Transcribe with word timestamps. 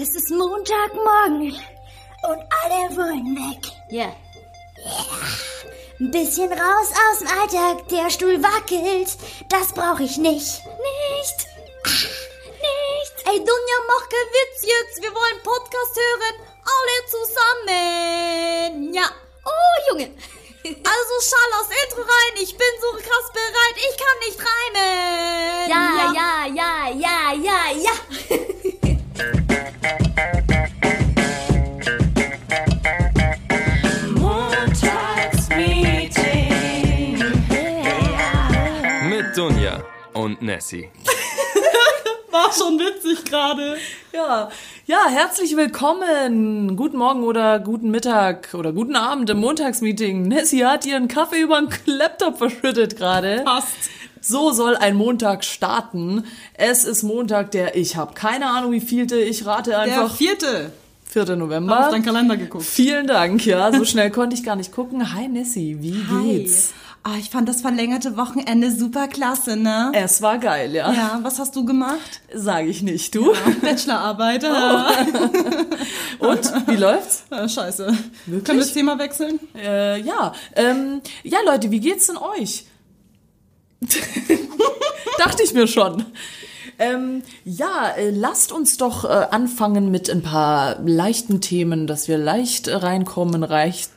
Es 0.00 0.14
ist 0.16 0.30
Montagmorgen 0.30 1.52
und 2.22 2.40
alle 2.62 2.96
wollen 2.96 3.36
weg. 3.36 3.70
Ja. 3.90 4.14
Ein 6.00 6.10
bisschen 6.10 6.52
raus 6.52 6.88
aus 6.90 7.18
dem 7.20 7.28
Alltag, 7.28 7.88
der 7.88 8.10
Stuhl 8.10 8.42
wackelt. 8.42 9.16
Das 9.48 9.72
brauche 9.72 10.02
ich 10.02 10.16
nicht. 10.16 10.62
Nicht. 10.64 11.46
Nicht. 11.84 13.26
Ey, 13.26 13.38
Dunja, 13.38 13.78
mach 13.86 14.08
keinen 14.08 14.32
Witz 14.34 14.62
jetzt. 14.62 15.02
Wir 15.02 15.14
wollen 15.14 15.42
Podcast 15.42 15.96
hören. 15.96 16.34
Alle 16.64 16.96
zusammen. 17.10 18.94
Ja. 18.94 19.10
Oh, 19.44 19.90
Junge. 19.90 20.10
Also 20.64 21.20
schall 21.20 21.60
aus 21.60 21.68
Intro 21.84 22.00
rein. 22.00 22.42
Ich 22.42 22.56
bin 22.56 22.66
so 22.80 22.90
krass 22.96 23.30
bereit. 23.34 23.76
Ich 23.76 23.96
kann 23.98 24.18
nicht 24.26 24.38
reimen. 24.40 25.68
Ja, 25.68 26.10
ja, 26.14 26.46
ja, 26.46 26.88
ja, 26.88 27.34
ja, 27.34 27.70
ja. 27.76 28.38
und 40.24 40.40
Nessie. 40.40 40.88
War 42.30 42.50
schon 42.50 42.78
witzig 42.78 43.24
gerade. 43.26 43.76
Ja. 44.12 44.48
Ja, 44.86 45.06
herzlich 45.08 45.54
willkommen. 45.54 46.76
Guten 46.76 46.96
Morgen 46.96 47.24
oder 47.24 47.60
guten 47.60 47.90
Mittag 47.90 48.54
oder 48.54 48.72
guten 48.72 48.96
Abend 48.96 49.28
im 49.28 49.38
Montagsmeeting. 49.38 50.22
Nessie 50.22 50.64
hat 50.64 50.86
ihren 50.86 51.08
Kaffee 51.08 51.42
über 51.42 51.60
den 51.60 51.68
Laptop 51.84 52.38
verschüttet 52.38 52.96
gerade. 52.96 53.42
Passt. 53.44 53.68
So 54.22 54.50
soll 54.52 54.76
ein 54.76 54.96
Montag 54.96 55.44
starten. 55.44 56.24
Es 56.54 56.84
ist 56.86 57.02
Montag, 57.02 57.50
der 57.50 57.76
ich 57.76 57.96
habe 57.96 58.14
keine 58.14 58.46
Ahnung, 58.46 58.72
wie 58.72 58.80
vielte. 58.80 59.16
Ich 59.16 59.44
rate 59.44 59.70
Der 59.70 59.80
einfach 59.80 60.16
vierte. 60.16 60.72
4. 61.04 61.36
November. 61.36 61.76
Hab 61.76 61.84
auf 61.86 61.92
deinen 61.92 62.04
Kalender 62.04 62.38
geguckt. 62.38 62.64
Vielen 62.64 63.06
Dank, 63.06 63.44
ja. 63.44 63.70
So 63.72 63.84
schnell 63.84 64.10
konnte 64.10 64.34
ich 64.34 64.42
gar 64.42 64.56
nicht 64.56 64.72
gucken. 64.72 65.12
Hi 65.14 65.28
Nessie, 65.28 65.76
wie 65.80 66.02
geht's? 66.22 66.72
Ah, 67.06 67.16
ich 67.18 67.28
fand 67.28 67.46
das 67.50 67.60
verlängerte 67.60 68.16
Wochenende 68.16 68.70
super 68.70 69.08
klasse, 69.08 69.56
ne? 69.56 69.92
Es 69.94 70.22
war 70.22 70.38
geil, 70.38 70.74
ja. 70.74 70.90
Ja, 70.90 71.18
was 71.22 71.38
hast 71.38 71.54
du 71.54 71.66
gemacht? 71.66 72.22
Sag 72.32 72.64
ich 72.64 72.80
nicht, 72.80 73.14
du. 73.14 73.30
Bachelorarbeit. 73.60 74.42
Und 76.18 76.66
wie 76.66 76.76
läuft's? 76.76 77.24
Ah, 77.28 77.46
scheiße. 77.46 77.86
Können 78.24 78.46
wir 78.46 78.54
das 78.56 78.72
Thema 78.72 78.98
wechseln? 78.98 79.38
Äh, 79.54 80.00
ja, 80.00 80.32
ähm, 80.56 81.02
ja, 81.22 81.40
Leute, 81.44 81.70
wie 81.70 81.80
geht's 81.80 82.06
denn 82.06 82.16
euch? 82.16 82.64
Dachte 85.18 85.42
ich 85.42 85.52
mir 85.52 85.66
schon. 85.66 86.06
Ähm, 86.78 87.22
ja, 87.44 87.90
äh, 87.90 88.10
lasst 88.10 88.52
uns 88.52 88.76
doch 88.76 89.04
äh, 89.04 89.08
anfangen 89.08 89.90
mit 89.90 90.10
ein 90.10 90.22
paar 90.22 90.78
leichten 90.80 91.40
Themen, 91.40 91.86
dass 91.86 92.08
wir 92.08 92.18
leicht 92.18 92.68
äh, 92.68 92.74
reinkommen, 92.74 93.42
reicht. 93.44 93.90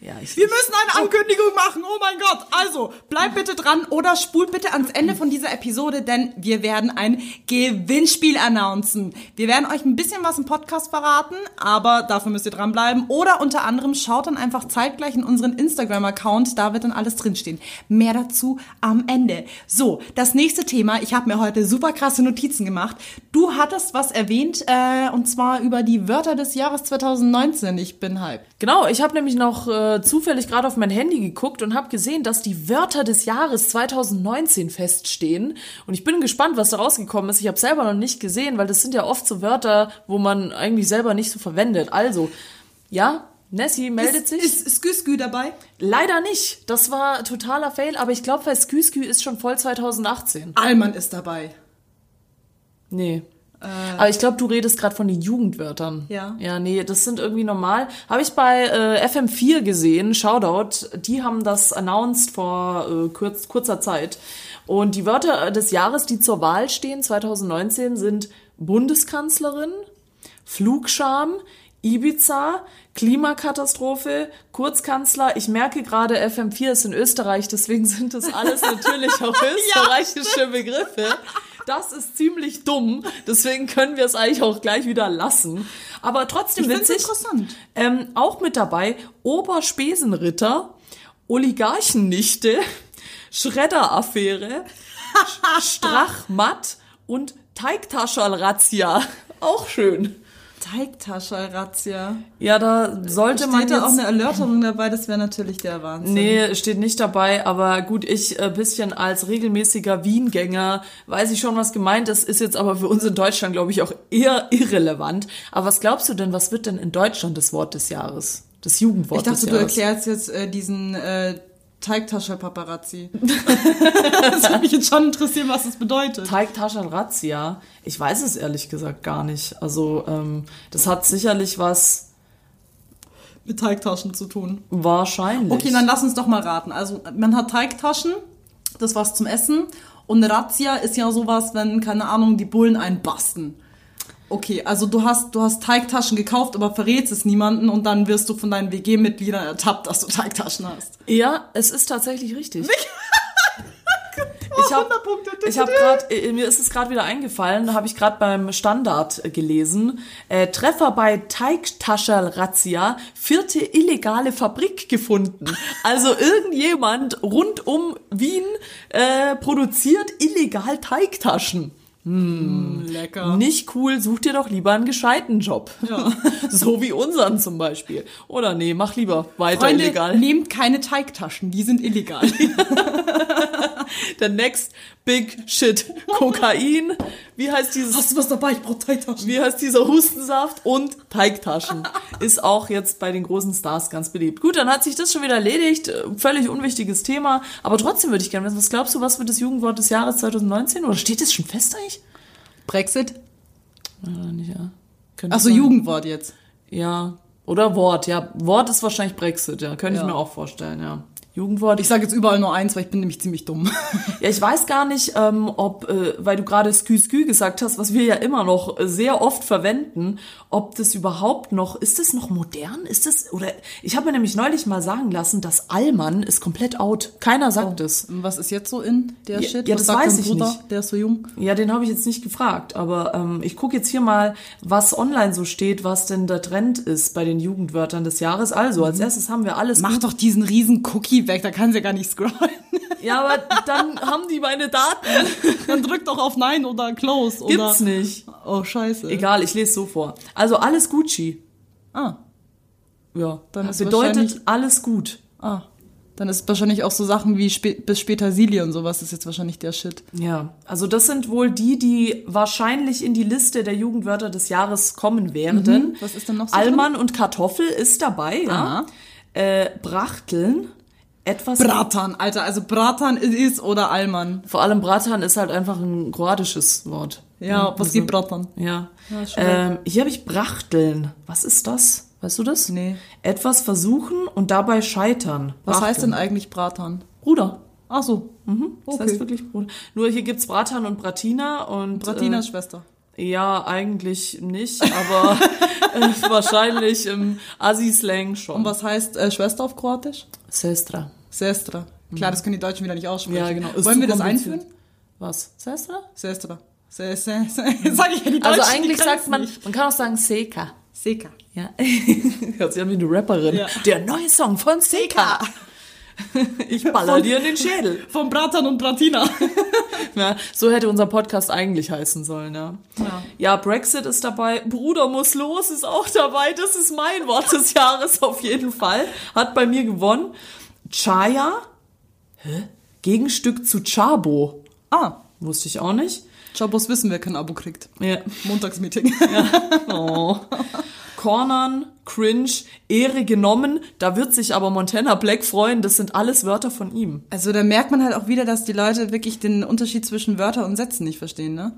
Ja, 0.00 0.14
ich, 0.22 0.36
Wir 0.36 0.46
müssen 0.46 0.72
eine 0.82 1.04
Ankündigung 1.04 1.54
machen. 1.54 1.82
Oh 1.84 1.98
mein 2.00 2.18
Gott. 2.18 2.46
Also, 2.50 2.92
bleibt 3.08 3.34
bitte 3.34 3.54
dran 3.54 3.84
oder 3.90 4.16
spult 4.16 4.52
bitte 4.52 4.72
ans 4.72 4.90
Ende 4.90 5.14
von 5.14 5.30
dieser 5.30 5.52
Episode, 5.52 6.02
denn 6.02 6.32
wir 6.36 6.62
werden 6.62 6.90
ein 6.90 7.22
Gewinnspiel 7.46 8.36
announcen. 8.38 9.14
Wir 9.36 9.48
werden 9.48 9.66
euch 9.66 9.84
ein 9.84 9.96
bisschen 9.96 10.22
was 10.22 10.38
im 10.38 10.44
Podcast 10.44 10.90
verraten, 10.90 11.36
aber 11.56 12.02
dafür 12.02 12.32
müsst 12.32 12.46
ihr 12.46 12.52
dranbleiben. 12.52 13.06
Oder 13.08 13.40
unter 13.40 13.64
anderem 13.64 13.94
schaut 13.94 14.26
dann 14.26 14.36
einfach 14.36 14.66
zeitgleich 14.66 15.14
in 15.14 15.24
unseren 15.24 15.54
Instagram-Account, 15.54 16.58
da 16.58 16.72
wird 16.72 16.84
dann 16.84 16.92
alles 16.92 17.16
drinstehen. 17.16 17.60
Mehr 17.88 18.14
dazu 18.14 18.58
am 18.80 19.04
Ende. 19.08 19.44
So, 19.66 20.00
das 20.14 20.34
nächste 20.34 20.64
Thema. 20.64 21.02
Ich 21.02 21.14
habe 21.14 21.28
mir 21.28 21.40
heute 21.40 21.66
super 21.66 21.92
krasse 22.16 22.22
Notizen 22.22 22.64
gemacht. 22.64 22.96
Du 23.32 23.52
hattest 23.52 23.92
was 23.92 24.10
erwähnt, 24.10 24.64
äh, 24.66 25.10
und 25.10 25.26
zwar 25.26 25.60
über 25.60 25.82
die 25.82 26.08
Wörter 26.08 26.34
des 26.34 26.54
Jahres 26.54 26.84
2019. 26.84 27.76
Ich 27.78 28.00
bin 28.00 28.22
hyped. 28.22 28.46
Genau, 28.58 28.86
ich 28.86 29.02
habe 29.02 29.14
nämlich 29.14 29.34
noch 29.34 29.68
äh, 29.68 30.00
zufällig 30.02 30.48
gerade 30.48 30.66
auf 30.66 30.76
mein 30.76 30.90
Handy 30.90 31.20
geguckt 31.20 31.62
und 31.62 31.74
habe 31.74 31.88
gesehen, 31.88 32.22
dass 32.22 32.42
die 32.42 32.68
Wörter 32.68 33.04
des 33.04 33.24
Jahres 33.26 33.68
2019 33.68 34.70
feststehen. 34.70 35.58
Und 35.86 35.94
ich 35.94 36.04
bin 36.04 36.20
gespannt, 36.20 36.56
was 36.56 36.70
da 36.70 36.78
rausgekommen 36.78 37.30
ist. 37.30 37.40
Ich 37.40 37.48
habe 37.48 37.58
selber 37.58 37.84
noch 37.84 37.98
nicht 37.98 38.20
gesehen, 38.20 38.56
weil 38.56 38.66
das 38.66 38.80
sind 38.80 38.94
ja 38.94 39.04
oft 39.04 39.26
so 39.26 39.42
Wörter, 39.42 39.90
wo 40.06 40.18
man 40.18 40.52
eigentlich 40.52 40.88
selber 40.88 41.12
nicht 41.12 41.30
so 41.30 41.38
verwendet. 41.38 41.92
Also, 41.92 42.30
ja, 42.88 43.28
Nessie 43.50 43.90
meldet 43.90 44.22
ist, 44.22 44.28
sich. 44.28 44.42
Ist 44.42 44.76
Sküskü 44.76 45.16
dabei? 45.16 45.52
Leider 45.78 46.20
nicht. 46.20 46.68
Das 46.70 46.90
war 46.90 47.22
totaler 47.24 47.70
Fail, 47.70 47.96
aber 47.96 48.10
ich 48.12 48.22
glaube, 48.22 48.46
weil 48.46 48.56
Sküskü 48.56 49.04
ist 49.04 49.22
schon 49.22 49.38
voll 49.38 49.58
2018. 49.58 50.52
Allmann 50.56 50.94
ist 50.94 51.12
dabei. 51.12 51.54
Nee. 52.96 53.22
Aber 53.96 54.08
ich 54.08 54.18
glaube, 54.18 54.36
du 54.36 54.46
redest 54.46 54.78
gerade 54.78 54.94
von 54.94 55.08
den 55.08 55.22
Jugendwörtern. 55.22 56.06
Ja. 56.08 56.36
Ja, 56.38 56.58
nee, 56.58 56.84
das 56.84 57.04
sind 57.04 57.18
irgendwie 57.18 57.44
normal. 57.44 57.88
Habe 58.08 58.22
ich 58.22 58.32
bei 58.32 58.64
äh, 58.64 59.06
FM4 59.06 59.62
gesehen, 59.62 60.14
Shoutout, 60.14 60.98
die 60.98 61.22
haben 61.22 61.42
das 61.42 61.72
announced 61.72 62.30
vor 62.30 62.86
äh, 62.88 63.08
kurz, 63.08 63.48
kurzer 63.48 63.80
Zeit. 63.80 64.18
Und 64.66 64.94
die 64.94 65.06
Wörter 65.06 65.50
des 65.50 65.70
Jahres, 65.70 66.06
die 66.06 66.20
zur 66.20 66.40
Wahl 66.40 66.68
stehen, 66.68 67.02
2019, 67.02 67.96
sind 67.96 68.28
Bundeskanzlerin, 68.58 69.72
Flugscham, 70.44 71.34
Ibiza, 71.82 72.64
Klimakatastrophe, 72.94 74.30
Kurzkanzler. 74.52 75.36
Ich 75.36 75.48
merke 75.48 75.82
gerade, 75.82 76.16
FM4 76.16 76.72
ist 76.72 76.84
in 76.84 76.92
Österreich, 76.92 77.48
deswegen 77.48 77.86
sind 77.86 78.12
das 78.14 78.32
alles 78.32 78.62
natürlich 78.62 79.12
auch 79.22 79.34
österreichische 79.42 80.48
Begriffe. 80.48 81.06
Das 81.66 81.92
ist 81.92 82.16
ziemlich 82.16 82.62
dumm, 82.64 83.04
deswegen 83.26 83.66
können 83.66 83.96
wir 83.96 84.04
es 84.04 84.14
eigentlich 84.14 84.42
auch 84.42 84.60
gleich 84.60 84.86
wieder 84.86 85.08
lassen. 85.10 85.68
Aber 86.00 86.28
trotzdem 86.28 86.64
Ich 86.70 86.70
witzig. 86.70 86.98
interessant. 86.98 87.56
Ähm, 87.74 88.08
auch 88.14 88.40
mit 88.40 88.56
dabei 88.56 88.96
Oberspesenritter, 89.24 90.74
Oligarchennichte, 91.28 92.58
Schredderaffäre, 93.30 94.64
Sch- 95.26 95.60
Strachmatt 95.76 96.76
und 97.06 97.34
Teigtaschel-Razzia. 97.54 99.02
Auch 99.40 99.68
schön. 99.68 100.22
Teigtasche-Razzia. 100.70 102.16
Ja, 102.38 102.58
da 102.58 103.00
sollte 103.06 103.46
man 103.46 103.60
Steht 103.60 103.70
da 103.70 103.74
jetzt... 103.76 103.84
auch 103.84 103.90
eine 103.90 104.02
Erläuterung 104.02 104.60
dabei? 104.60 104.88
Das 104.88 105.08
wäre 105.08 105.18
natürlich 105.18 105.58
der 105.58 105.82
Wahnsinn. 105.82 106.14
Nee, 106.14 106.54
steht 106.54 106.78
nicht 106.78 106.98
dabei, 107.00 107.46
aber 107.46 107.82
gut, 107.82 108.04
ich 108.04 108.38
äh, 108.38 108.50
bisschen 108.54 108.92
als 108.92 109.28
regelmäßiger 109.28 110.04
Wiengänger 110.04 110.82
weiß 111.06 111.30
ich 111.30 111.40
schon, 111.40 111.56
was 111.56 111.72
gemeint 111.72 112.08
ist, 112.08 112.28
ist 112.28 112.40
jetzt 112.40 112.56
aber 112.56 112.76
für 112.76 112.88
uns 112.88 113.04
in 113.04 113.14
Deutschland, 113.14 113.52
glaube 113.52 113.70
ich, 113.70 113.82
auch 113.82 113.92
eher 114.10 114.48
irrelevant. 114.50 115.26
Aber 115.52 115.66
was 115.66 115.80
glaubst 115.80 116.08
du 116.08 116.14
denn, 116.14 116.32
was 116.32 116.52
wird 116.52 116.66
denn 116.66 116.78
in 116.78 116.92
Deutschland 116.92 117.36
das 117.36 117.52
Wort 117.52 117.74
des 117.74 117.88
Jahres? 117.88 118.44
Das 118.62 118.80
Jugendwort 118.80 119.20
Ich 119.20 119.24
dachte, 119.24 119.40
des 119.42 119.50
du 119.50 119.56
Jahres? 119.56 119.76
erklärst 119.76 120.06
jetzt 120.06 120.28
äh, 120.30 120.48
diesen 120.48 120.94
äh, 120.94 121.38
Teigtasche-Paparazzi. 121.80 123.10
das 123.20 124.42
würde 124.50 124.58
mich 124.60 124.72
jetzt 124.72 124.88
schon 124.88 125.04
interessieren, 125.04 125.48
was 125.48 125.64
das 125.64 125.76
bedeutet. 125.76 126.26
Teigtaschen 126.26 126.88
Razzia? 126.88 127.60
Ich 127.84 127.98
weiß 127.98 128.22
es 128.22 128.36
ehrlich 128.36 128.68
gesagt 128.68 129.02
gar 129.02 129.22
nicht. 129.24 129.62
Also, 129.62 130.04
ähm, 130.08 130.44
das 130.70 130.86
hat 130.86 131.04
sicherlich 131.04 131.58
was 131.58 132.08
Mit 133.44 133.60
Teigtaschen 133.60 134.14
zu 134.14 134.26
tun. 134.26 134.64
wahrscheinlich. 134.70 135.52
Okay, 135.52 135.70
dann 135.70 135.86
lass 135.86 136.02
uns 136.02 136.14
doch 136.14 136.26
mal 136.26 136.40
raten. 136.40 136.72
Also, 136.72 137.02
man 137.16 137.36
hat 137.36 137.50
Teigtaschen, 137.50 138.14
das 138.78 138.94
was 138.94 139.14
zum 139.14 139.26
Essen. 139.26 139.66
Und 140.06 140.24
Razzia 140.24 140.76
ist 140.76 140.96
ja 140.96 141.10
sowas, 141.12 141.54
wenn, 141.54 141.80
keine 141.80 142.08
Ahnung, 142.08 142.36
die 142.36 142.44
Bullen 142.44 142.76
einen 142.76 143.02
basten. 143.02 143.54
Okay, 144.28 144.62
also 144.64 144.86
du 144.86 145.02
hast, 145.04 145.34
du 145.34 145.42
hast 145.42 145.62
Teigtaschen 145.62 146.16
gekauft, 146.16 146.56
aber 146.56 146.74
verrätst 146.74 147.12
es 147.12 147.24
niemanden 147.24 147.68
und 147.68 147.84
dann 147.84 148.08
wirst 148.08 148.28
du 148.28 148.36
von 148.36 148.50
deinen 148.50 148.72
WG-Mitgliedern 148.72 149.46
ertappt, 149.46 149.86
dass 149.86 150.00
du 150.00 150.08
Teigtaschen 150.08 150.66
hast. 150.68 150.98
Ja, 151.06 151.48
es 151.54 151.70
ist 151.70 151.86
tatsächlich 151.86 152.34
richtig. 152.34 152.66
Ich 154.58 154.72
habe 154.72 154.86
100 154.86 155.04
Punkte. 155.04 155.48
ich 155.48 155.58
hab 155.58 155.68
grad, 155.68 156.10
äh, 156.10 156.32
mir 156.32 156.46
ist 156.46 156.58
es 156.58 156.70
gerade 156.70 156.90
wieder 156.90 157.04
eingefallen, 157.04 157.66
da 157.66 157.74
habe 157.74 157.86
ich 157.86 157.94
gerade 157.94 158.16
beim 158.18 158.52
Standard 158.52 159.24
äh, 159.24 159.30
gelesen. 159.30 160.00
Äh, 160.28 160.48
Treffer 160.48 160.92
bei 160.92 161.18
Teigtaschel-Razzia, 161.18 162.96
vierte 163.14 163.58
illegale 163.60 164.32
Fabrik 164.32 164.88
gefunden. 164.88 165.44
Also 165.82 166.08
irgendjemand 166.18 167.22
rund 167.22 167.66
um 167.66 167.96
Wien 168.10 168.44
äh, 168.88 169.36
produziert 169.36 170.10
illegal 170.20 170.78
Teigtaschen. 170.78 171.72
Lecker. 172.08 173.36
Nicht 173.36 173.74
cool, 173.74 174.00
such 174.00 174.20
dir 174.20 174.32
doch 174.32 174.48
lieber 174.48 174.70
einen 174.72 174.84
gescheiten 174.84 175.40
Job. 175.40 175.72
Ja. 175.88 176.12
so 176.50 176.80
wie 176.80 176.92
unseren 176.92 177.40
zum 177.40 177.58
Beispiel. 177.58 178.04
Oder 178.28 178.54
nee, 178.54 178.74
mach 178.74 178.94
lieber 178.94 179.26
weiter 179.38 179.62
Freunde, 179.62 179.84
illegal. 179.84 180.16
nehmt 180.16 180.48
keine 180.48 180.80
Teigtaschen, 180.80 181.50
die 181.50 181.64
sind 181.64 181.82
illegal. 181.82 182.22
Der 184.20 184.28
next 184.28 184.72
big 185.04 185.36
shit. 185.46 185.92
Kokain. 186.06 186.92
Wie 187.36 187.50
heißt 187.52 187.74
dieses, 187.74 187.96
Hast 187.96 188.12
du 188.12 188.16
was 188.16 188.28
dabei? 188.28 188.52
Ich 188.52 188.62
brauch 188.62 188.78
Teigtaschen. 188.78 189.26
wie 189.28 189.38
heißt 189.40 189.60
dieser 189.60 189.86
Hustensaft? 189.86 190.62
Und 190.64 190.96
Teigtaschen. 191.10 191.82
Ist 192.20 192.42
auch 192.42 192.70
jetzt 192.70 192.98
bei 192.98 193.12
den 193.12 193.24
großen 193.24 193.52
Stars 193.52 193.90
ganz 193.90 194.08
beliebt. 194.08 194.40
Gut, 194.40 194.56
dann 194.56 194.68
hat 194.68 194.82
sich 194.84 194.94
das 194.96 195.12
schon 195.12 195.22
wieder 195.22 195.34
erledigt. 195.34 195.88
Äh, 195.88 196.04
Völlig 196.16 196.48
unwichtiges 196.48 197.02
Thema. 197.02 197.42
Aber 197.62 197.76
trotzdem 197.78 198.10
würde 198.10 198.24
ich 198.24 198.30
gerne 198.30 198.46
wissen, 198.46 198.56
was 198.56 198.70
glaubst 198.70 198.94
du, 198.94 199.00
was 199.00 199.18
wird 199.18 199.28
das 199.28 199.38
Jugendwort 199.38 199.78
des 199.78 199.90
Jahres 199.90 200.16
2019? 200.18 200.84
Oder 200.84 200.96
steht 200.96 201.20
es 201.20 201.32
schon 201.32 201.44
fest 201.44 201.76
eigentlich? 201.76 202.00
Brexit? 202.66 203.14
Oder 204.02 204.32
nicht, 204.32 204.50
ja. 204.56 204.70
Achso. 205.30 205.48
Jugendwort 205.48 206.04
jetzt. 206.04 206.34
Ja. 206.70 207.18
Oder 207.44 207.76
Wort, 207.76 208.06
ja. 208.06 208.30
Wort 208.34 208.70
ist 208.70 208.82
wahrscheinlich 208.82 209.16
Brexit, 209.16 209.62
ja. 209.62 209.76
Könnte 209.76 209.96
Ja. 210.00 210.02
ich 210.02 210.06
mir 210.06 210.14
auch 210.16 210.32
vorstellen, 210.32 210.80
ja. 210.80 211.04
Jugendwort. 211.36 211.78
Ich 211.80 211.86
sage 211.86 212.02
jetzt 212.02 212.12
überall 212.14 212.38
nur 212.40 212.52
eins, 212.54 212.74
weil 212.74 212.84
ich 212.84 212.90
bin 212.90 213.00
nämlich 213.00 213.20
ziemlich 213.20 213.44
dumm. 213.44 213.70
Ja, 214.20 214.30
ich 214.30 214.40
weiß 214.40 214.64
gar 214.66 214.86
nicht, 214.86 215.12
ähm, 215.14 215.50
ob, 215.54 215.88
äh, 215.90 216.14
weil 216.18 216.36
du 216.36 216.42
gerade 216.42 216.72
Skü 216.72 216.98
Skü 216.98 217.26
gesagt 217.26 217.60
hast, 217.60 217.76
was 217.78 217.92
wir 217.92 218.02
ja 218.02 218.14
immer 218.14 218.44
noch 218.44 218.76
sehr 218.80 219.20
oft 219.20 219.44
verwenden, 219.44 220.18
ob 220.48 220.74
das 220.76 220.94
überhaupt 220.94 221.52
noch, 221.52 221.76
ist 221.76 221.98
das 221.98 222.14
noch 222.14 222.30
modern? 222.30 222.86
Ist 222.88 223.04
das, 223.04 223.30
oder, 223.32 223.48
ich 223.82 223.94
habe 223.94 224.06
mir 224.06 224.12
nämlich 224.12 224.34
neulich 224.34 224.64
mal 224.66 224.80
sagen 224.80 225.10
lassen, 225.10 225.42
dass 225.42 225.68
Allmann 225.68 226.22
ist 226.22 226.40
komplett 226.40 226.80
out. 226.80 227.12
Keiner 227.20 227.52
sagt 227.52 227.80
es. 227.80 228.06
Was 228.08 228.38
ist 228.38 228.50
jetzt 228.50 228.70
so 228.70 228.80
in 228.80 229.12
der 229.28 229.42
Ja, 229.42 229.48
Shit? 229.48 229.68
ja, 229.68 229.74
Was 229.74 229.84
das 229.86 229.96
weiß 229.96 230.18
ich 230.20 230.28
Bruder? 230.28 230.46
nicht. 230.46 230.70
Der 230.70 230.80
ist 230.80 230.88
so 230.88 230.96
jung. 230.96 231.28
Ja, 231.36 231.54
den 231.54 231.70
habe 231.70 231.84
ich 231.84 231.90
jetzt 231.90 232.06
nicht 232.06 232.22
gefragt, 232.22 232.74
aber 232.74 233.12
ähm, 233.14 233.40
ich 233.42 233.54
gucke 233.56 233.76
jetzt 233.76 233.88
hier 233.88 234.00
mal, 234.00 234.34
was 234.62 234.96
online 234.96 235.34
so 235.34 235.44
steht, 235.44 235.84
was 235.84 236.06
denn 236.06 236.26
der 236.26 236.40
Trend 236.40 236.78
ist 236.78 237.12
bei 237.12 237.24
den 237.26 237.38
Jugendwörtern 237.38 238.02
des 238.04 238.20
Jahres. 238.20 238.52
Also, 238.52 238.82
als 238.84 238.98
erstes 238.98 239.28
haben 239.28 239.44
wir 239.44 239.58
alles. 239.58 239.80
Mach 239.80 239.98
doch 239.98 240.14
diesen 240.14 240.42
riesen 240.42 240.82
Cookie 240.94 241.25
weg, 241.28 241.42
da 241.42 241.50
kann 241.50 241.72
sie 241.72 241.78
ja 241.78 241.82
gar 241.84 241.92
nicht 241.92 242.10
scrollen. 242.10 242.32
Ja, 243.02 243.24
aber 243.24 243.42
dann 243.66 244.00
haben 244.00 244.24
die 244.28 244.40
meine 244.40 244.68
Daten. 244.68 245.06
Dann 245.68 245.82
drück 245.82 246.04
doch 246.04 246.18
auf 246.18 246.36
Nein 246.36 246.64
oder 246.64 246.92
Close 246.94 247.42
oder. 247.44 247.54
Gibt's 247.54 247.80
nicht. 247.80 248.26
Oh, 248.44 248.64
scheiße. 248.64 249.08
Egal, 249.10 249.42
ich 249.42 249.54
lese 249.54 249.72
so 249.74 249.86
vor. 249.86 250.14
Also 250.34 250.56
alles 250.56 250.88
Gucci. 250.90 251.42
Ah, 251.92 252.14
Ja, 253.14 253.40
Dann 253.52 253.68
ist 253.68 253.78
bedeutet 253.78 254.40
alles 254.44 254.82
gut. 254.82 255.20
ah. 255.40 255.62
Dann 256.16 256.30
ist 256.30 256.48
wahrscheinlich 256.48 256.82
auch 256.82 256.90
so 256.92 257.04
Sachen 257.04 257.36
wie 257.36 257.50
spä 257.50 257.74
bis 257.74 258.00
später 258.00 258.32
Silie 258.32 258.62
und 258.62 258.72
sowas 258.72 259.02
ist 259.02 259.12
jetzt 259.12 259.26
wahrscheinlich 259.26 259.58
der 259.58 259.72
Shit. 259.72 260.02
Ja, 260.14 260.54
also 260.64 260.86
das 260.86 261.04
sind 261.06 261.28
wohl 261.28 261.50
die, 261.50 261.78
die 261.78 262.24
wahrscheinlich 262.26 263.04
in 263.04 263.12
die 263.12 263.22
Liste 263.22 263.62
der 263.64 263.74
Jugendwörter 263.74 264.30
des 264.30 264.48
Jahres 264.48 264.94
kommen 264.96 265.34
werden. 265.34 265.90
Mhm. 265.90 265.96
Was 266.00 266.14
ist 266.14 266.30
denn 266.30 266.38
noch 266.38 266.48
so 266.48 266.56
Allmann 266.56 266.96
und 266.96 267.12
Kartoffel 267.12 267.66
ist 267.66 268.00
dabei, 268.00 268.44
ja. 268.44 268.50
Aha. 268.50 268.86
Äh, 269.34 269.68
Brachteln, 269.82 270.68
etwas. 271.26 271.58
Bratan, 271.58 272.14
Alter, 272.14 272.42
also 272.44 272.62
Bratan 272.62 273.16
ist 273.16 273.60
oder 273.62 273.90
Alman. 273.90 274.42
Vor 274.46 274.62
allem 274.62 274.80
Bratan 274.80 275.22
ist 275.22 275.36
halt 275.36 275.50
einfach 275.50 275.78
ein 275.78 276.12
kroatisches 276.12 276.88
Wort. 276.88 277.22
Ja, 277.40 277.74
was 277.76 277.92
gibt 277.92 278.10
Bratan? 278.10 278.46
Ja. 278.56 278.88
Ja, 279.10 279.18
ähm, 279.36 279.78
hier 279.86 280.00
habe 280.02 280.10
ich 280.10 280.24
Brachteln. 280.24 281.12
Was 281.26 281.44
ist 281.44 281.66
das? 281.66 282.08
Weißt 282.22 282.38
du 282.38 282.42
das? 282.44 282.70
Nee. 282.70 282.96
Etwas 283.22 283.60
versuchen 283.60 284.26
und 284.34 284.50
dabei 284.50 284.80
scheitern. 284.80 285.52
Was 285.64 285.80
heißt 285.82 286.02
denn 286.02 286.10
Brachteln. 286.10 286.28
eigentlich 286.30 286.48
Bratan? 286.50 287.04
Bruder? 287.20 287.60
Ach 287.88 288.02
so. 288.02 288.30
Mhm. 288.46 288.78
Das 288.86 288.94
Okay. 288.94 289.04
heißt 289.04 289.20
wirklich 289.20 289.52
Bruder. 289.52 289.66
Nur 289.94 290.08
hier 290.08 290.22
gibt's 290.22 290.46
Bratan 290.46 290.86
und 290.86 290.98
Bratina 290.98 291.64
und 291.64 291.98
Bratinas 292.00 292.46
äh, 292.46 292.50
Schwester. 292.50 292.82
Ja, 293.18 293.66
eigentlich 293.66 294.40
nicht, 294.42 294.82
aber 294.82 295.38
äh, 295.94 296.30
wahrscheinlich 296.30 297.06
im 297.06 297.38
Assi-Slang 297.58 298.34
schon. 298.36 298.56
Und 298.56 298.64
was 298.64 298.82
heißt 298.82 299.16
äh, 299.16 299.30
Schwester 299.30 299.64
auf 299.64 299.76
Kroatisch? 299.76 300.26
Sestra. 300.48 301.10
Sestra. 301.36 301.86
Klar, 302.14 302.30
das 302.30 302.42
können 302.42 302.54
die 302.54 302.58
Deutschen 302.60 302.84
wieder 302.84 302.94
nicht 302.94 303.08
aussprechen. 303.08 303.36
Ja, 303.38 303.52
genau. 303.52 303.68
Ist 303.76 303.84
Wollen 303.84 304.00
wir 304.00 304.08
das 304.08 304.20
einführen? 304.20 304.62
Was? 305.18 305.52
Sestra? 305.56 306.02
Sestra. 306.14 306.58
Se, 306.88 307.14
se, 307.16 307.46
se. 307.48 307.62
Sag 307.94 308.12
ich 308.12 308.24
ja, 308.24 308.30
die 308.30 308.40
Deutschen, 308.40 308.60
Also 308.60 308.62
eigentlich 308.74 308.98
sagt 308.98 309.28
man, 309.28 309.40
nicht. 309.42 309.62
man 309.64 309.72
kann 309.72 309.88
auch 309.88 309.92
sagen 309.92 310.16
Seka. 310.16 310.72
Seka. 310.92 311.28
Ja. 311.52 311.70
Hört 312.58 312.72
sich 312.72 312.80
an 312.82 312.88
wie 312.90 312.94
eine 312.94 313.10
Rapperin. 313.10 313.56
Ja. 313.56 313.66
Der 313.84 313.98
neue 314.00 314.28
Song 314.30 314.56
von 314.56 314.80
Seka. 314.80 315.38
Ich 316.70 316.82
baller 316.82 317.14
Von- 317.14 317.22
dir 317.24 317.36
in 317.36 317.44
den 317.44 317.56
Schädel. 317.58 318.06
Von 318.08 318.30
Bratan 318.30 318.66
und 318.66 318.78
Bratina. 318.78 319.28
Ja, 320.14 320.36
so 320.54 320.70
hätte 320.70 320.88
unser 320.88 321.04
Podcast 321.04 321.50
eigentlich 321.50 321.90
heißen 321.90 322.24
sollen, 322.24 322.54
ja. 322.54 322.72
Ja. 322.98 323.22
Ja, 323.36 323.56
Brexit 323.56 324.06
ist 324.06 324.24
dabei. 324.24 324.60
Bruder 324.60 325.08
muss 325.08 325.34
los 325.34 325.70
ist 325.70 325.84
auch 325.84 326.08
dabei. 326.08 326.54
Das 326.54 326.74
ist 326.74 326.96
mein 326.96 327.26
Wort 327.26 327.52
des 327.52 327.74
Jahres 327.74 328.22
auf 328.22 328.40
jeden 328.42 328.72
Fall. 328.72 329.04
Hat 329.34 329.54
bei 329.54 329.66
mir 329.66 329.84
gewonnen. 329.84 330.34
Chaya. 330.90 331.52
Hä? 332.36 332.68
Gegenstück 333.02 333.66
zu 333.66 333.82
Chabo. 333.82 334.64
ah, 334.90 335.22
Wusste 335.40 335.68
ich 335.68 335.80
auch 335.80 335.92
nicht. 335.92 336.24
Jobos 336.54 336.88
wissen, 336.88 337.10
wer 337.10 337.18
kein 337.18 337.36
Abo 337.36 337.52
kriegt. 337.52 337.88
Ja. 338.00 338.18
Montagsmeeting. 338.44 339.12
Oh. 339.88 340.36
Cornern, 341.16 341.86
cringe, 342.04 342.50
Ehre 342.88 343.24
genommen. 343.24 343.80
Da 343.98 344.16
wird 344.16 344.34
sich 344.34 344.54
aber 344.54 344.70
Montana 344.70 345.14
Black 345.14 345.44
freuen. 345.44 345.82
Das 345.82 345.96
sind 345.96 346.14
alles 346.14 346.44
Wörter 346.44 346.70
von 346.70 346.94
ihm. 346.94 347.22
Also 347.30 347.52
da 347.52 347.62
merkt 347.62 347.90
man 347.90 348.02
halt 348.04 348.14
auch 348.14 348.26
wieder, 348.28 348.44
dass 348.44 348.64
die 348.64 348.72
Leute 348.72 349.12
wirklich 349.12 349.38
den 349.38 349.64
Unterschied 349.64 350.06
zwischen 350.06 350.38
Wörter 350.38 350.64
und 350.64 350.76
Sätzen 350.76 351.04
nicht 351.04 351.18
verstehen, 351.18 351.54
ne? 351.54 351.72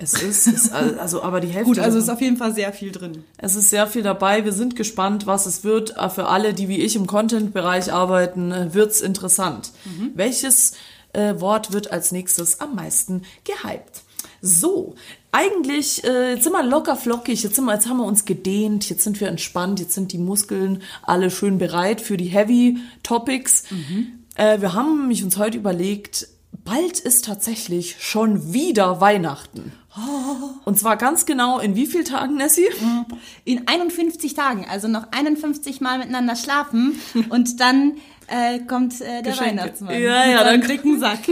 Es 0.00 0.14
ist, 0.22 0.46
ist 0.46 0.72
also, 0.72 1.22
aber 1.22 1.40
die 1.40 1.48
Hälfte. 1.48 1.64
Gut, 1.64 1.78
also 1.80 1.98
ist 1.98 2.08
auf 2.08 2.20
jeden 2.20 2.36
Fall 2.36 2.54
sehr 2.54 2.72
viel 2.72 2.92
drin. 2.92 3.24
Es 3.36 3.56
ist 3.56 3.68
sehr 3.68 3.88
viel 3.88 4.02
dabei. 4.02 4.44
Wir 4.44 4.52
sind 4.52 4.76
gespannt, 4.76 5.26
was 5.26 5.46
es 5.46 5.64
wird. 5.64 5.96
Äh, 5.96 6.08
Für 6.08 6.28
alle, 6.28 6.54
die 6.54 6.68
wie 6.68 6.80
ich 6.80 6.94
im 6.94 7.08
Content-Bereich 7.08 7.92
arbeiten, 7.92 8.52
äh, 8.52 8.74
wird's 8.74 9.00
interessant. 9.00 9.72
Welches 10.14 10.74
äh, 11.12 11.40
Wort 11.40 11.72
wird 11.72 11.90
als 11.90 12.12
nächstes 12.12 12.60
am 12.60 12.76
meisten 12.76 13.22
gehypt? 13.44 14.02
So, 14.40 14.94
eigentlich 15.32 16.04
äh, 16.04 16.34
jetzt 16.34 16.44
sind 16.44 16.52
wir 16.52 16.62
locker 16.62 16.94
flockig, 16.94 17.42
jetzt, 17.42 17.56
sind 17.56 17.64
wir, 17.64 17.74
jetzt 17.74 17.88
haben 17.88 17.96
wir 17.96 18.04
uns 18.04 18.24
gedehnt, 18.24 18.88
jetzt 18.88 19.02
sind 19.02 19.20
wir 19.20 19.26
entspannt, 19.26 19.80
jetzt 19.80 19.94
sind 19.94 20.12
die 20.12 20.18
Muskeln 20.18 20.82
alle 21.02 21.32
schön 21.32 21.58
bereit 21.58 22.00
für 22.00 22.16
die 22.16 22.26
Heavy 22.26 22.78
Topics. 23.02 23.64
Äh, 24.36 24.60
wir 24.60 24.74
haben 24.74 25.00
nämlich 25.00 25.24
uns 25.24 25.38
heute 25.38 25.58
überlegt, 25.58 26.28
bald 26.64 27.00
ist 27.00 27.24
tatsächlich 27.24 27.96
schon 27.98 28.52
wieder 28.52 29.00
Weihnachten. 29.00 29.72
Und 30.64 30.78
zwar 30.78 30.96
ganz 30.96 31.26
genau 31.26 31.58
in 31.58 31.74
wie 31.74 31.86
vielen 31.86 32.04
Tagen, 32.04 32.36
Nessie? 32.36 32.68
In 33.44 33.66
51 33.66 34.34
Tagen, 34.34 34.66
also 34.68 34.88
noch 34.88 35.08
51 35.10 35.80
Mal 35.80 35.98
miteinander 35.98 36.36
schlafen 36.36 37.00
und 37.30 37.60
dann 37.60 37.94
äh, 38.26 38.60
kommt 38.60 39.00
äh, 39.00 39.22
der 39.22 39.32
Geschenke. 39.32 39.62
Weihnachtsmann. 39.62 39.94
Ja, 40.00 40.28
ja, 40.28 40.44
dann 40.44 40.60
dicken 40.60 40.98
Sack. 41.00 41.20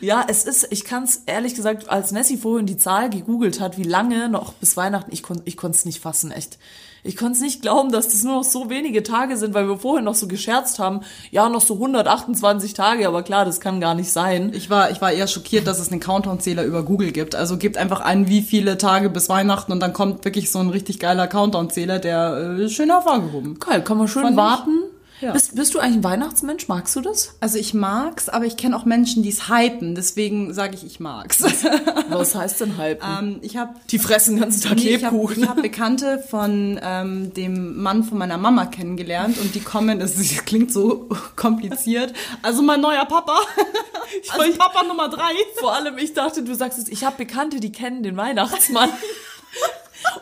Ja, 0.00 0.24
es 0.28 0.44
ist, 0.44 0.68
ich 0.70 0.84
kann 0.84 1.04
es 1.04 1.22
ehrlich 1.26 1.54
gesagt, 1.54 1.90
als 1.90 2.10
Nessie 2.10 2.38
vorhin 2.38 2.66
die 2.66 2.78
Zahl 2.78 3.10
gegoogelt 3.10 3.60
hat, 3.60 3.76
wie 3.76 3.82
lange 3.82 4.28
noch 4.28 4.54
bis 4.54 4.76
Weihnachten, 4.76 5.12
ich 5.12 5.22
konnte 5.22 5.42
ich 5.44 5.56
konnte 5.56 5.76
es 5.76 5.84
nicht 5.84 6.00
fassen, 6.00 6.30
echt. 6.30 6.58
Ich 7.02 7.16
konnte 7.16 7.32
es 7.32 7.40
nicht 7.40 7.62
glauben, 7.62 7.90
dass 7.92 8.08
das 8.08 8.22
nur 8.24 8.36
noch 8.36 8.44
so 8.44 8.68
wenige 8.70 9.02
Tage 9.02 9.36
sind, 9.36 9.54
weil 9.54 9.66
wir 9.68 9.78
vorhin 9.78 10.04
noch 10.04 10.14
so 10.14 10.28
gescherzt 10.28 10.78
haben, 10.78 11.00
ja, 11.30 11.48
noch 11.48 11.60
so 11.62 11.74
128 11.74 12.74
Tage, 12.74 13.06
aber 13.08 13.22
klar, 13.22 13.44
das 13.44 13.60
kann 13.60 13.80
gar 13.80 13.94
nicht 13.94 14.10
sein. 14.12 14.52
Ich 14.54 14.70
war, 14.70 14.90
ich 14.90 15.00
war 15.00 15.12
eher 15.12 15.26
schockiert, 15.26 15.66
dass 15.66 15.78
es 15.78 15.90
einen 15.90 16.00
Countdown-Zähler 16.00 16.64
über 16.64 16.82
Google 16.82 17.12
gibt. 17.12 17.34
Also 17.34 17.56
gebt 17.56 17.76
einfach 17.78 18.00
ein, 18.00 18.28
wie 18.28 18.42
viele 18.42 18.76
Tage 18.78 19.08
bis 19.10 19.28
Weihnachten 19.28 19.72
und 19.72 19.80
dann 19.80 19.92
kommt 19.92 20.24
wirklich 20.24 20.50
so 20.50 20.58
ein 20.58 20.70
richtig 20.70 20.98
geiler 20.98 21.26
Countdown-Zähler, 21.26 21.98
der 21.98 22.56
äh, 22.60 22.68
schön 22.68 22.90
hervorgehoben. 22.90 23.58
Geil, 23.58 23.82
kann 23.82 23.98
man 23.98 24.08
schön 24.08 24.22
Fand 24.22 24.32
ich- 24.34 24.36
warten. 24.38 24.70
Ja. 25.20 25.32
Bist, 25.32 25.54
bist 25.54 25.74
du 25.74 25.78
eigentlich 25.78 25.96
ein 25.98 26.04
Weihnachtsmensch? 26.04 26.66
Magst 26.68 26.96
du 26.96 27.00
das? 27.02 27.34
Also 27.40 27.58
ich 27.58 27.74
mag's, 27.74 28.28
aber 28.28 28.46
ich 28.46 28.56
kenne 28.56 28.74
auch 28.76 28.84
Menschen, 28.86 29.22
die 29.22 29.28
es 29.28 29.48
hypen. 29.48 29.94
Deswegen 29.94 30.54
sage 30.54 30.74
ich, 30.74 30.84
ich 30.84 30.98
mag's. 30.98 31.42
Was 32.08 32.34
heißt 32.34 32.60
denn 32.62 32.76
halb? 32.78 33.02
ähm, 33.04 33.38
ich 33.42 33.56
habe 33.56 33.74
die 33.90 33.98
fressen 33.98 34.36
den 34.36 34.42
ganzen 34.42 34.62
Tag 34.62 34.76
Nee, 34.78 34.94
ich 34.96 35.04
habe 35.04 35.16
Lebkuchen. 35.16 35.48
hab 35.48 35.60
Bekannte 35.60 36.24
von 36.30 36.80
ähm, 36.82 37.34
dem 37.34 37.82
Mann 37.82 38.02
von 38.04 38.18
meiner 38.18 38.38
Mama 38.38 38.66
kennengelernt 38.66 39.38
und 39.38 39.54
die 39.54 39.60
kommen, 39.60 40.00
es 40.00 40.16
es 40.18 40.44
klingt 40.44 40.72
so 40.72 41.08
kompliziert. 41.36 42.14
Also 42.42 42.62
mein 42.62 42.80
neuer 42.80 43.04
Papa, 43.04 43.38
also 44.30 44.52
Papa 44.56 44.84
Nummer 44.84 45.08
drei. 45.08 45.32
Vor 45.58 45.74
allem, 45.74 45.98
ich 45.98 46.14
dachte, 46.14 46.42
du 46.42 46.54
sagst 46.54 46.78
es, 46.78 46.88
ich 46.88 47.04
habe 47.04 47.16
Bekannte, 47.18 47.60
die 47.60 47.72
kennen 47.72 48.02
den 48.02 48.16
Weihnachtsmann. 48.16 48.88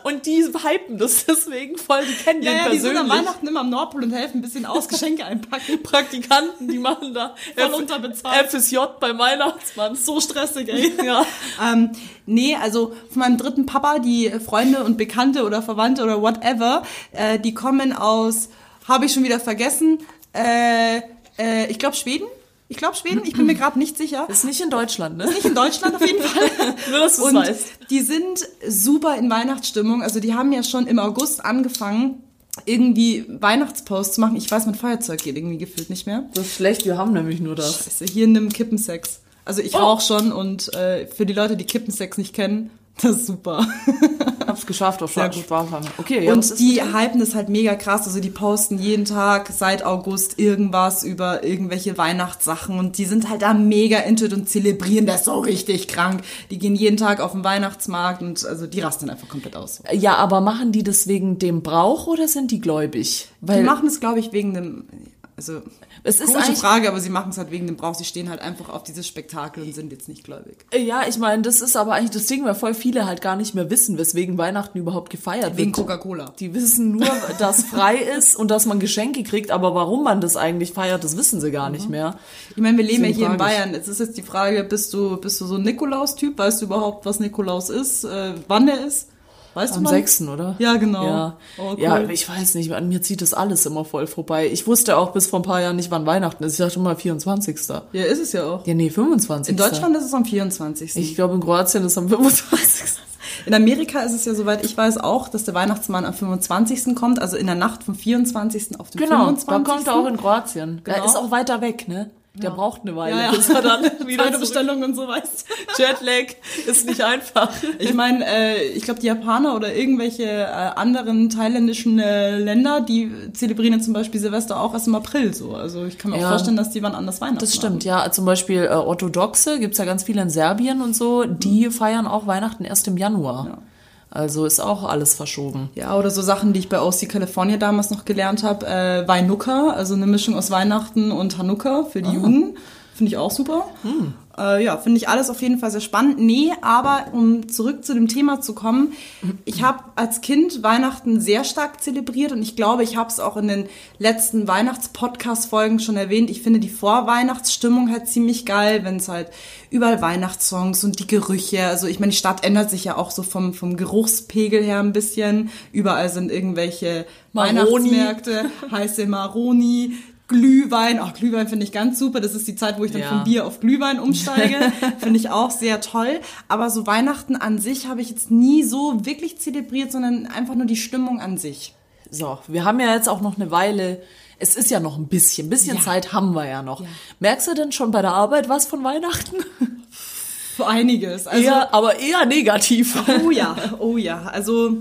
Und 0.03 0.25
die 0.25 0.43
hypen 0.43 0.97
das 0.97 1.25
deswegen 1.25 1.77
voll, 1.77 2.05
die 2.05 2.13
kennen 2.13 2.41
Ja, 2.43 2.51
den 2.51 2.57
ja, 2.57 2.69
die 2.69 2.77
sind 2.79 2.93
persönlich. 2.93 2.99
am 2.99 3.09
Weihnachten 3.25 3.47
immer 3.47 3.59
am 3.61 3.69
Nordpol 3.69 4.03
und 4.03 4.11
helfen 4.11 4.39
ein 4.39 4.41
bisschen 4.41 4.65
aus, 4.65 4.87
Geschenke 4.87 5.25
einpacken. 5.25 5.81
Praktikanten, 5.83 6.67
die 6.67 6.77
machen 6.77 7.13
da 7.13 7.35
Voll 7.55 7.73
unterbezahlt. 7.73 8.49
FSJ 8.51 8.77
beim 8.99 9.17
Weihnachtsmann. 9.19 9.95
So 9.95 10.19
stressig, 10.19 10.69
ey. 10.69 10.93
Ja. 11.05 11.25
Ähm, 11.61 11.91
nee, 12.25 12.55
also 12.55 12.93
von 13.09 13.19
meinem 13.19 13.37
dritten 13.37 13.65
Papa, 13.65 13.99
die 13.99 14.29
Freunde 14.45 14.83
und 14.83 14.97
Bekannte 14.97 15.43
oder 15.43 15.61
Verwandte 15.61 16.03
oder 16.03 16.21
whatever, 16.21 16.83
äh, 17.11 17.39
die 17.39 17.53
kommen 17.53 17.93
aus, 17.93 18.49
habe 18.87 19.05
ich 19.05 19.13
schon 19.13 19.23
wieder 19.23 19.39
vergessen, 19.39 19.99
äh, 20.33 20.97
äh, 21.37 21.67
ich 21.69 21.79
glaube 21.79 21.95
Schweden. 21.95 22.27
Ich 22.71 22.77
glaube 22.77 22.95
Schweden, 22.95 23.21
ich 23.25 23.33
bin 23.33 23.47
mir 23.47 23.55
gerade 23.55 23.77
nicht 23.79 23.97
sicher. 23.97 24.27
Ist 24.29 24.45
nicht 24.45 24.61
in 24.61 24.69
Deutschland, 24.69 25.17
ne? 25.17 25.25
Nicht 25.25 25.43
in 25.43 25.55
Deutschland 25.55 25.95
auf 25.95 26.05
jeden 26.05 26.21
Fall. 26.21 26.75
Nur, 26.91 26.99
dass 26.99 27.15
du's 27.17 27.25
Und 27.25 27.35
weißt. 27.35 27.65
die 27.89 27.99
sind 28.01 28.47
super 28.67 29.17
in 29.17 29.29
Weihnachtsstimmung. 29.29 30.03
Also 30.03 30.19
die 30.19 30.35
haben 30.35 30.51
ja 30.51 30.61
schon 30.63 30.85
im 30.85 30.99
August 30.99 31.43
angefangen, 31.43 32.21
irgendwie 32.65 33.25
Weihnachtsposts 33.27 34.15
zu 34.15 34.21
machen. 34.21 34.35
Ich 34.35 34.49
weiß, 34.51 34.65
mein 34.67 34.75
Feuerzeug 34.75 35.21
geht 35.23 35.35
irgendwie 35.35 35.57
gefühlt 35.57 35.89
nicht 35.89 36.05
mehr. 36.05 36.29
Das 36.35 36.45
ist 36.45 36.55
schlecht, 36.55 36.85
wir 36.85 36.97
haben 36.97 37.11
nämlich 37.13 37.39
nur 37.39 37.55
das. 37.55 37.83
Scheiße, 37.85 38.05
hier 38.05 38.27
nimm 38.27 38.49
Kippensex. 38.49 39.21
Also 39.45 39.61
ich 39.61 39.73
Oh. 39.75 39.79
rauch 39.79 40.01
schon 40.01 40.31
und 40.31 40.71
äh, 40.75 41.07
für 41.07 41.25
die 41.25 41.33
Leute, 41.33 41.57
die 41.57 41.65
Kippensex 41.65 42.19
nicht 42.19 42.35
kennen, 42.35 42.69
das 43.01 43.17
ist 43.17 43.27
super. 43.27 43.65
geschafft 44.69 45.01
auf 45.01 45.11
Sehr. 45.11 45.33
Sparflamme. 45.33 45.87
Okay, 45.97 46.23
ja, 46.23 46.35
das 46.35 46.51
und 46.51 46.53
ist 46.53 46.59
die 46.59 46.81
hypen 46.81 47.19
das 47.19 47.35
halt 47.35 47.49
mega 47.49 47.75
krass. 47.75 48.05
Also 48.05 48.19
die 48.19 48.29
posten 48.29 48.77
jeden 48.77 49.05
Tag 49.05 49.49
seit 49.51 49.83
August 49.83 50.37
irgendwas 50.37 51.03
über 51.03 51.43
irgendwelche 51.43 51.97
Weihnachtssachen 51.97 52.77
und 52.77 52.97
die 52.97 53.05
sind 53.05 53.29
halt 53.29 53.41
da 53.41 53.53
mega 53.53 53.97
into 53.99 54.25
it 54.25 54.33
und 54.33 54.47
zelebrieren 54.47 55.07
das 55.07 55.25
so 55.25 55.39
richtig 55.39 55.87
krank. 55.87 56.21
Die 56.51 56.59
gehen 56.59 56.75
jeden 56.75 56.97
Tag 56.97 57.19
auf 57.19 57.31
den 57.31 57.43
Weihnachtsmarkt 57.43 58.21
und 58.21 58.45
also 58.45 58.67
die 58.67 58.79
rasten 58.79 59.09
einfach 59.09 59.27
komplett 59.27 59.55
aus. 59.55 59.81
ja, 59.91 60.15
aber 60.15 60.39
machen 60.39 60.71
die 60.71 60.83
das 60.83 61.07
wegen 61.07 61.39
dem 61.39 61.63
Brauch 61.63 62.07
oder 62.07 62.27
sind 62.27 62.51
die 62.51 62.61
gläubig? 62.61 63.27
Die 63.41 63.61
machen 63.61 63.87
es, 63.87 63.99
glaube 63.99 64.19
ich, 64.19 64.31
wegen 64.31 64.53
dem, 64.53 64.83
also 65.47 65.61
Es 66.03 66.19
ist 66.19 66.35
eigentlich- 66.35 66.57
Frage, 66.59 66.89
aber 66.89 66.99
sie 66.99 67.09
machen 67.09 67.29
es 67.31 67.37
halt 67.37 67.49
wegen 67.51 67.65
dem 67.67 67.77
Brauch. 67.77 67.95
Sie 67.95 68.03
stehen 68.05 68.29
halt 68.29 68.41
einfach 68.41 68.69
auf 68.69 68.83
dieses 68.83 69.07
Spektakel 69.07 69.63
und 69.63 69.73
sind 69.73 69.91
jetzt 69.91 70.07
nicht 70.09 70.23
gläubig. 70.23 70.65
Ja, 70.77 71.03
ich 71.07 71.17
meine, 71.17 71.41
das 71.41 71.61
ist 71.61 71.75
aber 71.77 71.93
eigentlich 71.93 72.11
das 72.11 72.25
Ding, 72.25 72.43
weil 72.45 72.55
voll 72.55 72.73
viele 72.73 73.05
halt 73.05 73.21
gar 73.21 73.35
nicht 73.35 73.55
mehr 73.55 73.69
wissen, 73.69 73.97
weswegen 73.97 74.37
Weihnachten 74.37 74.77
überhaupt 74.77 75.09
gefeiert 75.09 75.55
Wegen 75.57 75.67
wird. 75.75 75.75
Coca-Cola. 75.87 76.33
Die 76.39 76.53
wissen 76.53 76.91
nur, 76.91 77.07
dass 77.39 77.63
frei 77.63 77.95
ist 77.97 78.35
und 78.35 78.49
dass 78.51 78.65
man 78.65 78.79
Geschenke 78.79 79.23
kriegt, 79.23 79.51
aber 79.51 79.73
warum 79.75 80.03
man 80.03 80.21
das 80.21 80.35
eigentlich 80.37 80.73
feiert, 80.73 81.03
das 81.03 81.15
wissen 81.17 81.39
sie 81.41 81.51
gar 81.51 81.69
nicht 81.69 81.89
mehr. 81.89 82.17
Ich 82.51 82.57
meine, 82.61 82.77
wir 82.77 82.83
leben 82.85 83.05
ja 83.05 83.09
hier 83.11 83.27
in. 83.31 83.37
Bayern. 83.37 83.73
Jetzt 83.73 83.87
ist 83.87 83.99
jetzt 83.99 84.17
die 84.17 84.21
Frage, 84.23 84.63
bist 84.63 84.93
du, 84.93 85.17
bist 85.17 85.39
du 85.39 85.45
so 85.45 85.55
ein 85.55 85.63
Nikolaus-Typ? 85.63 86.37
Weißt 86.37 86.61
du 86.61 86.65
überhaupt, 86.65 87.05
was 87.05 87.19
Nikolaus 87.19 87.69
ist? 87.69 88.03
Äh, 88.03 88.33
wann 88.47 88.65
der 88.65 88.85
ist? 88.85 89.07
Weißt 89.59 89.75
Am 89.75 89.83
du 89.83 89.89
wann? 89.89 89.95
6., 89.97 90.21
oder? 90.21 90.55
Ja, 90.57 90.77
genau. 90.77 91.05
Ja. 91.05 91.37
Oh, 91.57 91.71
cool. 91.73 91.81
ja, 91.81 91.99
ich 92.07 92.29
weiß 92.29 92.55
nicht, 92.55 92.71
an 92.71 92.87
mir 92.87 93.01
zieht 93.01 93.21
das 93.21 93.33
alles 93.33 93.65
immer 93.65 93.83
voll 93.83 94.07
vorbei. 94.07 94.49
Ich 94.49 94.67
wusste 94.67 94.95
auch 94.95 95.11
bis 95.11 95.27
vor 95.27 95.39
ein 95.39 95.43
paar 95.43 95.59
Jahren 95.59 95.75
nicht, 95.75 95.91
wann 95.91 96.05
Weihnachten 96.05 96.45
ist. 96.45 96.53
Ich 96.53 96.59
dachte 96.59 96.79
immer 96.79 96.95
24. 96.95 97.59
Ja, 97.91 98.03
ist 98.05 98.21
es 98.21 98.31
ja 98.31 98.45
auch. 98.45 98.65
Ja, 98.65 98.73
nee, 98.73 98.89
25. 98.89 99.51
In 99.51 99.57
Deutschland 99.57 99.97
ist 99.97 100.05
es 100.05 100.13
am 100.13 100.23
24. 100.23 100.95
Ich 100.95 101.13
glaube, 101.15 101.33
in 101.35 101.41
Kroatien 101.41 101.83
ist 101.83 101.91
es 101.91 101.97
am 101.97 102.07
25. 102.07 103.01
in 103.47 103.53
Amerika 103.53 103.99
ist 103.99 104.13
es 104.13 104.23
ja, 104.23 104.33
soweit 104.33 104.63
ich 104.63 104.77
weiß, 104.77 104.97
auch, 104.97 105.27
dass 105.27 105.43
der 105.43 105.55
Weihnachtsmann 105.55 106.05
am 106.05 106.13
25. 106.13 106.95
kommt, 106.95 107.21
also 107.21 107.35
in 107.35 107.45
der 107.45 107.55
Nacht 107.55 107.83
vom 107.83 107.95
24. 107.95 108.79
auf 108.79 108.91
den 108.91 109.01
Genau, 109.01 109.25
25. 109.25 109.45
da 109.49 109.59
kommt 109.59 109.87
er 109.87 109.95
auch 109.95 110.07
in 110.07 110.15
Kroatien. 110.15 110.81
Genau. 110.85 110.97
Er 110.97 111.03
ist 111.03 111.17
auch 111.17 111.31
weiter 111.31 111.59
weg, 111.59 111.89
ne? 111.89 112.11
Der 112.35 112.51
braucht 112.51 112.81
eine 112.83 112.95
Weile, 112.95 113.15
Ja, 113.17 113.23
ja. 113.25 113.31
bis 113.31 113.49
er 113.49 113.61
dann 113.61 113.83
wieder 114.05 114.23
Zweite 114.23 114.39
Bestellung 114.39 114.83
und 114.83 114.95
so 114.95 115.07
weißt 115.07 115.45
Jetlag 115.77 116.35
ist 116.67 116.85
nicht 116.85 117.01
einfach. 117.03 117.49
Ich 117.79 117.93
meine, 117.93 118.25
äh, 118.25 118.63
ich 118.69 118.83
glaube, 118.83 118.99
die 118.99 119.07
Japaner 119.07 119.55
oder 119.55 119.73
irgendwelche 119.75 120.23
äh, 120.23 120.45
anderen 120.45 121.29
thailändischen 121.29 121.99
äh, 121.99 122.37
Länder, 122.37 122.81
die 122.81 123.11
zelebrieren 123.33 123.73
ja 123.73 123.79
zum 123.83 123.93
Beispiel 123.93 124.21
Silvester 124.21 124.59
auch 124.59 124.73
erst 124.73 124.87
im 124.87 124.95
April 124.95 125.33
so. 125.33 125.53
Also 125.55 125.85
ich 125.85 125.97
kann 125.97 126.11
mir 126.11 126.19
Ja. 126.19 126.27
auch 126.27 126.29
vorstellen, 126.31 126.55
dass 126.57 126.69
die 126.69 126.81
wann 126.83 126.95
anders 126.95 127.19
Weihnachten 127.19 127.39
Das 127.39 127.55
stimmt, 127.55 127.83
ja. 127.83 128.09
Zum 128.11 128.25
Beispiel 128.25 128.63
äh, 128.63 128.69
Orthodoxe 128.69 129.59
gibt's 129.59 129.77
ja 129.79 129.85
ganz 129.85 130.03
viele 130.03 130.21
in 130.21 130.29
Serbien 130.29 130.81
und 130.81 130.95
so. 130.95 131.23
Die 131.25 131.69
feiern 131.71 132.07
auch 132.07 132.25
Weihnachten 132.27 132.63
erst 132.63 132.87
im 132.87 132.97
Januar. 132.97 133.59
Also 134.11 134.45
ist 134.45 134.59
auch 134.59 134.83
alles 134.83 135.13
verschoben. 135.13 135.69
Ja, 135.75 135.95
oder 135.95 136.09
so 136.09 136.21
Sachen, 136.21 136.51
die 136.53 136.59
ich 136.59 136.69
bei 136.69 136.81
OC 136.81 137.07
California 137.07 137.57
damals 137.57 137.91
noch 137.91 138.05
gelernt 138.05 138.43
habe. 138.43 138.65
Äh, 138.65 139.07
Weinukka, 139.07 139.69
also 139.69 139.93
eine 139.93 140.07
Mischung 140.07 140.35
aus 140.35 140.49
Weihnachten 140.49 141.11
und 141.11 141.37
Hanukkah 141.37 141.83
für 141.83 142.01
die 142.01 142.11
Juden. 142.11 142.57
Finde 142.99 143.11
ich 143.11 143.17
auch 143.17 143.31
super. 143.31 143.63
Äh, 144.37 144.61
ja, 144.65 144.75
finde 144.75 144.97
ich 144.97 145.07
alles 145.07 145.29
auf 145.29 145.41
jeden 145.41 145.57
Fall 145.57 145.71
sehr 145.71 145.79
spannend. 145.79 146.19
Nee, 146.19 146.51
aber 146.61 147.05
um 147.13 147.47
zurück 147.47 147.85
zu 147.85 147.93
dem 147.93 148.09
Thema 148.09 148.41
zu 148.41 148.53
kommen, 148.53 148.91
ich 149.45 149.63
habe 149.63 149.85
als 149.95 150.19
Kind 150.19 150.63
Weihnachten 150.63 151.21
sehr 151.21 151.45
stark 151.45 151.81
zelebriert 151.81 152.33
und 152.33 152.41
ich 152.41 152.57
glaube, 152.57 152.83
ich 152.83 152.97
habe 152.97 153.09
es 153.09 153.21
auch 153.21 153.37
in 153.37 153.47
den 153.47 153.69
letzten 153.99 154.49
Weihnachts-Podcast-Folgen 154.49 155.79
schon 155.79 155.95
erwähnt. 155.95 156.29
Ich 156.29 156.41
finde 156.41 156.59
die 156.59 156.67
Vorweihnachtsstimmung 156.67 157.89
halt 157.89 158.09
ziemlich 158.09 158.45
geil, 158.45 158.81
wenn 158.83 158.97
es 158.97 159.07
halt 159.07 159.29
überall 159.69 160.01
Weihnachtssongs 160.01 160.83
und 160.83 160.99
die 160.99 161.07
Gerüche, 161.07 161.67
also 161.67 161.87
ich 161.87 162.01
meine, 162.01 162.11
die 162.11 162.17
Stadt 162.17 162.43
ändert 162.43 162.69
sich 162.69 162.83
ja 162.83 162.97
auch 162.97 163.11
so 163.11 163.23
vom, 163.23 163.53
vom 163.53 163.77
Geruchspegel 163.77 164.61
her 164.61 164.79
ein 164.79 164.91
bisschen. 164.91 165.51
Überall 165.71 166.09
sind 166.09 166.33
irgendwelche 166.33 167.05
Maroni. 167.31 167.91
Weihnachtsmärkte, 167.91 168.51
heiße 168.71 169.05
Maroni, 169.05 169.93
Glühwein. 170.29 170.99
Ach, 171.01 171.13
Glühwein 171.13 171.49
finde 171.49 171.65
ich 171.65 171.73
ganz 171.73 171.99
super. 171.99 172.21
Das 172.21 172.33
ist 172.33 172.47
die 172.47 172.55
Zeit, 172.55 172.79
wo 172.79 172.85
ich 172.85 172.91
dann 172.93 173.01
Ja. 173.01 173.09
von 173.09 173.23
Bier 173.25 173.45
auf 173.45 173.59
Glühwein 173.59 173.99
umsteige. 174.05 174.71
finde 174.99 175.19
ich 175.19 175.29
auch 175.29 175.51
sehr 175.51 175.81
toll. 175.81 176.21
Aber 176.47 176.69
so 176.69 176.87
Weihnachten 176.87 177.35
an 177.35 177.59
sich 177.59 177.87
habe 177.87 178.01
ich 178.01 178.09
jetzt 178.09 178.31
nie 178.31 178.63
so 178.63 179.05
wirklich 179.05 179.39
zelebriert, 179.39 179.91
sondern 179.91 180.27
einfach 180.27 180.55
nur 180.55 180.65
die 180.67 180.77
Stimmung 180.77 181.19
an 181.19 181.37
sich. 181.37 181.73
So, 182.09 182.39
wir 182.47 182.63
haben 182.63 182.79
ja 182.79 182.93
jetzt 182.95 183.09
auch 183.09 183.19
noch 183.21 183.35
eine 183.37 183.51
Weile. 183.51 184.01
Es 184.39 184.55
ist 184.55 184.71
ja 184.71 184.79
noch 184.79 184.97
ein 184.97 185.07
bisschen, 185.07 185.47
ein 185.47 185.49
bisschen 185.49 185.81
Zeit 185.81 186.13
haben 186.13 186.33
wir 186.33 186.45
ja 186.47 186.61
noch. 186.61 186.81
Merkst 187.19 187.47
du 187.49 187.53
denn 187.55 187.71
schon 187.73 187.91
bei 187.91 188.01
der 188.01 188.13
Arbeit 188.13 188.47
was 188.47 188.65
von 188.65 188.83
Weihnachten? 188.85 189.35
Einiges. 190.65 191.25
Also, 191.27 191.43
eher, 191.43 191.73
aber 191.73 191.99
eher 191.99 192.25
negativ. 192.25 192.97
Oh 193.25 193.31
ja, 193.31 193.55
oh 193.79 193.97
ja. 193.97 194.23
Also 194.23 194.77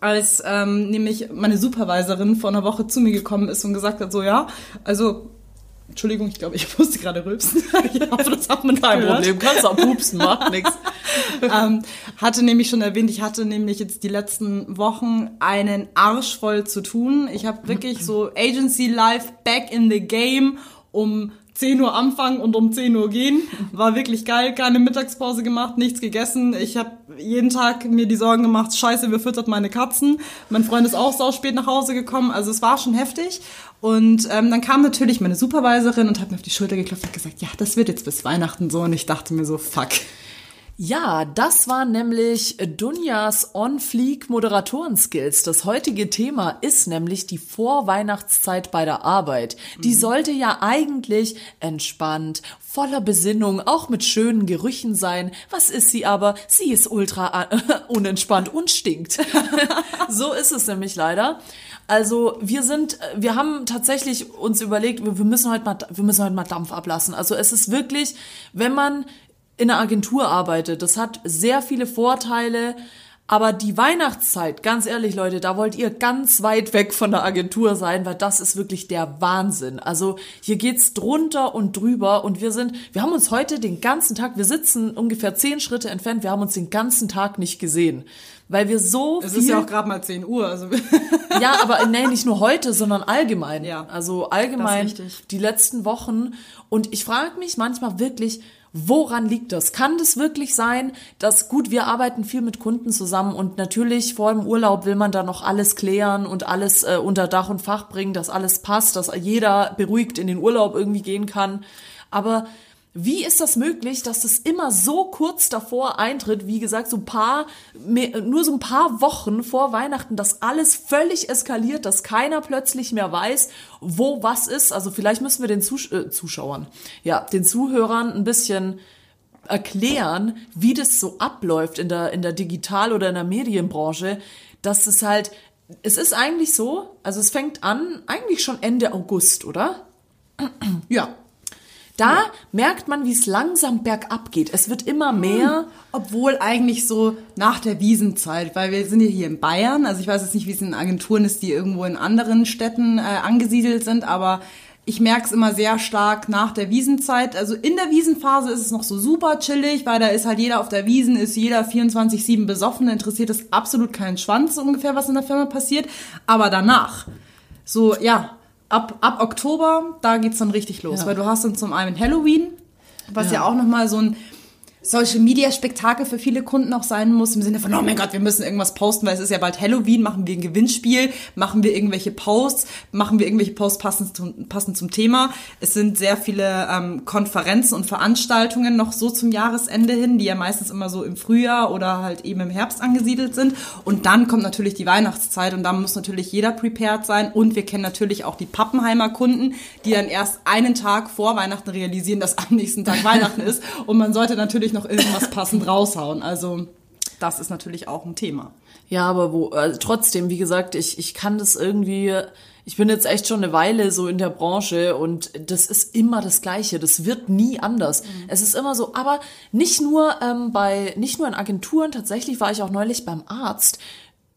als 0.00 0.42
ähm, 0.44 0.90
nämlich 0.90 1.30
meine 1.32 1.58
Supervisorin 1.58 2.36
vor 2.36 2.50
einer 2.50 2.64
Woche 2.64 2.86
zu 2.86 3.00
mir 3.00 3.12
gekommen 3.12 3.48
ist 3.48 3.64
und 3.64 3.74
gesagt 3.74 4.00
hat, 4.00 4.12
so 4.12 4.22
ja, 4.22 4.46
also 4.84 5.30
Entschuldigung, 5.90 6.28
ich 6.28 6.38
glaube, 6.38 6.56
ich 6.56 6.66
musste 6.78 6.98
gerade 6.98 7.24
rülpsen. 7.24 7.62
ich 7.92 8.10
hoffe, 8.10 8.30
das 8.30 8.48
hat 8.48 8.64
man 8.64 8.80
Kein 8.80 9.00
gehört. 9.00 9.16
Problem, 9.16 9.38
kannst 9.38 9.66
auch 9.66 9.76
pupsen, 9.76 10.18
macht 10.18 10.50
nix. 10.50 10.70
ähm, 11.42 11.82
hatte 12.16 12.44
nämlich 12.44 12.70
schon 12.70 12.80
erwähnt, 12.80 13.10
ich 13.10 13.20
hatte 13.20 13.44
nämlich 13.44 13.78
jetzt 13.78 14.02
die 14.04 14.08
letzten 14.08 14.78
Wochen 14.78 15.30
einen 15.40 15.88
Arsch 15.94 16.38
voll 16.38 16.64
zu 16.66 16.80
tun. 16.80 17.28
Ich 17.32 17.44
habe 17.44 17.68
wirklich 17.68 18.04
so 18.04 18.30
Agency 18.36 18.86
Life 18.86 19.28
back 19.44 19.72
in 19.72 19.90
the 19.90 20.00
game 20.00 20.58
um 20.92 21.32
10 21.60 21.78
Uhr 21.82 21.94
anfangen 21.94 22.40
und 22.40 22.56
um 22.56 22.72
10 22.72 22.96
Uhr 22.96 23.10
gehen. 23.10 23.42
War 23.72 23.94
wirklich 23.94 24.24
geil, 24.24 24.54
keine 24.54 24.78
Mittagspause 24.78 25.42
gemacht, 25.42 25.76
nichts 25.76 26.00
gegessen. 26.00 26.54
Ich 26.54 26.78
habe 26.78 26.92
jeden 27.18 27.50
Tag 27.50 27.84
mir 27.84 28.06
die 28.06 28.16
Sorgen 28.16 28.42
gemacht, 28.42 28.74
scheiße, 28.74 29.10
wer 29.12 29.20
füttert 29.20 29.46
meine 29.46 29.68
Katzen? 29.68 30.20
Mein 30.48 30.64
Freund 30.64 30.86
ist 30.86 30.94
auch 30.94 31.12
sau 31.12 31.32
spät 31.32 31.54
nach 31.54 31.66
Hause 31.66 31.92
gekommen, 31.92 32.30
also 32.30 32.50
es 32.50 32.62
war 32.62 32.78
schon 32.78 32.94
heftig. 32.94 33.42
Und 33.82 34.26
ähm, 34.30 34.50
dann 34.50 34.62
kam 34.62 34.80
natürlich 34.80 35.20
meine 35.20 35.36
Supervisorin 35.36 36.08
und 36.08 36.18
hat 36.18 36.30
mir 36.30 36.36
auf 36.36 36.42
die 36.42 36.50
Schulter 36.50 36.76
geklopft 36.76 37.04
und 37.04 37.12
gesagt, 37.12 37.42
ja, 37.42 37.48
das 37.58 37.76
wird 37.76 37.88
jetzt 37.88 38.06
bis 38.06 38.24
Weihnachten 38.24 38.70
so. 38.70 38.80
Und 38.80 38.94
ich 38.94 39.04
dachte 39.04 39.34
mir 39.34 39.44
so, 39.44 39.58
fuck. 39.58 39.88
Ja, 40.82 41.26
das 41.26 41.68
waren 41.68 41.92
nämlich 41.92 42.56
Dunjas 42.56 43.54
On-Fleek-Moderatoren-Skills. 43.54 45.42
Das 45.42 45.66
heutige 45.66 46.08
Thema 46.08 46.56
ist 46.62 46.86
nämlich 46.86 47.26
die 47.26 47.36
Vorweihnachtszeit 47.36 48.70
bei 48.70 48.86
der 48.86 49.04
Arbeit. 49.04 49.58
Die 49.84 49.92
sollte 49.92 50.30
ja 50.30 50.62
eigentlich 50.62 51.36
entspannt, 51.60 52.40
voller 52.66 53.02
Besinnung, 53.02 53.60
auch 53.60 53.90
mit 53.90 54.04
schönen 54.04 54.46
Gerüchen 54.46 54.94
sein. 54.94 55.32
Was 55.50 55.68
ist 55.68 55.90
sie 55.90 56.06
aber? 56.06 56.34
Sie 56.48 56.72
ist 56.72 56.90
ultra 56.90 57.42
äh, 57.50 57.58
unentspannt 57.88 58.48
und 58.48 58.70
stinkt. 58.70 59.18
so 60.08 60.32
ist 60.32 60.50
es 60.50 60.66
nämlich 60.66 60.96
leider. 60.96 61.40
Also 61.88 62.38
wir 62.40 62.62
sind, 62.62 62.98
wir 63.16 63.34
haben 63.34 63.66
tatsächlich 63.66 64.32
uns 64.32 64.62
überlegt, 64.62 65.04
wir 65.04 65.24
müssen 65.26 65.52
heute 65.52 65.64
mal, 65.64 65.76
wir 65.90 66.04
müssen 66.04 66.24
heute 66.24 66.34
mal 66.34 66.44
Dampf 66.44 66.72
ablassen. 66.72 67.12
Also 67.12 67.34
es 67.34 67.52
ist 67.52 67.70
wirklich, 67.70 68.14
wenn 68.54 68.72
man 68.72 69.04
in 69.60 69.70
einer 69.70 69.80
Agentur 69.80 70.26
arbeitet. 70.26 70.82
Das 70.82 70.96
hat 70.96 71.20
sehr 71.24 71.62
viele 71.62 71.86
Vorteile. 71.86 72.76
Aber 73.26 73.52
die 73.52 73.76
Weihnachtszeit, 73.76 74.64
ganz 74.64 74.86
ehrlich, 74.86 75.14
Leute, 75.14 75.38
da 75.38 75.56
wollt 75.56 75.76
ihr 75.76 75.90
ganz 75.90 76.42
weit 76.42 76.72
weg 76.74 76.92
von 76.92 77.12
der 77.12 77.22
Agentur 77.22 77.76
sein, 77.76 78.04
weil 78.04 78.16
das 78.16 78.40
ist 78.40 78.56
wirklich 78.56 78.88
der 78.88 79.20
Wahnsinn. 79.20 79.78
Also 79.78 80.16
hier 80.40 80.56
geht's 80.56 80.94
drunter 80.94 81.54
und 81.54 81.76
drüber 81.76 82.24
und 82.24 82.40
wir 82.40 82.50
sind, 82.50 82.72
wir 82.92 83.02
haben 83.02 83.12
uns 83.12 83.30
heute 83.30 83.60
den 83.60 83.80
ganzen 83.80 84.16
Tag, 84.16 84.36
wir 84.36 84.44
sitzen 84.44 84.90
ungefähr 84.90 85.36
zehn 85.36 85.60
Schritte 85.60 85.90
entfernt, 85.90 86.24
wir 86.24 86.32
haben 86.32 86.42
uns 86.42 86.54
den 86.54 86.70
ganzen 86.70 87.06
Tag 87.06 87.38
nicht 87.38 87.60
gesehen. 87.60 88.04
Weil 88.48 88.68
wir 88.68 88.80
so 88.80 89.20
Es 89.22 89.36
ist 89.36 89.48
ja 89.48 89.60
auch 89.60 89.66
gerade 89.66 89.86
mal 89.86 90.02
10 90.02 90.26
Uhr, 90.26 90.48
also 90.48 90.66
Ja, 91.40 91.62
aber 91.62 91.86
nee, 91.86 92.08
nicht 92.08 92.26
nur 92.26 92.40
heute, 92.40 92.72
sondern 92.72 93.04
allgemein. 93.04 93.62
Ja, 93.62 93.86
also 93.86 94.30
allgemein 94.30 94.92
die 95.30 95.38
letzten 95.38 95.84
Wochen. 95.84 96.32
Und 96.68 96.92
ich 96.92 97.04
frage 97.04 97.38
mich 97.38 97.56
manchmal 97.56 98.00
wirklich, 98.00 98.40
woran 98.72 99.26
liegt 99.26 99.52
das? 99.52 99.72
Kann 99.72 99.98
das 99.98 100.16
wirklich 100.16 100.54
sein, 100.54 100.92
dass, 101.18 101.48
gut, 101.48 101.70
wir 101.70 101.86
arbeiten 101.86 102.24
viel 102.24 102.40
mit 102.40 102.60
Kunden 102.60 102.92
zusammen 102.92 103.34
und 103.34 103.58
natürlich 103.58 104.14
vor 104.14 104.32
dem 104.32 104.46
Urlaub 104.46 104.84
will 104.84 104.94
man 104.94 105.12
da 105.12 105.22
noch 105.22 105.42
alles 105.42 105.76
klären 105.76 106.26
und 106.26 106.46
alles 106.46 106.82
äh, 106.82 106.98
unter 107.02 107.26
Dach 107.28 107.48
und 107.48 107.62
Fach 107.62 107.88
bringen, 107.88 108.12
dass 108.12 108.30
alles 108.30 108.60
passt, 108.60 108.96
dass 108.96 109.10
jeder 109.14 109.74
beruhigt 109.76 110.18
in 110.18 110.26
den 110.26 110.38
Urlaub 110.38 110.74
irgendwie 110.74 111.02
gehen 111.02 111.26
kann. 111.26 111.64
Aber 112.10 112.46
wie 112.92 113.24
ist 113.24 113.40
das 113.40 113.54
möglich, 113.54 114.02
dass 114.02 114.22
das 114.22 114.38
immer 114.40 114.72
so 114.72 115.04
kurz 115.04 115.48
davor 115.48 116.00
eintritt, 116.00 116.48
wie 116.48 116.58
gesagt, 116.58 116.90
so 116.90 116.96
ein 116.96 117.04
paar, 117.04 117.46
nur 117.74 118.42
so 118.42 118.52
ein 118.52 118.58
paar 118.58 119.00
Wochen 119.00 119.44
vor 119.44 119.72
Weihnachten, 119.72 120.16
dass 120.16 120.42
alles 120.42 120.74
völlig 120.74 121.28
eskaliert, 121.28 121.86
dass 121.86 122.02
keiner 122.02 122.40
plötzlich 122.40 122.92
mehr 122.92 123.12
weiß, 123.12 123.50
wo 123.80 124.24
was 124.24 124.48
ist. 124.48 124.72
Also 124.72 124.90
vielleicht 124.90 125.22
müssen 125.22 125.42
wir 125.42 125.48
den 125.48 125.62
Zus 125.62 125.92
äh, 125.92 126.10
Zuschauern, 126.10 126.66
ja, 127.04 127.20
den 127.20 127.44
Zuhörern 127.44 128.12
ein 128.12 128.24
bisschen 128.24 128.80
erklären, 129.46 130.36
wie 130.54 130.74
das 130.74 130.98
so 130.98 131.18
abläuft 131.18 131.78
in 131.78 131.88
der, 131.88 132.12
in 132.12 132.22
der 132.22 132.32
Digital- 132.32 132.92
oder 132.92 133.08
in 133.08 133.14
der 133.14 133.24
Medienbranche, 133.24 134.20
dass 134.62 134.88
es 134.88 135.02
halt, 135.02 135.30
es 135.82 135.96
ist 135.96 136.12
eigentlich 136.12 136.54
so, 136.54 136.96
also 137.04 137.20
es 137.20 137.30
fängt 137.30 137.62
an, 137.62 138.02
eigentlich 138.06 138.42
schon 138.42 138.62
Ende 138.62 138.92
August, 138.92 139.44
oder? 139.44 139.86
ja. 140.88 141.14
Da 142.00 142.22
merkt 142.50 142.88
man, 142.88 143.04
wie 143.04 143.12
es 143.12 143.26
langsam 143.26 143.82
bergab 143.82 144.32
geht. 144.32 144.54
Es 144.54 144.70
wird 144.70 144.86
immer 144.86 145.12
mehr. 145.12 145.66
Obwohl 145.92 146.38
eigentlich 146.40 146.86
so 146.86 147.18
nach 147.36 147.58
der 147.58 147.78
Wiesenzeit, 147.78 148.56
weil 148.56 148.72
wir 148.72 148.86
sind 148.86 149.02
ja 149.02 149.08
hier 149.08 149.26
in 149.26 149.38
Bayern, 149.38 149.84
also 149.84 150.00
ich 150.00 150.06
weiß 150.06 150.22
jetzt 150.22 150.34
nicht, 150.34 150.46
wie 150.46 150.52
es 150.52 150.62
in 150.62 150.72
Agenturen 150.72 151.26
ist, 151.26 151.42
die 151.42 151.52
irgendwo 151.52 151.84
in 151.84 151.96
anderen 151.96 152.46
Städten 152.46 152.96
äh, 152.96 153.02
angesiedelt 153.02 153.84
sind, 153.84 154.04
aber 154.04 154.40
ich 154.86 154.98
merke 154.98 155.26
es 155.26 155.32
immer 155.32 155.52
sehr 155.52 155.78
stark 155.78 156.30
nach 156.30 156.52
der 156.52 156.70
Wiesenzeit. 156.70 157.36
Also 157.36 157.54
in 157.54 157.76
der 157.76 157.90
Wiesenphase 157.90 158.50
ist 158.50 158.60
es 158.60 158.70
noch 158.70 158.82
so 158.82 158.98
super 158.98 159.38
chillig, 159.38 159.84
weil 159.84 160.00
da 160.00 160.06
ist 160.06 160.24
halt 160.24 160.38
jeder 160.38 160.60
auf 160.60 160.70
der 160.70 160.86
Wiesen, 160.86 161.16
ist 161.16 161.36
jeder 161.36 161.68
24-7 161.68 162.46
besoffen, 162.46 162.88
interessiert 162.88 163.28
es 163.28 163.52
absolut 163.52 163.92
keinen 163.92 164.16
Schwanz 164.16 164.56
ungefähr, 164.56 164.94
was 164.94 165.08
in 165.08 165.14
der 165.14 165.22
Firma 165.22 165.44
passiert. 165.44 165.86
Aber 166.26 166.48
danach, 166.48 167.06
so 167.66 167.94
ja, 168.00 168.38
ab, 168.70 168.94
ab 169.02 169.20
Oktober, 169.20 169.98
da 170.00 170.16
geht's 170.16 170.38
dann 170.38 170.50
richtig 170.50 170.82
los, 170.82 171.00
Ja. 171.00 171.06
weil 171.06 171.14
du 171.14 171.26
hast 171.26 171.44
dann 171.44 171.54
zum 171.54 171.72
einen 171.74 171.98
Halloween, 172.00 172.48
was 173.12 173.30
ja, 173.32 173.42
auch 173.44 173.54
nochmal 173.54 173.88
so 173.88 173.98
ein 173.98 174.16
Social 174.82 175.20
Media 175.20 175.52
Spektakel 175.52 176.06
für 176.06 176.18
viele 176.18 176.42
Kunden 176.42 176.72
auch 176.72 176.82
sein 176.82 177.12
muss, 177.12 177.36
im 177.36 177.42
Sinne 177.42 177.60
von, 177.60 177.74
oh 177.74 177.82
mein 177.82 177.96
Gott, 177.96 178.14
wir 178.14 178.20
müssen 178.20 178.42
irgendwas 178.42 178.72
posten, 178.72 179.06
weil 179.06 179.12
es 179.12 179.20
ist 179.20 179.30
ja 179.30 179.36
bald 179.36 179.60
Halloween, 179.60 180.00
machen 180.00 180.26
wir 180.26 180.34
ein 180.34 180.40
Gewinnspiel, 180.40 181.10
machen 181.34 181.62
wir 181.62 181.74
irgendwelche 181.74 182.10
Posts, 182.10 182.66
machen 182.90 183.18
wir 183.18 183.26
irgendwelche 183.26 183.52
Posts 183.52 183.78
passend 183.78 184.16
zum, 184.16 184.48
passend 184.48 184.78
zum 184.78 184.90
Thema. 184.90 185.34
Es 185.60 185.74
sind 185.74 185.98
sehr 185.98 186.16
viele 186.16 186.66
ähm, 186.70 187.04
Konferenzen 187.04 187.74
und 187.74 187.84
Veranstaltungen 187.84 188.76
noch 188.76 188.92
so 188.92 189.10
zum 189.10 189.32
Jahresende 189.32 189.92
hin, 189.92 190.16
die 190.16 190.24
ja 190.24 190.34
meistens 190.34 190.70
immer 190.70 190.88
so 190.88 191.04
im 191.04 191.18
Frühjahr 191.18 191.72
oder 191.72 192.02
halt 192.02 192.24
eben 192.24 192.40
im 192.40 192.50
Herbst 192.50 192.80
angesiedelt 192.80 193.34
sind. 193.34 193.54
Und 193.84 194.06
dann 194.06 194.28
kommt 194.28 194.42
natürlich 194.42 194.72
die 194.72 194.86
Weihnachtszeit 194.86 195.52
und 195.52 195.62
da 195.62 195.74
muss 195.74 195.94
natürlich 195.94 196.32
jeder 196.32 196.52
prepared 196.52 197.04
sein. 197.04 197.32
Und 197.32 197.54
wir 197.54 197.66
kennen 197.66 197.82
natürlich 197.82 198.24
auch 198.24 198.36
die 198.36 198.46
Pappenheimer 198.46 199.10
Kunden, 199.10 199.56
die 199.84 199.90
dann 199.90 200.06
erst 200.06 200.40
einen 200.44 200.74
Tag 200.74 201.10
vor 201.10 201.36
Weihnachten 201.36 201.68
realisieren, 201.68 202.20
dass 202.20 202.38
am 202.38 202.56
nächsten 202.56 202.86
Tag 202.86 203.04
Weihnachten 203.04 203.42
ist. 203.42 203.62
Und 203.84 203.98
man 203.98 204.14
sollte 204.14 204.36
natürlich 204.36 204.69
noch 204.72 204.84
irgendwas 204.84 205.30
passend 205.30 205.66
raushauen. 205.66 206.22
Also 206.22 206.66
das 207.18 207.38
ist 207.38 207.50
natürlich 207.50 207.88
auch 207.88 208.04
ein 208.04 208.16
Thema. 208.16 208.52
Ja, 208.88 209.08
aber 209.08 209.32
wo, 209.32 209.50
also 209.50 209.78
trotzdem, 209.78 210.30
wie 210.30 210.38
gesagt, 210.38 210.74
ich, 210.74 210.98
ich 210.98 211.14
kann 211.14 211.38
das 211.38 211.54
irgendwie, 211.54 212.12
ich 212.64 212.76
bin 212.76 212.88
jetzt 212.88 213.06
echt 213.06 213.28
schon 213.28 213.42
eine 213.44 213.52
Weile 213.52 213.92
so 213.92 214.08
in 214.08 214.18
der 214.18 214.30
Branche 214.30 214.96
und 214.96 215.30
das 215.48 215.66
ist 215.66 215.94
immer 215.94 216.20
das 216.20 216.42
Gleiche. 216.42 216.80
Das 216.80 217.04
wird 217.04 217.28
nie 217.28 217.60
anders. 217.60 218.02
Es 218.26 218.42
ist 218.42 218.56
immer 218.56 218.74
so, 218.74 218.94
aber 218.94 219.20
nicht 219.52 219.80
nur 219.80 220.16
ähm, 220.20 220.50
bei, 220.50 220.94
nicht 220.96 221.18
nur 221.18 221.28
in 221.28 221.34
Agenturen, 221.34 221.92
tatsächlich 221.92 222.40
war 222.40 222.50
ich 222.50 222.62
auch 222.62 222.70
neulich 222.70 223.04
beim 223.04 223.22
Arzt. 223.26 223.78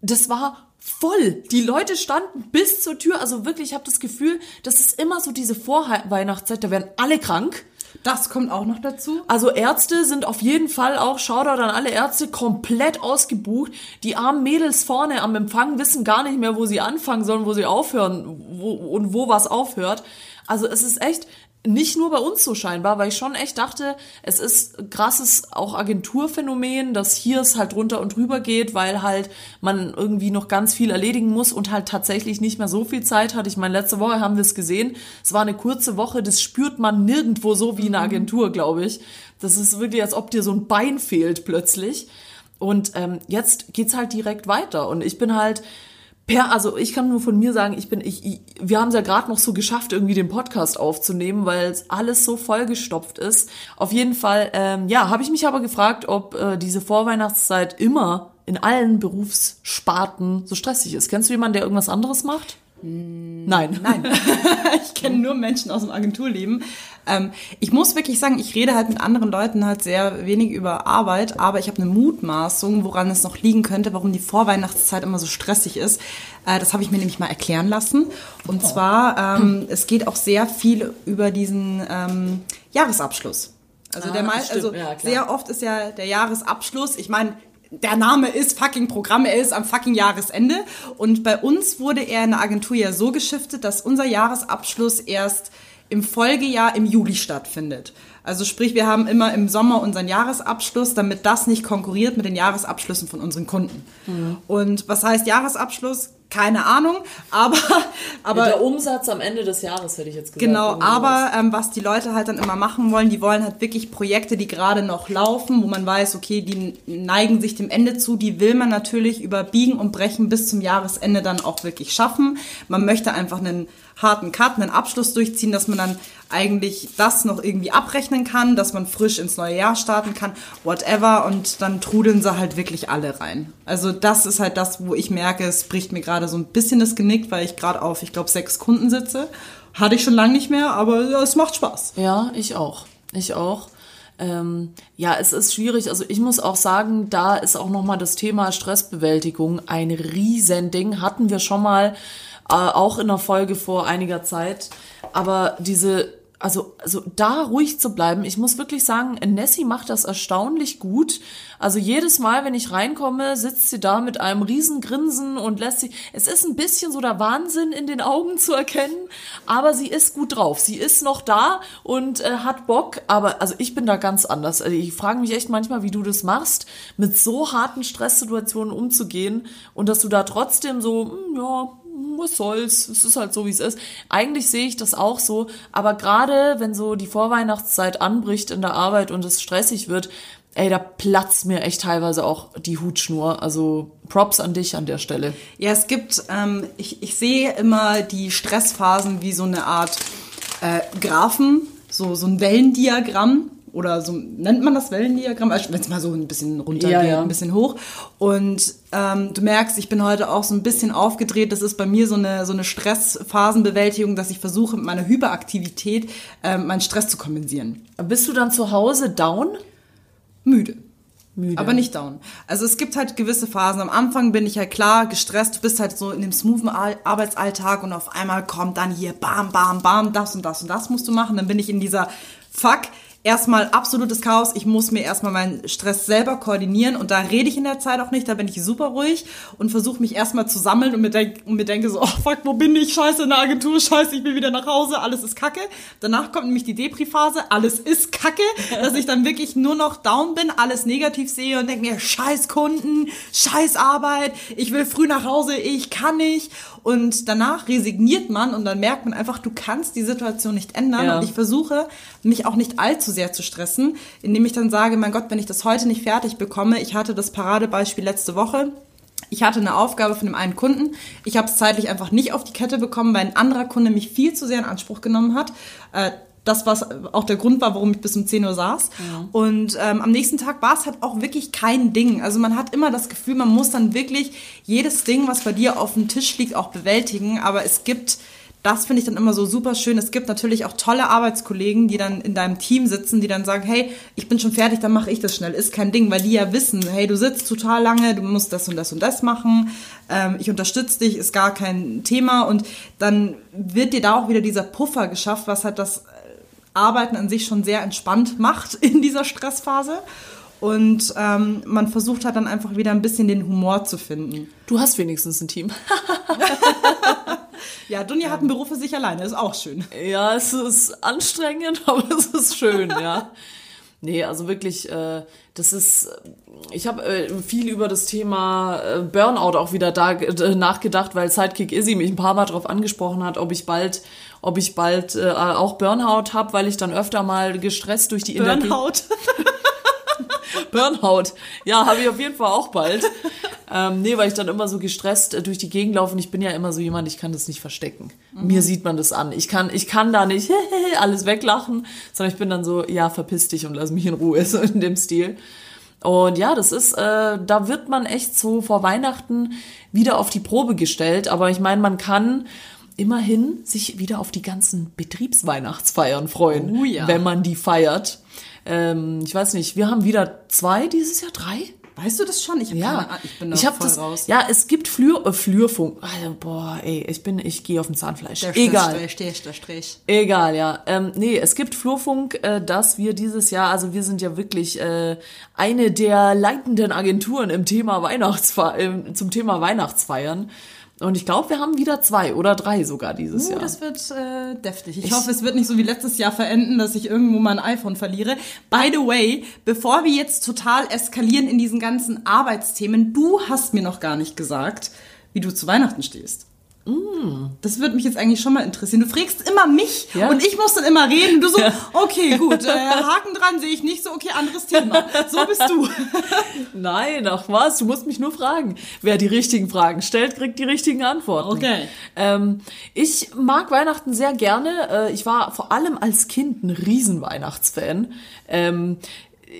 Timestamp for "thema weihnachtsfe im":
387.66-389.14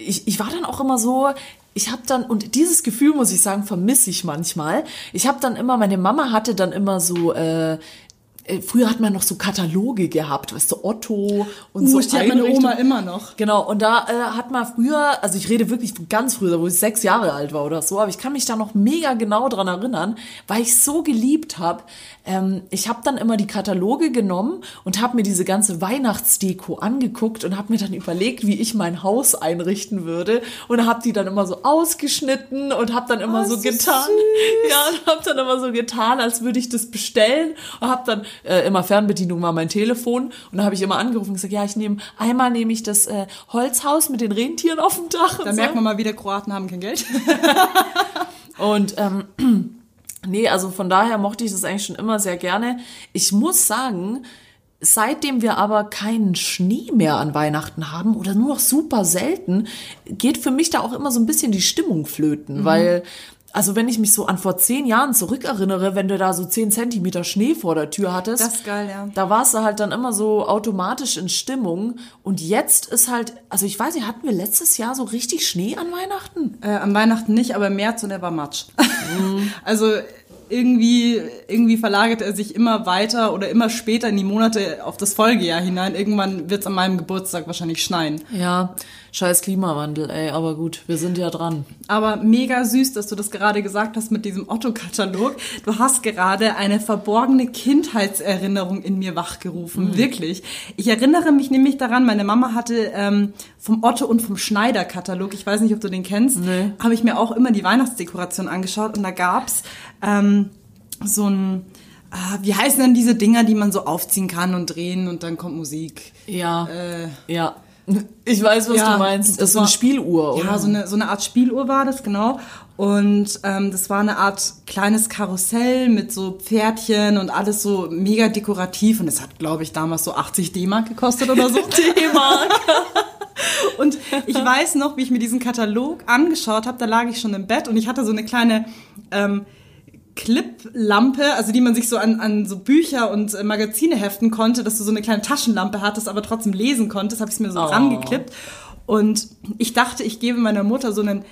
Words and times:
ich, 0.06 0.28
ich 0.28 0.40
war 0.40 0.50
dann 0.50 0.66
auch 0.66 0.82
immer 0.82 0.98
so, 0.98 1.30
ich 1.74 1.92
habe 1.92 2.04
dann, 2.06 2.24
und 2.24 2.56
dieses 2.56 2.84
Gefühl, 2.84 3.14
muss 3.14 3.32
ich 3.32 3.42
sagen, 3.42 3.64
vermisse 3.64 4.10
ich 4.10 4.24
manchmal. 4.24 4.84
Ich 5.12 5.28
habe 5.28 5.40
dann 5.42 5.56
immer, 5.56 5.78
meine 5.78 5.98
Mama 5.98 6.32
hatte 6.32 6.56
dann 6.56 6.72
immer 6.72 7.00
so, 7.00 7.34
äh, 7.34 7.78
früher 8.62 8.90
hat 8.90 9.00
man 9.00 9.14
noch 9.14 9.22
so 9.22 9.36
Kataloge 9.36 10.10
gehabt, 10.10 10.54
weißt 10.54 10.72
du, 10.72 10.84
Otto 10.84 11.48
und 11.72 11.88
so. 11.88 11.98
Uh, 11.98 12.02
die 12.02 12.18
hat 12.18 12.28
meine. 12.28 12.44
Oma 12.46 12.72
immer 12.74 13.02
noch. 13.02 13.38
Genau, 13.38 13.68
und 13.68 13.82
da 13.82 14.06
äh, 14.08 14.36
hat 14.36 14.52
man 14.52 14.66
früher, 14.66 15.24
also 15.24 15.38
ich 15.38 15.50
rede 15.50 15.70
wirklich 15.70 15.94
von 15.94 16.10
ganz 16.10 16.36
früher, 16.36 16.60
wo 16.60 16.68
ich 16.68 16.74
sechs 16.74 17.04
Jahre 17.04 17.34
alt 17.34 17.54
war 17.54 17.64
oder 17.64 17.82
so, 17.82 18.00
aber 18.00 18.10
ich 18.10 18.18
kann 18.18 18.34
mich 18.34 18.46
da 18.46 18.56
noch 18.56 18.74
mega 18.74 19.14
genau 19.14 19.48
dran 19.50 19.68
erinnern, 19.68 20.18
weil 20.48 20.62
ich 20.62 20.80
so 20.80 21.04
geliebt 21.04 21.58
habe. 21.58 21.84
Ähm, 22.26 22.64
ich 22.70 22.88
habe 22.88 23.00
dann 23.04 23.18
immer 23.18 23.38
die 23.38 23.48
Kataloge 23.48 24.12
genommen 24.12 24.64
und 24.84 25.02
habe 25.02 25.16
mir 25.16 25.24
diese 25.24 25.46
ganze 25.46 25.82
Weihnachtsdeko 25.82 26.76
angeguckt 26.76 27.44
und 27.44 27.58
habe 27.58 27.72
mir 27.72 27.80
dann 27.80 27.94
überlegt, 27.94 28.46
wie 28.46 28.60
ich 28.60 28.74
mein 28.74 29.04
Haus 29.04 29.36
einrichten 29.36 30.06
würde 30.06 30.42
und 30.68 30.86
habe 30.86 31.02
die 31.04 31.14
dann 31.14 31.28
immer 31.28 31.46
so 31.46 31.64
ausgeschnitten 31.64 32.72
und 32.72 32.94
habe 32.94 33.08
dann 33.08 33.22
immer 33.22 33.44
Oh, 33.44 33.46
so 33.46 33.56
so 33.56 33.62
getan, 33.62 34.10
ja, 34.70 34.90
und 34.90 35.06
habe 35.06 35.24
dann 35.24 35.38
immer 35.38 35.60
so 35.60 35.72
getan, 35.72 36.20
als 36.20 36.42
würde 36.42 36.60
ich 36.60 36.70
das 36.70 36.92
bestellen 36.92 37.56
und 37.80 37.90
habe 37.90 38.04
dann 38.06 38.26
äh, 38.44 38.66
immer 38.66 38.84
Fernbedienung 38.84 39.42
war 39.42 39.54
mein 39.54 39.70
Telefon 39.70 40.32
und 40.52 40.58
da 40.58 40.64
habe 40.64 40.76
ich 40.76 40.82
immer 40.82 40.98
angerufen 40.98 41.30
und 41.30 41.36
gesagt, 41.36 41.54
ja, 41.54 41.64
ich 41.64 41.76
nehme 41.76 41.98
einmal 42.18 42.52
nehme 42.52 42.74
ich 42.74 42.84
das 42.84 43.08
äh, 43.08 43.28
Holzhaus 43.50 44.10
mit 44.10 44.22
den 44.22 44.32
Rentieren 44.32 44.80
auf 44.80 44.96
dem 44.96 45.10
Dach 45.10 45.40
Da 45.44 45.52
so. 45.52 45.56
merkt 45.56 45.76
man 45.76 45.84
mal 45.84 45.98
wieder, 45.98 46.14
Kroaten 46.14 46.54
haben 46.54 46.68
kein 46.68 46.80
Geld. 46.80 47.06
Und 48.58 48.96
ähm, 48.98 49.26
nee, 50.28 50.48
also 50.48 50.70
von 50.70 50.90
daher 50.90 51.18
mochte 51.18 51.44
ich 51.44 51.52
das 51.52 51.64
eigentlich 51.64 51.86
schon 51.86 51.96
immer 51.96 52.20
sehr 52.20 52.38
gerne. 52.38 52.80
Ich 53.12 53.32
muss 53.32 53.68
sagen, 53.68 54.24
seitdem 54.80 55.42
wir 55.42 55.58
aber 55.58 55.86
keinen 55.86 56.36
Schnee 56.36 56.92
mehr 56.94 57.16
an 57.16 57.34
Weihnachten 57.34 57.92
haben 57.92 58.16
oder 58.16 58.36
nur 58.36 58.50
noch 58.50 58.60
super 58.60 59.06
selten, 59.06 59.68
geht 60.06 60.38
für 60.38 60.52
mich 60.52 60.70
da 60.70 60.82
auch 60.82 60.94
immer 60.94 61.12
so 61.12 61.20
ein 61.20 61.26
bisschen 61.26 61.52
die 61.52 61.62
Stimmung 61.62 62.06
flöten, 62.06 62.66
weil 62.66 63.04
also 63.54 63.76
wenn 63.76 63.88
ich 63.88 64.00
mich 64.00 64.14
so 64.14 64.26
an 64.26 64.40
vor 64.40 64.58
zehn 64.58 64.88
Jahren 64.88 65.14
zurückerinnere, 65.14 65.94
wenn 65.94 66.08
du 66.08 66.18
da 66.18 66.34
so 66.34 66.44
zehn 66.44 66.72
Zentimeter 66.72 67.24
Schnee 67.24 67.54
vor 67.54 67.76
der 67.76 67.92
Tür 67.92 68.12
hattest. 68.12 68.44
Das 68.44 68.56
ist 68.56 68.66
geil, 68.66 68.90
ja. 68.90 69.08
Da 69.14 69.30
warst 69.30 69.54
du 69.54 69.60
halt 69.60 69.80
dann 69.80 69.92
immer 69.92 70.12
so 70.12 70.48
automatisch 70.48 71.18
in 71.18 71.30
Stimmung. 71.30 71.98
Und 72.24 72.42
jetzt 72.42 72.88
ist 72.88 73.12
halt, 73.12 73.34
also 73.50 73.68
ich 73.68 73.80
weiß 73.80 73.94
nicht, 73.94 74.08
hatten 74.08 74.24
wir 74.24 74.34
letztes 74.34 74.78
Jahr 74.78 74.96
so 74.96 75.04
richtig 75.04 75.48
Schnee 75.48 75.78
an 75.78 75.92
Weihnachten? 75.92 76.58
Äh, 76.62 76.78
am 76.78 76.96
Weihnachten 76.96 77.36
nicht, 77.36 77.56
aber 77.56 77.68
im 77.68 77.76
März 77.76 78.02
und 78.04 78.10
er 78.10 78.24
war 78.24 78.32
Matsch. 78.32 78.66
also 79.64 79.94
irgendwie, 80.50 81.20
irgendwie 81.48 81.78
verlagert 81.78 82.22
er 82.22 82.36
sich 82.36 82.56
immer 82.56 82.86
weiter 82.86 83.34
oder 83.34 83.50
immer 83.50 83.70
später 83.70 84.10
in 84.10 84.18
die 84.18 84.24
Monate 84.24 84.86
auf 84.86 84.98
das 84.98 85.14
Folgejahr 85.14 85.62
hinein. 85.62 85.96
Irgendwann 85.96 86.50
wird 86.50 86.62
es 86.62 86.68
an 86.68 86.74
meinem 86.74 86.98
Geburtstag 86.98 87.48
wahrscheinlich 87.48 87.84
schneien. 87.84 88.22
Ja, 88.32 88.76
scheiß 89.12 89.42
Klimawandel, 89.42 90.10
ey, 90.10 90.30
aber 90.30 90.56
gut, 90.56 90.82
wir 90.88 90.98
sind 90.98 91.18
ja 91.20 91.30
dran. 91.30 91.66
Aber 91.88 92.16
mega 92.18 92.66
süß, 92.66 92.94
dass 92.94 93.08
du 93.08 93.16
das 93.16 93.30
gerade 93.32 93.62
gesagt 93.62 93.96
hast 93.96 94.12
mit 94.12 94.26
diesem 94.26 94.50
Otto-Katalog. 94.50 95.36
Du 95.66 95.78
hast 95.78 96.02
gerade 96.04 96.56
eine 96.56 96.80
verborgene 96.80 97.48
Kindheitserinnerung 97.48 98.82
in 98.82 99.00
mir 99.00 99.16
wachgerufen, 99.16 99.98
wirklich. 99.98 100.44
Ich 100.78 100.88
erinnere 100.88 101.32
mich 101.32 101.52
nämlich 101.52 101.78
daran, 101.78 102.06
meine 102.06 102.24
Mama 102.24 102.54
hatte 102.54 102.92
ähm, 102.96 103.34
vom 103.60 103.84
Otto 103.84 104.06
und 104.06 104.22
vom 104.22 104.36
Schneider-Katalog, 104.38 105.34
ich 105.34 105.46
weiß 105.46 105.62
nicht, 105.62 105.74
ob 105.74 105.80
du 105.82 105.90
den 105.90 106.04
kennst, 106.04 106.40
Nee. 106.40 106.72
habe 106.80 106.94
ich 106.94 107.04
mir 107.04 107.18
auch 107.20 107.32
immer 107.32 107.52
die 107.52 107.64
Weihnachtsdekoration 107.64 108.48
angeschaut 108.48 108.98
und 108.98 109.04
da 109.04 109.12
gab's 109.12 109.64
ähm, 110.04 110.50
so 111.04 111.30
ein, 111.30 111.66
ah, 112.12 112.38
wie 112.42 112.54
heißen 112.54 112.80
denn 112.80 112.94
diese 112.94 113.16
Dinger, 113.16 113.44
die 113.44 113.56
man 113.56 113.72
so 113.72 113.86
aufziehen 113.86 114.28
kann 114.28 114.54
und 114.54 114.68
drehen 114.68 115.08
und 115.08 115.24
dann 115.24 115.38
kommt 115.38 115.56
Musik? 115.56 116.14
Ja, 116.28 116.68
Äh, 116.68 117.08
ja. 117.28 117.56
Ich 118.24 118.42
weiß, 118.42 118.70
was 118.70 118.78
Ja, 118.78 118.94
du 118.94 119.00
meinst. 119.00 119.42
Das 119.42 119.50
ist 119.50 119.54
so 119.54 119.60
eine 119.60 119.68
Spieluhr, 119.68 120.36
oder? 120.36 120.46
Ja, 120.46 120.58
so 120.58 120.68
eine, 120.68 120.88
so 120.88 120.96
eine 120.96 121.10
Art 121.10 121.22
Spieluhr 121.22 121.68
war 121.68 121.84
das, 121.84 122.02
genau. 122.02 122.40
Und 122.78 123.42
ähm, 123.44 123.72
das 123.72 123.90
war 123.90 124.00
eine 124.00 124.18
Art 124.18 124.54
kleines 124.66 125.10
Karussell 125.10 125.90
mit 125.90 126.12
so 126.12 126.40
Pferdchen 126.42 127.18
und 127.18 127.30
alles 127.30 127.62
so 127.62 127.90
mega 127.92 128.30
dekorativ. 128.30 129.02
Und 129.02 129.08
das 129.08 129.22
hat, 129.22 129.38
glaube 129.38 129.64
ich, 129.64 129.74
damals 129.74 130.06
so 130.06 130.16
80 130.16 130.54
D-Mark 130.54 130.88
gekostet 130.88 131.30
oder 131.30 131.50
so. 131.50 131.60
D-Mark. 131.96 132.62
Und 133.78 133.98
ich 134.28 134.36
weiß 134.36 134.76
noch, 134.76 134.96
wie 134.96 135.04
ich 135.04 135.12
mir 135.12 135.20
diesen 135.20 135.40
Katalog 135.40 136.04
angeschaut 136.06 136.66
habe, 136.66 136.78
da 136.78 136.86
lag 136.86 137.06
ich 137.10 137.20
schon 137.20 137.34
im 137.34 137.48
Bett 137.48 137.68
und 137.68 137.76
ich 137.76 137.88
hatte 137.88 138.06
so 138.06 138.12
eine 138.12 138.24
kleine 138.24 138.66
ähm, 139.12 139.46
Clip-Lampe, 140.16 141.34
also 141.36 141.52
die 141.52 141.62
man 141.62 141.76
sich 141.76 141.90
so 141.90 141.98
an, 141.98 142.20
an 142.20 142.46
so 142.46 142.58
Bücher 142.58 143.12
und 143.12 143.34
äh, 143.34 143.44
Magazine 143.44 143.96
heften 143.96 144.32
konnte, 144.32 144.64
dass 144.64 144.78
du 144.78 144.84
so 144.84 144.92
eine 144.92 145.02
kleine 145.02 145.22
Taschenlampe 145.22 145.82
hattest, 145.82 146.08
aber 146.08 146.22
trotzdem 146.22 146.54
lesen 146.54 146.90
konntest, 146.90 147.22
habe 147.22 147.32
ich 147.32 147.40
mir 147.40 147.52
so 147.52 147.60
Oh. 147.60 147.64
rangeklippt. 147.66 148.32
Und 148.86 149.28
ich 149.58 149.74
dachte, 149.74 150.04
ich 150.04 150.20
gebe 150.20 150.38
meiner 150.40 150.64
Mutter 150.64 150.92
so 150.92 151.02
einen 151.02 151.24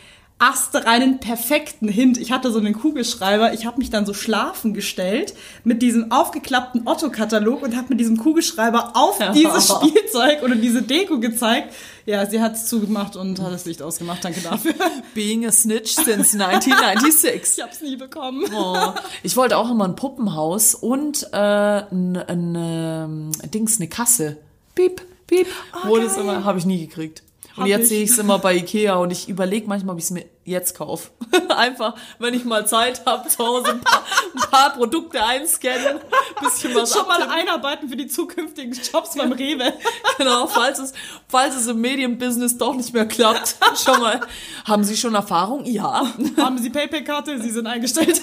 astreinen, 0.41 1.19
perfekten 1.19 1.88
Hint. 1.88 2.17
Ich 2.17 2.32
hatte 2.32 2.51
so 2.51 2.58
einen 2.58 2.73
Kugelschreiber. 2.73 3.54
Ich 3.54 3.67
habe 3.67 3.77
mich 3.77 3.91
dann 3.91 4.08
so 4.08 4.13
schlafen 4.13 4.73
gestellt 4.73 5.36
mit 5.63 5.84
diesem 5.84 6.12
aufgeklappten 6.12 6.88
Otto-Katalog 6.88 7.62
und 7.62 7.75
habe 7.75 7.89
mit 7.89 7.99
diesem 7.99 8.17
Kugelschreiber 8.17 8.93
auf 8.95 9.19
dieses 9.34 9.69
Spielzeug 9.69 10.41
oder 10.41 10.56
diese 10.56 10.82
Deko 10.82 11.19
gezeigt. 11.19 11.73
Ja, 12.08 12.25
sie 12.25 12.41
hat 12.41 12.56
es 12.56 12.65
zugemacht 12.65 13.15
und 13.15 13.39
hat 13.39 13.54
das 13.54 13.65
Licht 13.65 13.84
ausgemacht. 13.84 14.25
Danke 14.25 14.41
dafür. 14.41 14.73
Being 15.13 15.45
a 15.45 15.51
snitch 15.51 15.91
since 15.93 16.34
1996. 16.34 17.32
Ich 17.62 17.62
habe 17.62 17.71
es 17.71 17.82
nie 17.82 17.95
bekommen. 17.95 18.45
Oh, 18.56 18.93
ich 19.21 19.38
wollte 19.38 19.58
auch 19.58 19.69
immer 19.69 19.86
ein 19.86 19.95
Puppenhaus 19.95 20.73
und 20.73 21.27
äh, 21.32 21.38
ein, 21.38 22.17
ein 22.17 22.56
ähm, 22.58 23.32
Dings, 23.54 23.77
eine 23.80 23.88
Kasse. 23.88 24.38
Piep, 24.73 25.01
piep. 25.27 25.47
Wo 25.86 25.97
das 25.97 26.15
geil. 26.15 26.23
immer, 26.23 26.43
habe 26.43 26.58
ich 26.58 26.65
nie 26.65 26.88
gekriegt. 26.88 27.21
Und 27.55 27.63
Hab 27.63 27.67
jetzt 27.67 27.83
ich. 27.83 27.89
sehe 27.89 28.03
ich 28.03 28.09
es 28.11 28.17
immer 28.17 28.39
bei 28.39 28.55
Ikea 28.55 28.95
und 28.95 29.11
ich 29.11 29.27
überlege 29.27 29.67
manchmal, 29.67 29.93
ob 29.93 29.99
ich 29.99 30.05
es 30.05 30.11
mir 30.11 30.25
jetzt 30.43 30.75
kaufe. 30.75 31.10
Einfach, 31.49 31.95
wenn 32.19 32.34
ich 32.34 32.45
mal 32.45 32.65
Zeit 32.65 33.06
habe, 33.06 33.27
zu 33.30 33.45
Hause 33.45 33.71
ein 33.71 33.82
paar, 33.82 34.04
ein 34.34 34.49
paar 34.49 34.69
Produkte 34.73 35.23
einscannen, 35.23 35.99
bisschen 36.39 36.73
was 36.75 36.93
Schon 36.93 37.08
mal 37.08 37.21
abtippen. 37.21 37.32
einarbeiten 37.39 37.89
für 37.89 37.95
die 37.95 38.08
zukünftigen 38.08 38.73
Jobs 38.73 39.15
beim 39.15 39.32
Rewe. 39.32 39.73
Genau, 40.17 40.45
falls 40.45 40.77
es, 40.77 40.93
falls 41.27 41.56
es 41.56 41.65
im 41.67 41.82
Medienbusiness 41.82 42.58
doch 42.58 42.75
nicht 42.75 42.93
mehr 42.93 43.08
klappt. 43.08 43.56
Schon 43.84 43.99
mal. 43.99 44.21
Haben 44.65 44.84
Sie 44.84 44.95
schon 44.95 45.15
Erfahrung? 45.15 45.65
Ja. 45.65 46.06
Haben 46.38 46.60
Sie 46.60 46.69
PayPal-Karte? 46.69 47.41
Sie 47.41 47.49
sind 47.49 47.65
eingestellt. 47.65 48.21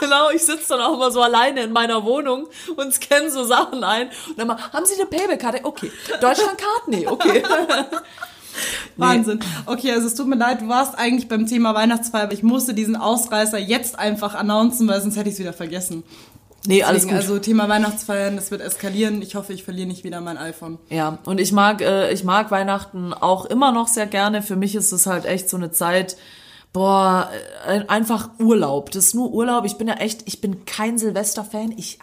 Genau, 0.00 0.30
ich 0.30 0.44
sitze 0.44 0.70
dann 0.70 0.80
auch 0.80 0.98
mal 0.98 1.12
so 1.12 1.22
alleine 1.22 1.62
in 1.62 1.72
meiner 1.72 2.02
Wohnung 2.04 2.48
und 2.74 2.92
scanne 2.92 3.30
so 3.30 3.44
Sachen 3.44 3.84
ein. 3.84 4.10
Und 4.28 4.38
dann 4.38 4.48
mal, 4.48 4.56
haben 4.72 4.84
Sie 4.84 4.94
eine 4.94 5.06
Payback-Karte? 5.06 5.60
Okay. 5.62 5.92
Deutschland-Card? 6.20 6.88
Nee, 6.88 7.06
okay. 7.06 7.44
Wahnsinn. 8.96 9.40
Okay, 9.66 9.92
also 9.92 10.06
es 10.06 10.14
tut 10.14 10.26
mir 10.26 10.36
leid, 10.36 10.62
du 10.62 10.68
warst 10.68 10.98
eigentlich 10.98 11.28
beim 11.28 11.46
Thema 11.46 11.74
Weihnachtsfeier, 11.74 12.24
aber 12.24 12.32
ich 12.32 12.42
musste 12.42 12.74
diesen 12.74 12.96
Ausreißer 12.96 13.58
jetzt 13.58 13.98
einfach 13.98 14.34
announcen, 14.34 14.88
weil 14.88 15.00
sonst 15.00 15.16
hätte 15.16 15.28
ich 15.28 15.34
es 15.34 15.40
wieder 15.40 15.52
vergessen. 15.52 16.02
Nee, 16.66 16.84
alles 16.84 17.02
Deswegen, 17.02 17.16
gut. 17.18 17.28
also 17.28 17.38
Thema 17.40 17.68
Weihnachtsfeiern, 17.68 18.36
das 18.36 18.52
wird 18.52 18.60
eskalieren. 18.60 19.20
Ich 19.20 19.34
hoffe, 19.34 19.52
ich 19.52 19.64
verliere 19.64 19.88
nicht 19.88 20.04
wieder 20.04 20.20
mein 20.20 20.38
iPhone. 20.38 20.78
Ja, 20.90 21.18
und 21.24 21.40
ich 21.40 21.50
mag, 21.50 21.80
äh, 21.80 22.12
ich 22.12 22.22
mag 22.22 22.52
Weihnachten 22.52 23.12
auch 23.12 23.46
immer 23.46 23.72
noch 23.72 23.88
sehr 23.88 24.06
gerne. 24.06 24.42
Für 24.42 24.54
mich 24.54 24.76
ist 24.76 24.92
es 24.92 25.06
halt 25.06 25.24
echt 25.24 25.48
so 25.48 25.56
eine 25.56 25.72
Zeit, 25.72 26.16
boah, 26.72 27.28
äh, 27.66 27.84
einfach 27.88 28.30
Urlaub. 28.38 28.92
Das 28.92 29.06
ist 29.06 29.14
nur 29.14 29.32
Urlaub. 29.32 29.64
Ich 29.64 29.74
bin 29.74 29.88
ja 29.88 29.94
echt, 29.94 30.22
ich 30.26 30.40
bin 30.40 30.64
kein 30.64 30.98
Silvester-Fan. 30.98 31.74
Ich 31.76 31.98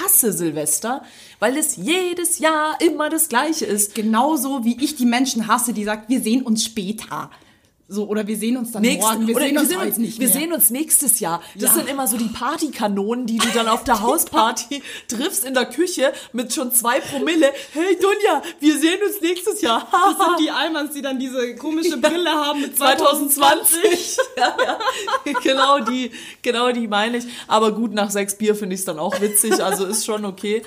hasse 0.00 0.32
Silvester, 0.32 1.02
weil 1.44 1.58
es 1.58 1.76
jedes 1.76 2.38
Jahr 2.38 2.80
immer 2.80 3.10
das 3.10 3.28
Gleiche 3.28 3.66
ist. 3.66 3.94
Genauso 3.94 4.64
wie 4.64 4.82
ich 4.82 4.96
die 4.96 5.04
Menschen 5.04 5.46
hasse, 5.46 5.74
die 5.74 5.84
sagt, 5.84 6.08
wir 6.08 6.22
sehen 6.22 6.40
uns 6.40 6.64
später. 6.64 7.30
So, 7.86 8.08
oder 8.08 8.26
wir 8.26 8.38
sehen 8.38 8.56
uns 8.56 8.72
dann 8.72 8.80
Nächst- 8.80 9.02
morgen. 9.06 9.26
Wir 9.26 9.36
oder 9.36 9.44
sehen 9.44 9.58
uns 9.58 9.62
wir, 9.64 9.68
sehen 9.68 9.78
heute 9.78 9.88
uns, 9.90 9.98
nicht 9.98 10.18
wir 10.20 10.28
sehen 10.30 10.52
uns 10.54 10.70
nächstes 10.70 11.20
Jahr. 11.20 11.42
Das 11.54 11.62
Ja. 11.68 11.74
sind 11.74 11.90
immer 11.90 12.06
so 12.08 12.16
die 12.16 12.28
Partykanonen, 12.30 13.26
die 13.26 13.36
du 13.36 13.46
dann 13.52 13.68
auf 13.68 13.84
der 13.84 14.00
Hausparty 14.00 14.82
triffst 15.06 15.44
in 15.44 15.52
der 15.52 15.66
Küche 15.66 16.14
mit 16.32 16.54
schon 16.54 16.72
zwei 16.72 17.00
Promille. 17.00 17.52
Hey 17.74 17.94
Dunja, 18.00 18.40
wir 18.60 18.78
sehen 18.78 19.00
uns 19.06 19.20
nächstes 19.20 19.60
Jahr. 19.60 19.86
Das 19.92 20.26
sind 20.26 20.40
die 20.46 20.50
Almans, 20.50 20.94
die 20.94 21.02
dann 21.02 21.18
diese 21.18 21.56
komische 21.56 21.98
Brille 21.98 22.30
haben 22.30 22.62
mit 22.62 22.74
2020. 22.74 24.16
ja, 24.38 24.56
ja. 24.64 24.78
Genau 25.42 25.80
die, 25.80 26.10
genau 26.40 26.72
die 26.72 26.88
meine 26.88 27.18
ich. 27.18 27.24
Aber 27.48 27.72
gut, 27.72 27.92
nach 27.92 28.10
sechs 28.10 28.34
Bier 28.38 28.54
finde 28.54 28.72
ich 28.76 28.80
es 28.80 28.86
dann 28.86 28.98
auch 28.98 29.20
witzig, 29.20 29.62
also 29.62 29.84
ist 29.84 30.06
schon 30.06 30.24
okay. 30.24 30.62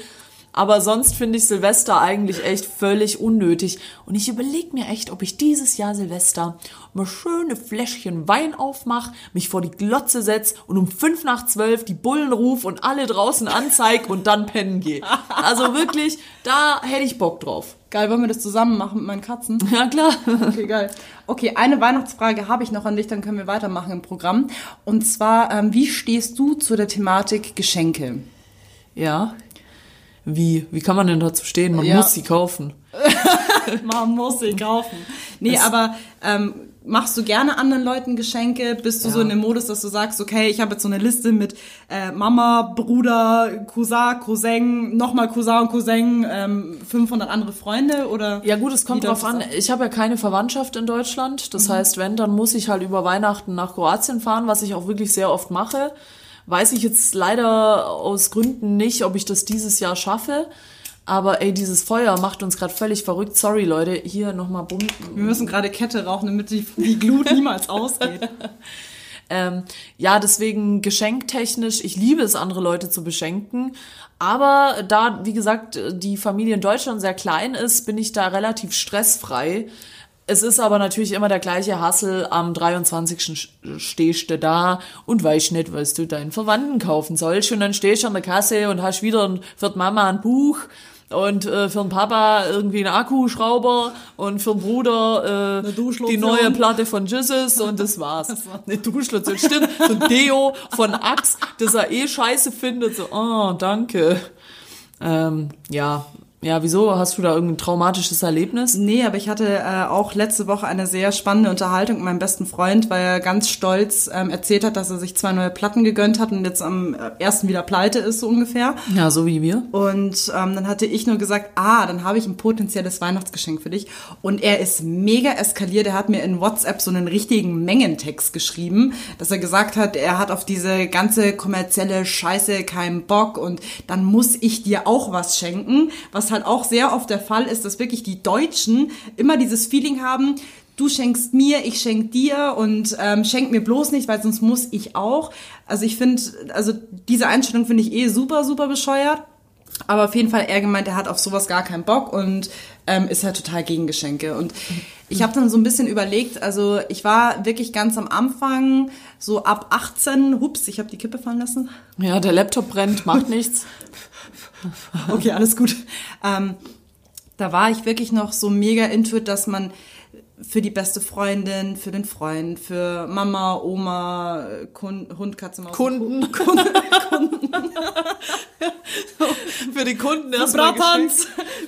Aber 0.58 0.82
sonst 0.82 1.14
finde 1.14 1.38
ich 1.38 1.48
Silvester 1.48 2.02
eigentlich 2.02 2.44
echt 2.44 2.66
völlig 2.66 3.20
unnötig. 3.22 3.78
Und 4.08 4.16
ich 4.16 4.28
überlege 4.28 4.74
mir 4.74 4.88
echt, 4.88 5.12
ob 5.12 5.22
ich 5.22 5.38
dieses 5.38 5.78
Jahr 5.78 5.94
Silvester 5.94 6.58
mal 6.96 7.06
schöne 7.06 7.56
Fläschchen 7.56 8.28
Wein 8.28 8.56
aufmache, 8.56 9.14
mich 9.34 9.50
vor 9.50 9.62
die 9.62 9.70
Glotze 9.70 10.24
setze 10.24 10.56
und 10.66 10.80
um 10.80 10.88
fünf 10.88 11.24
nach 11.24 11.46
zwölf 11.46 11.86
die 11.86 11.94
Bullen 11.94 12.34
ruf 12.34 12.66
und 12.66 12.84
alle 12.84 13.06
draußen 13.06 13.48
anzeig 13.48 14.10
und 14.10 14.26
dann 14.26 14.48
pennen 14.48 14.80
gehe. 14.80 15.04
Also 15.30 15.76
wirklich, 15.76 16.18
da 16.42 16.82
hätte 16.82 17.04
ich 17.04 17.20
Bock 17.20 17.40
drauf. 17.40 17.76
Geil, 17.92 18.10
wollen 18.10 18.22
wir 18.22 18.28
das 18.28 18.40
zusammen 18.40 18.80
machen 18.80 18.98
mit 18.98 19.06
meinen 19.06 19.22
Katzen? 19.22 19.60
Ja, 19.72 19.88
klar. 19.88 20.12
Okay, 20.26 20.66
geil. 20.66 20.90
Okay, 21.28 21.54
eine 21.56 21.80
Weihnachtsfrage 21.80 22.48
habe 22.48 22.64
ich 22.64 22.72
noch 22.72 22.86
an 22.86 22.96
dich, 22.96 23.06
dann 23.06 23.22
können 23.22 23.38
wir 23.38 23.46
weitermachen 23.46 23.92
im 23.92 24.02
Programm. 24.02 24.48
Und 24.86 25.04
zwar, 25.04 25.52
ähm, 25.52 25.72
wie 25.74 25.86
stehst 25.86 26.40
du 26.40 26.56
zu 26.56 26.76
der 26.76 26.88
Thematik 26.88 27.56
Geschenke? 27.56 28.24
Ja. 28.98 29.36
Wie? 30.30 30.66
Wie 30.72 30.82
kann 30.82 30.98
man 30.98 31.08
denn 31.08 31.22
dazu 31.22 31.46
stehen? 31.46 31.74
Man 31.74 31.86
Ja. 31.86 31.96
muss 31.98 32.14
sie 32.14 32.22
kaufen. 32.22 32.74
Man 33.84 34.12
muss 34.12 34.40
sie 34.40 34.56
kaufen. 34.56 34.98
Nee, 35.40 35.56
Es- 35.56 35.62
aber 35.64 35.96
ähm, 36.24 36.54
machst 36.86 37.16
du 37.18 37.24
gerne 37.24 37.58
anderen 37.58 37.84
Leuten 37.84 38.16
Geschenke? 38.16 38.76
Bist 38.82 39.04
du 39.06 39.10
so 39.10 39.18
Ja. 39.20 39.24
in 39.24 39.30
dem 39.30 39.40
Modus, 39.40 39.66
dass 39.68 39.82
du 39.82 39.88
sagst, 39.88 40.20
okay, 40.22 40.48
ich 40.50 40.60
habe 40.62 40.72
jetzt 40.74 40.84
so 40.84 40.90
eine 40.90 40.98
Liste 40.98 41.32
mit 41.32 41.56
äh, 41.90 42.12
Mama, 42.12 42.74
Bruder, 42.76 43.66
Cousin, 43.74 44.20
Cousin, 44.24 44.98
nochmal 44.98 45.28
Cousin 45.30 45.60
und 45.62 45.70
Cousin, 45.70 46.26
ähm, 46.30 46.78
500 46.90 47.30
andere 47.30 47.54
Freunde 47.54 48.08
oder? 48.10 48.42
Ja 48.46 48.56
gut, 48.58 48.74
es 48.74 48.84
kommt 48.86 49.04
drauf 49.06 49.24
an. 49.24 49.44
Ich 49.58 49.70
habe 49.72 49.84
ja 49.86 49.90
keine 49.90 50.18
Verwandtschaft 50.18 50.76
in 50.76 50.86
Deutschland. 50.86 51.54
Das 51.54 51.68
Mhm. 51.68 51.74
heißt, 51.74 51.98
wenn, 51.98 52.16
dann 52.18 52.32
muss 52.32 52.54
ich 52.54 52.68
halt 52.70 52.84
über 52.84 53.04
Weihnachten 53.04 53.56
nach 53.56 53.76
Kroatien 53.76 54.20
fahren, 54.22 54.48
was 54.48 54.62
ich 54.62 54.74
auch 54.74 54.88
wirklich 54.88 55.14
sehr 55.14 55.32
oft 55.32 55.52
mache. 55.52 55.92
Weiß 56.48 56.72
ich 56.72 56.82
jetzt 56.82 57.14
leider 57.14 57.90
aus 57.90 58.32
Gründen 58.32 58.78
nicht, 58.78 59.04
ob 59.04 59.16
ich 59.16 59.26
das 59.26 59.44
dieses 59.44 59.80
Jahr 59.80 59.98
schaffe. 59.98 60.48
Aber 61.06 61.42
ey, 61.42 61.54
dieses 61.54 61.84
Feuer 61.84 62.20
macht 62.20 62.42
uns 62.42 62.58
gerade 62.58 62.74
völlig 62.74 63.04
verrückt. 63.04 63.38
Sorry, 63.38 63.66
Leute. 63.66 63.94
Hier 63.94 64.32
nochmal 64.34 64.64
bumm. 64.64 64.80
Wir 65.14 65.24
müssen 65.24 65.46
gerade 65.46 65.70
Kette 65.70 66.06
rauchen, 66.06 66.28
damit 66.28 66.50
die, 66.50 66.66
die 66.78 66.98
Glut 67.00 67.32
niemals 67.32 67.68
ausgeht. 67.70 68.30
Ähm, 69.30 69.64
ja, 69.98 70.20
deswegen 70.20 70.82
geschenktechnisch, 70.82 71.84
ich 71.84 71.98
liebe 71.98 72.22
es, 72.22 72.36
andere 72.36 72.62
Leute 72.62 72.90
zu 72.90 73.04
beschenken. 73.04 73.76
Aber 74.20 74.84
da, 74.88 75.22
wie 75.24 75.34
gesagt, 75.34 75.80
die 75.92 76.18
Familie 76.18 76.56
in 76.56 76.62
Deutschland 76.62 77.02
sehr 77.02 77.14
klein 77.14 77.56
ist, 77.56 77.86
bin 77.86 77.98
ich 77.98 78.14
da 78.14 78.28
relativ 78.28 78.72
stressfrei. 78.74 79.68
Es 80.30 80.44
ist 80.44 80.60
aber 80.60 80.78
natürlich 80.78 81.14
immer 81.14 81.30
der 81.30 81.40
gleiche 81.40 81.80
Hassel. 81.80 82.28
Am 82.30 82.54
23. 82.54 83.50
stehst 83.78 84.30
du 84.30 84.38
da 84.38 84.80
und 85.06 85.24
weißt 85.24 85.54
nicht, 85.54 85.72
was 85.72 85.94
du 85.94 86.06
deinen 86.06 86.34
Verwandten 86.34 86.80
kaufen 86.80 87.16
sollst. 87.16 87.54
Und 87.54 87.62
dann 87.62 87.74
stehst 87.74 88.04
du 88.04 88.08
an 88.08 88.14
der 88.14 88.22
Kasse 88.22 88.70
und 88.70 88.82
hast 88.82 89.02
wieder 89.02 89.40
für 89.56 89.70
die 89.70 89.78
Mama 89.78 90.10
ein 90.10 90.20
Buch 90.20 90.60
Und 91.10 91.46
äh, 91.46 91.70
für 91.70 91.80
den 91.80 91.90
Papa 91.90 92.46
irgendwie 92.48 92.86
ein 92.86 92.94
Akkuschrauber 92.94 93.94
und 94.18 94.42
für 94.42 94.52
den 94.52 94.60
Bruder 94.60 95.64
äh, 95.66 95.72
die 96.10 96.18
neue 96.18 96.52
Platte 96.52 96.86
von 96.86 97.06
Jesus 97.06 97.62
und 97.62 97.80
das 97.80 97.98
war's. 97.98 98.28
Eine 98.66 98.78
Duschlotion, 98.78 99.38
stimmt. 99.38 99.70
So 99.88 99.94
ein 99.94 100.10
Deo 100.10 100.54
von 100.76 100.94
Axe, 100.94 101.38
das 101.60 101.76
er 101.76 101.90
eh 101.92 102.10
scheiße 102.10 102.52
findet. 102.52 102.98
So, 102.98 103.08
oh, 103.12 103.54
danke. 103.54 104.20
Ähm, 105.00 105.48
ja, 105.70 106.06
ja, 106.44 106.62
wieso? 106.62 106.96
Hast 106.96 107.18
du 107.18 107.24
da 107.24 107.34
irgendein 107.34 107.58
traumatisches 107.58 108.22
Erlebnis? 108.22 108.76
Nee, 108.76 109.04
aber 109.04 109.18
ich 109.18 109.28
hatte 109.28 109.58
äh, 109.58 109.86
auch 109.86 110.14
letzte 110.14 110.46
Woche 110.46 110.68
eine 110.68 110.86
sehr 110.86 111.12
spannende 111.12 111.50
Unterhaltung 111.50 111.96
mit 111.96 112.06
meinem 112.06 112.20
besten 112.20 112.46
Freund, 112.46 112.92
weil 112.92 113.04
er 113.04 113.20
ganz 113.20 113.50
stolz 113.50 114.08
ähm, 114.14 114.30
erzählt 114.30 114.64
hat, 114.64 114.76
dass 114.76 114.92
er 114.92 115.00
sich 115.00 115.18
zwei 115.18 115.32
neue 115.32 115.50
Platten 115.50 115.84
gegönnt 115.84 116.20
hat 116.20 116.32
und 116.32 116.46
jetzt 116.46 116.62
am 116.62 116.94
äh, 116.94 117.10
ersten 117.18 117.48
wieder 117.48 117.64
pleite 117.64 117.98
ist, 117.98 118.20
so 118.20 118.28
ungefähr. 118.28 118.76
Ja, 118.96 119.10
so 119.10 119.26
wie 119.26 119.42
wir. 119.42 119.64
Und 119.72 120.32
ähm, 120.36 120.54
dann 120.54 120.68
hatte 120.68 120.86
ich 120.86 121.08
nur 121.08 121.18
gesagt, 121.18 121.50
ah, 121.56 121.88
dann 121.88 122.04
habe 122.04 122.20
ich 122.20 122.28
ein 122.28 122.38
potenzielles 122.38 123.02
Weihnachtsgeschenk 123.02 123.64
für 123.64 123.72
dich. 123.72 123.88
Und 124.22 124.44
er 124.44 124.60
ist 124.60 124.84
mega 124.84 125.32
eskaliert. 125.32 125.88
Er 125.88 125.94
hat 125.94 126.10
mir 126.10 126.22
in 126.22 126.40
WhatsApp 126.40 126.82
so 126.82 126.92
einen 126.92 127.08
richtigen 127.08 127.66
Mengentext 127.66 128.32
geschrieben, 128.32 128.94
dass 129.18 129.32
er 129.32 129.40
gesagt 129.40 129.76
hat, 129.76 129.96
er 129.96 130.20
hat 130.20 130.30
auf 130.30 130.46
diese 130.46 130.86
ganze 130.86 131.34
kommerzielle 131.34 132.06
Scheiße 132.06 132.64
keinen 132.64 133.08
Bock 133.08 133.40
und 133.40 133.60
dann 133.88 134.06
muss 134.06 134.36
ich 134.36 134.62
dir 134.62 134.86
auch 134.86 135.12
was 135.12 135.40
schenken. 135.40 135.90
Was 136.12 136.27
halt 136.32 136.46
auch 136.46 136.64
sehr 136.64 136.94
oft 136.94 137.10
der 137.10 137.20
Fall 137.20 137.46
ist, 137.46 137.66
dass 137.66 137.80
wirklich 137.80 138.04
die 138.04 138.22
Deutschen 138.22 138.92
immer 139.16 139.38
dieses 139.38 139.66
Feeling 139.68 140.02
haben, 140.02 140.36
du 140.78 140.88
schenkst 140.88 141.34
mir, 141.34 141.66
ich 141.66 141.82
schenk 141.82 142.12
dir 142.12 142.56
und 142.58 142.96
ähm, 143.00 143.26
schenk 143.26 143.52
mir 143.52 143.64
bloß 143.64 143.92
nicht, 143.92 144.08
weil 144.08 144.22
sonst 144.22 144.42
muss 144.42 144.68
ich 144.72 144.96
auch. 144.96 145.32
Also 145.66 145.84
ich 145.86 145.98
finde, 145.98 146.22
also 146.54 146.74
diese 147.10 147.28
Einstellung 147.28 147.66
finde 147.66 147.84
ich 147.84 147.92
eh 147.92 148.08
super, 148.08 148.44
super 148.44 148.68
bescheuert. 148.68 149.24
Aber 149.86 150.06
auf 150.06 150.16
jeden 150.16 150.30
Fall, 150.30 150.46
er 150.48 150.62
gemeint, 150.62 150.88
er 150.88 150.96
hat 150.96 151.08
auf 151.08 151.20
sowas 151.20 151.48
gar 151.48 151.64
keinen 151.64 151.84
Bock 151.84 152.12
und 152.12 152.50
ähm, 152.88 153.08
ist 153.08 153.24
halt 153.24 153.36
total 153.36 153.64
gegen 153.64 153.86
Geschenke. 153.86 154.36
Und 154.36 154.54
ich 155.10 155.22
habe 155.22 155.34
dann 155.34 155.50
so 155.50 155.58
ein 155.58 155.64
bisschen 155.64 155.88
überlegt, 155.88 156.42
also 156.42 156.80
ich 156.90 157.04
war 157.04 157.46
wirklich 157.46 157.74
ganz 157.74 157.98
am 157.98 158.08
Anfang, 158.08 158.90
so 159.20 159.44
ab 159.44 159.68
18, 159.70 160.40
hups, 160.40 160.68
ich 160.68 160.80
habe 160.80 160.90
die 160.90 160.98
Kippe 160.98 161.20
fallen 161.20 161.40
lassen. 161.40 161.70
Ja, 161.98 162.20
der 162.20 162.32
Laptop 162.32 162.70
brennt, 162.70 163.06
macht 163.06 163.30
nichts. 163.30 163.66
Okay, 165.10 165.32
alles 165.32 165.56
gut. 165.56 165.76
Ähm, 166.24 166.56
da 167.38 167.52
war 167.52 167.70
ich 167.70 167.86
wirklich 167.86 168.12
noch 168.12 168.34
so 168.34 168.50
mega 168.50 168.86
into 168.86 169.18
it, 169.18 169.28
dass 169.28 169.48
man 169.48 169.72
für 170.42 170.62
die 170.62 170.70
beste 170.70 171.02
Freundin, 171.02 171.78
für 171.78 171.92
den 171.92 172.06
Freund, 172.06 172.60
für 172.60 173.08
Mama, 173.08 173.56
Oma, 173.56 174.48
Kun 174.74 175.08
Hund, 175.18 175.38
Katze, 175.38 175.62
Maus. 175.62 175.76
Kunden. 175.76 176.32
Kunden. 176.32 177.50
Für 179.74 179.86
die 179.86 179.96
Kunden 179.96 180.34
erstmal 180.34 180.74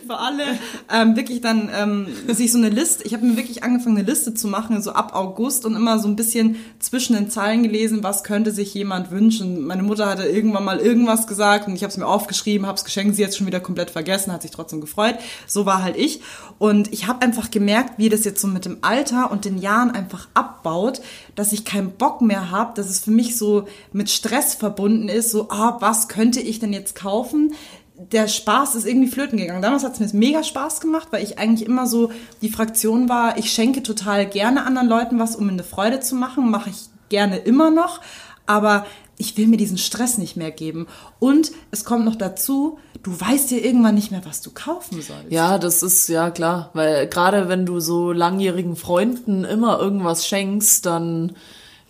für 0.10 0.18
alle. 0.18 0.44
Ähm, 0.92 1.16
wirklich 1.16 1.42
dann 1.42 1.70
ähm, 1.76 2.08
sich 2.28 2.52
so 2.52 2.58
eine 2.58 2.70
Liste, 2.70 3.04
ich 3.04 3.14
habe 3.14 3.26
mir 3.26 3.38
wirklich 3.38 3.64
angefangen, 3.64 3.98
eine 3.98 4.08
Liste 4.08 4.34
zu 4.34 4.48
machen, 4.48 4.82
so 4.82 4.92
ab 4.92 5.16
August 5.16 5.66
und 5.66 5.76
immer 5.76 6.00
so 6.00 6.08
ein 6.08 6.16
bisschen 6.16 6.58
zwischen 6.80 7.16
den 7.16 7.30
Zeilen 7.30 7.64
gelesen, 7.64 8.04
was 8.04 8.24
könnte 8.24 8.52
sich 8.52 8.74
jemand 8.74 9.12
wünschen. 9.12 9.66
Meine 9.66 9.84
Mutter 9.84 10.08
hatte 10.08 10.24
irgendwann 10.24 10.64
mal 10.64 10.80
irgendwas 10.80 11.28
gesagt 11.28 11.68
und 11.68 11.76
ich 11.76 11.84
habe 11.84 11.92
es 11.92 11.98
mir 11.98 12.08
aufgeschrieben, 12.08 12.68
habe 12.68 12.78
es 12.78 12.86
geschenkt, 12.86 13.16
sie 13.16 13.22
jetzt 13.22 13.38
schon 13.38 13.48
wieder 13.48 13.60
komplett 13.60 13.92
vergessen, 13.92 14.34
hat 14.34 14.42
sich 14.42 14.52
trotzdem 14.52 14.82
gefreut. 14.82 15.16
So 15.46 15.66
war 15.66 15.84
halt 15.84 15.96
ich. 15.96 16.22
Und 16.58 16.92
ich 16.92 17.08
habe 17.08 17.22
einfach 17.22 17.52
gemerkt, 17.52 17.98
wie 17.98 18.10
das 18.10 18.26
jetzt 18.26 18.42
so 18.42 18.48
mit 18.48 18.59
dem 18.66 18.80
Alter 18.82 19.32
und 19.32 19.46
den 19.46 19.58
Jahren 19.58 19.92
einfach 19.92 20.28
abbaut, 20.34 21.02
dass 21.36 21.54
ich 21.54 21.66
keinen 21.66 21.92
Bock 21.92 22.22
mehr 22.22 22.52
habe, 22.52 22.74
dass 22.76 22.90
es 22.90 23.00
für 23.00 23.12
mich 23.12 23.38
so 23.38 23.68
mit 23.92 24.10
Stress 24.10 24.56
verbunden 24.56 25.10
ist, 25.10 25.32
so, 25.32 25.50
ah, 25.50 25.78
was 25.80 26.08
könnte 26.08 26.40
ich 26.40 26.60
denn 26.60 26.74
jetzt 26.74 26.96
kaufen? 26.96 27.54
der 28.00 28.30
Spaß 28.30 28.76
ist 28.76 28.88
irgendwie 28.88 29.10
flöten 29.10 29.38
gegangen. 29.38 29.62
Damals 29.62 29.84
hat 29.84 30.00
es 30.00 30.14
mir 30.14 30.20
mega 30.20 30.42
Spaß 30.42 30.80
gemacht, 30.80 31.10
weil 31.12 31.22
ich 31.22 31.38
eigentlich 31.38 31.68
immer 31.68 31.86
so 31.86 32.12
die 32.42 32.50
Fraktion 32.50 33.10
war, 33.10 33.38
ich 33.38 33.52
schenke 33.52 33.84
total 33.84 34.26
gerne 34.26 34.66
anderen 34.66 34.88
Leuten 34.88 35.20
was, 35.20 35.36
um 35.36 35.48
mir 35.48 35.52
eine 35.52 35.66
Freude 35.66 36.00
zu 36.00 36.16
machen. 36.16 36.50
Mache 36.50 36.70
ich 36.70 36.88
gerne 37.10 37.38
immer 37.38 37.72
noch. 37.72 38.00
Aber 38.46 38.86
ich 39.20 39.38
will 39.38 39.48
mir 39.48 39.58
diesen 39.58 39.78
Stress 39.78 40.18
nicht 40.18 40.38
mehr 40.38 40.50
geben. 40.50 40.88
Und 41.20 41.52
es 41.72 41.84
kommt 41.84 42.06
noch 42.06 42.16
dazu, 42.16 42.80
du 43.04 43.12
weißt 43.20 43.52
dir 43.52 43.64
irgendwann 43.64 43.96
nicht 43.96 44.12
mehr, 44.12 44.26
was 44.26 44.42
du 44.42 44.50
kaufen 44.52 45.02
sollst. 45.02 45.30
Ja, 45.30 45.60
das 45.60 45.84
ist 45.84 46.08
ja 46.08 46.32
klar, 46.32 46.72
weil 46.74 47.06
gerade 47.08 47.50
wenn 47.50 47.66
du 47.66 47.82
so 47.82 48.14
langjährigen 48.14 48.78
Freunden 48.78 49.44
immer 49.44 49.78
irgendwas 49.80 50.26
schenkst, 50.26 50.86
dann 50.86 51.34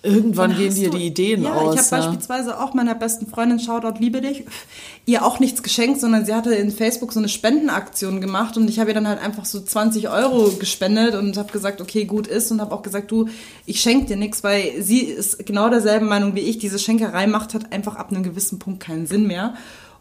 irgendwann 0.01 0.55
gehen 0.55 0.73
dir 0.73 0.89
die 0.89 1.07
Ideen 1.07 1.43
ja, 1.43 1.53
aus. 1.53 1.75
Ich 1.75 1.81
habe 1.81 2.03
beispielsweise 2.03 2.59
auch 2.59 2.73
meiner 2.73 2.95
besten 2.95 3.27
Freundin, 3.27 3.59
Shoutout, 3.59 3.99
liebe 3.99 4.21
dich, 4.21 4.45
ihr 5.05 5.25
auch 5.25 5.39
nichts 5.39 5.63
geschenkt, 5.63 5.99
sondern 5.99 6.25
sie 6.25 6.33
hatte 6.33 6.53
in 6.53 6.71
Facebook 6.71 7.11
so 7.11 7.19
eine 7.19 7.29
Spendenaktion 7.29 8.21
gemacht 8.21 8.55
und 8.57 8.69
ich 8.69 8.79
habe 8.79 8.91
ihr 8.91 8.93
dann 8.93 9.07
halt 9.07 9.21
einfach 9.21 9.45
so 9.45 9.59
20 9.59 10.09
Euro 10.09 10.51
gespendet 10.51 11.15
und 11.15 11.37
habe 11.37 11.51
gesagt, 11.51 11.81
okay, 11.81 12.05
gut 12.05 12.27
ist 12.27 12.51
und 12.51 12.61
habe 12.61 12.73
auch 12.73 12.81
gesagt, 12.81 13.11
du, 13.11 13.27
ich 13.65 13.81
schenke 13.81 14.05
dir 14.05 14.17
nichts, 14.17 14.43
weil 14.43 14.81
sie 14.81 15.01
ist 15.01 15.45
genau 15.45 15.69
derselben 15.69 16.07
Meinung 16.07 16.35
wie 16.35 16.41
ich. 16.41 16.57
Diese 16.57 16.79
Schenkerei 16.79 17.27
macht 17.27 17.53
halt 17.53 17.71
einfach 17.71 17.95
ab 17.95 18.11
einem 18.11 18.23
gewissen 18.23 18.59
Punkt 18.59 18.79
keinen 18.81 19.05
Sinn 19.05 19.27
mehr. 19.27 19.55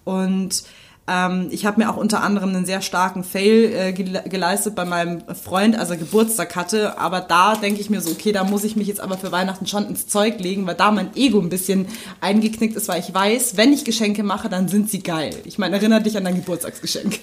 Und 0.04 0.62
ähm, 1.08 1.48
ich 1.50 1.64
habe 1.64 1.80
mir 1.80 1.90
auch 1.90 1.96
unter 1.96 2.22
anderem 2.22 2.50
einen 2.50 2.66
sehr 2.66 2.82
starken 2.82 3.24
Fail 3.24 3.72
äh, 3.72 3.92
gele 3.92 4.22
geleistet 4.28 4.74
bei 4.74 4.84
meinem 4.84 5.22
Freund, 5.34 5.78
als 5.78 5.90
er 5.90 5.96
Geburtstag 5.96 6.54
hatte. 6.54 6.98
Aber 6.98 7.20
da 7.20 7.56
denke 7.56 7.80
ich 7.80 7.88
mir 7.88 8.00
so, 8.00 8.10
okay, 8.10 8.32
da 8.32 8.44
muss 8.44 8.64
ich 8.64 8.76
mich 8.76 8.88
jetzt 8.88 9.00
aber 9.00 9.16
für 9.16 9.32
Weihnachten 9.32 9.66
schon 9.66 9.86
ins 9.86 10.06
Zeug 10.06 10.38
legen, 10.40 10.66
weil 10.66 10.74
da 10.74 10.90
mein 10.90 11.16
Ego 11.16 11.40
ein 11.40 11.48
bisschen 11.48 11.86
eingeknickt 12.20 12.76
ist, 12.76 12.88
weil 12.88 13.00
ich 13.00 13.12
weiß, 13.12 13.56
wenn 13.56 13.72
ich 13.72 13.84
Geschenke 13.84 14.22
mache, 14.22 14.48
dann 14.48 14.68
sind 14.68 14.90
sie 14.90 15.02
geil. 15.02 15.34
Ich 15.44 15.58
meine, 15.58 15.76
erinnere 15.76 16.02
dich 16.02 16.16
an 16.16 16.24
dein 16.24 16.36
Geburtstagsgeschenk. 16.36 17.20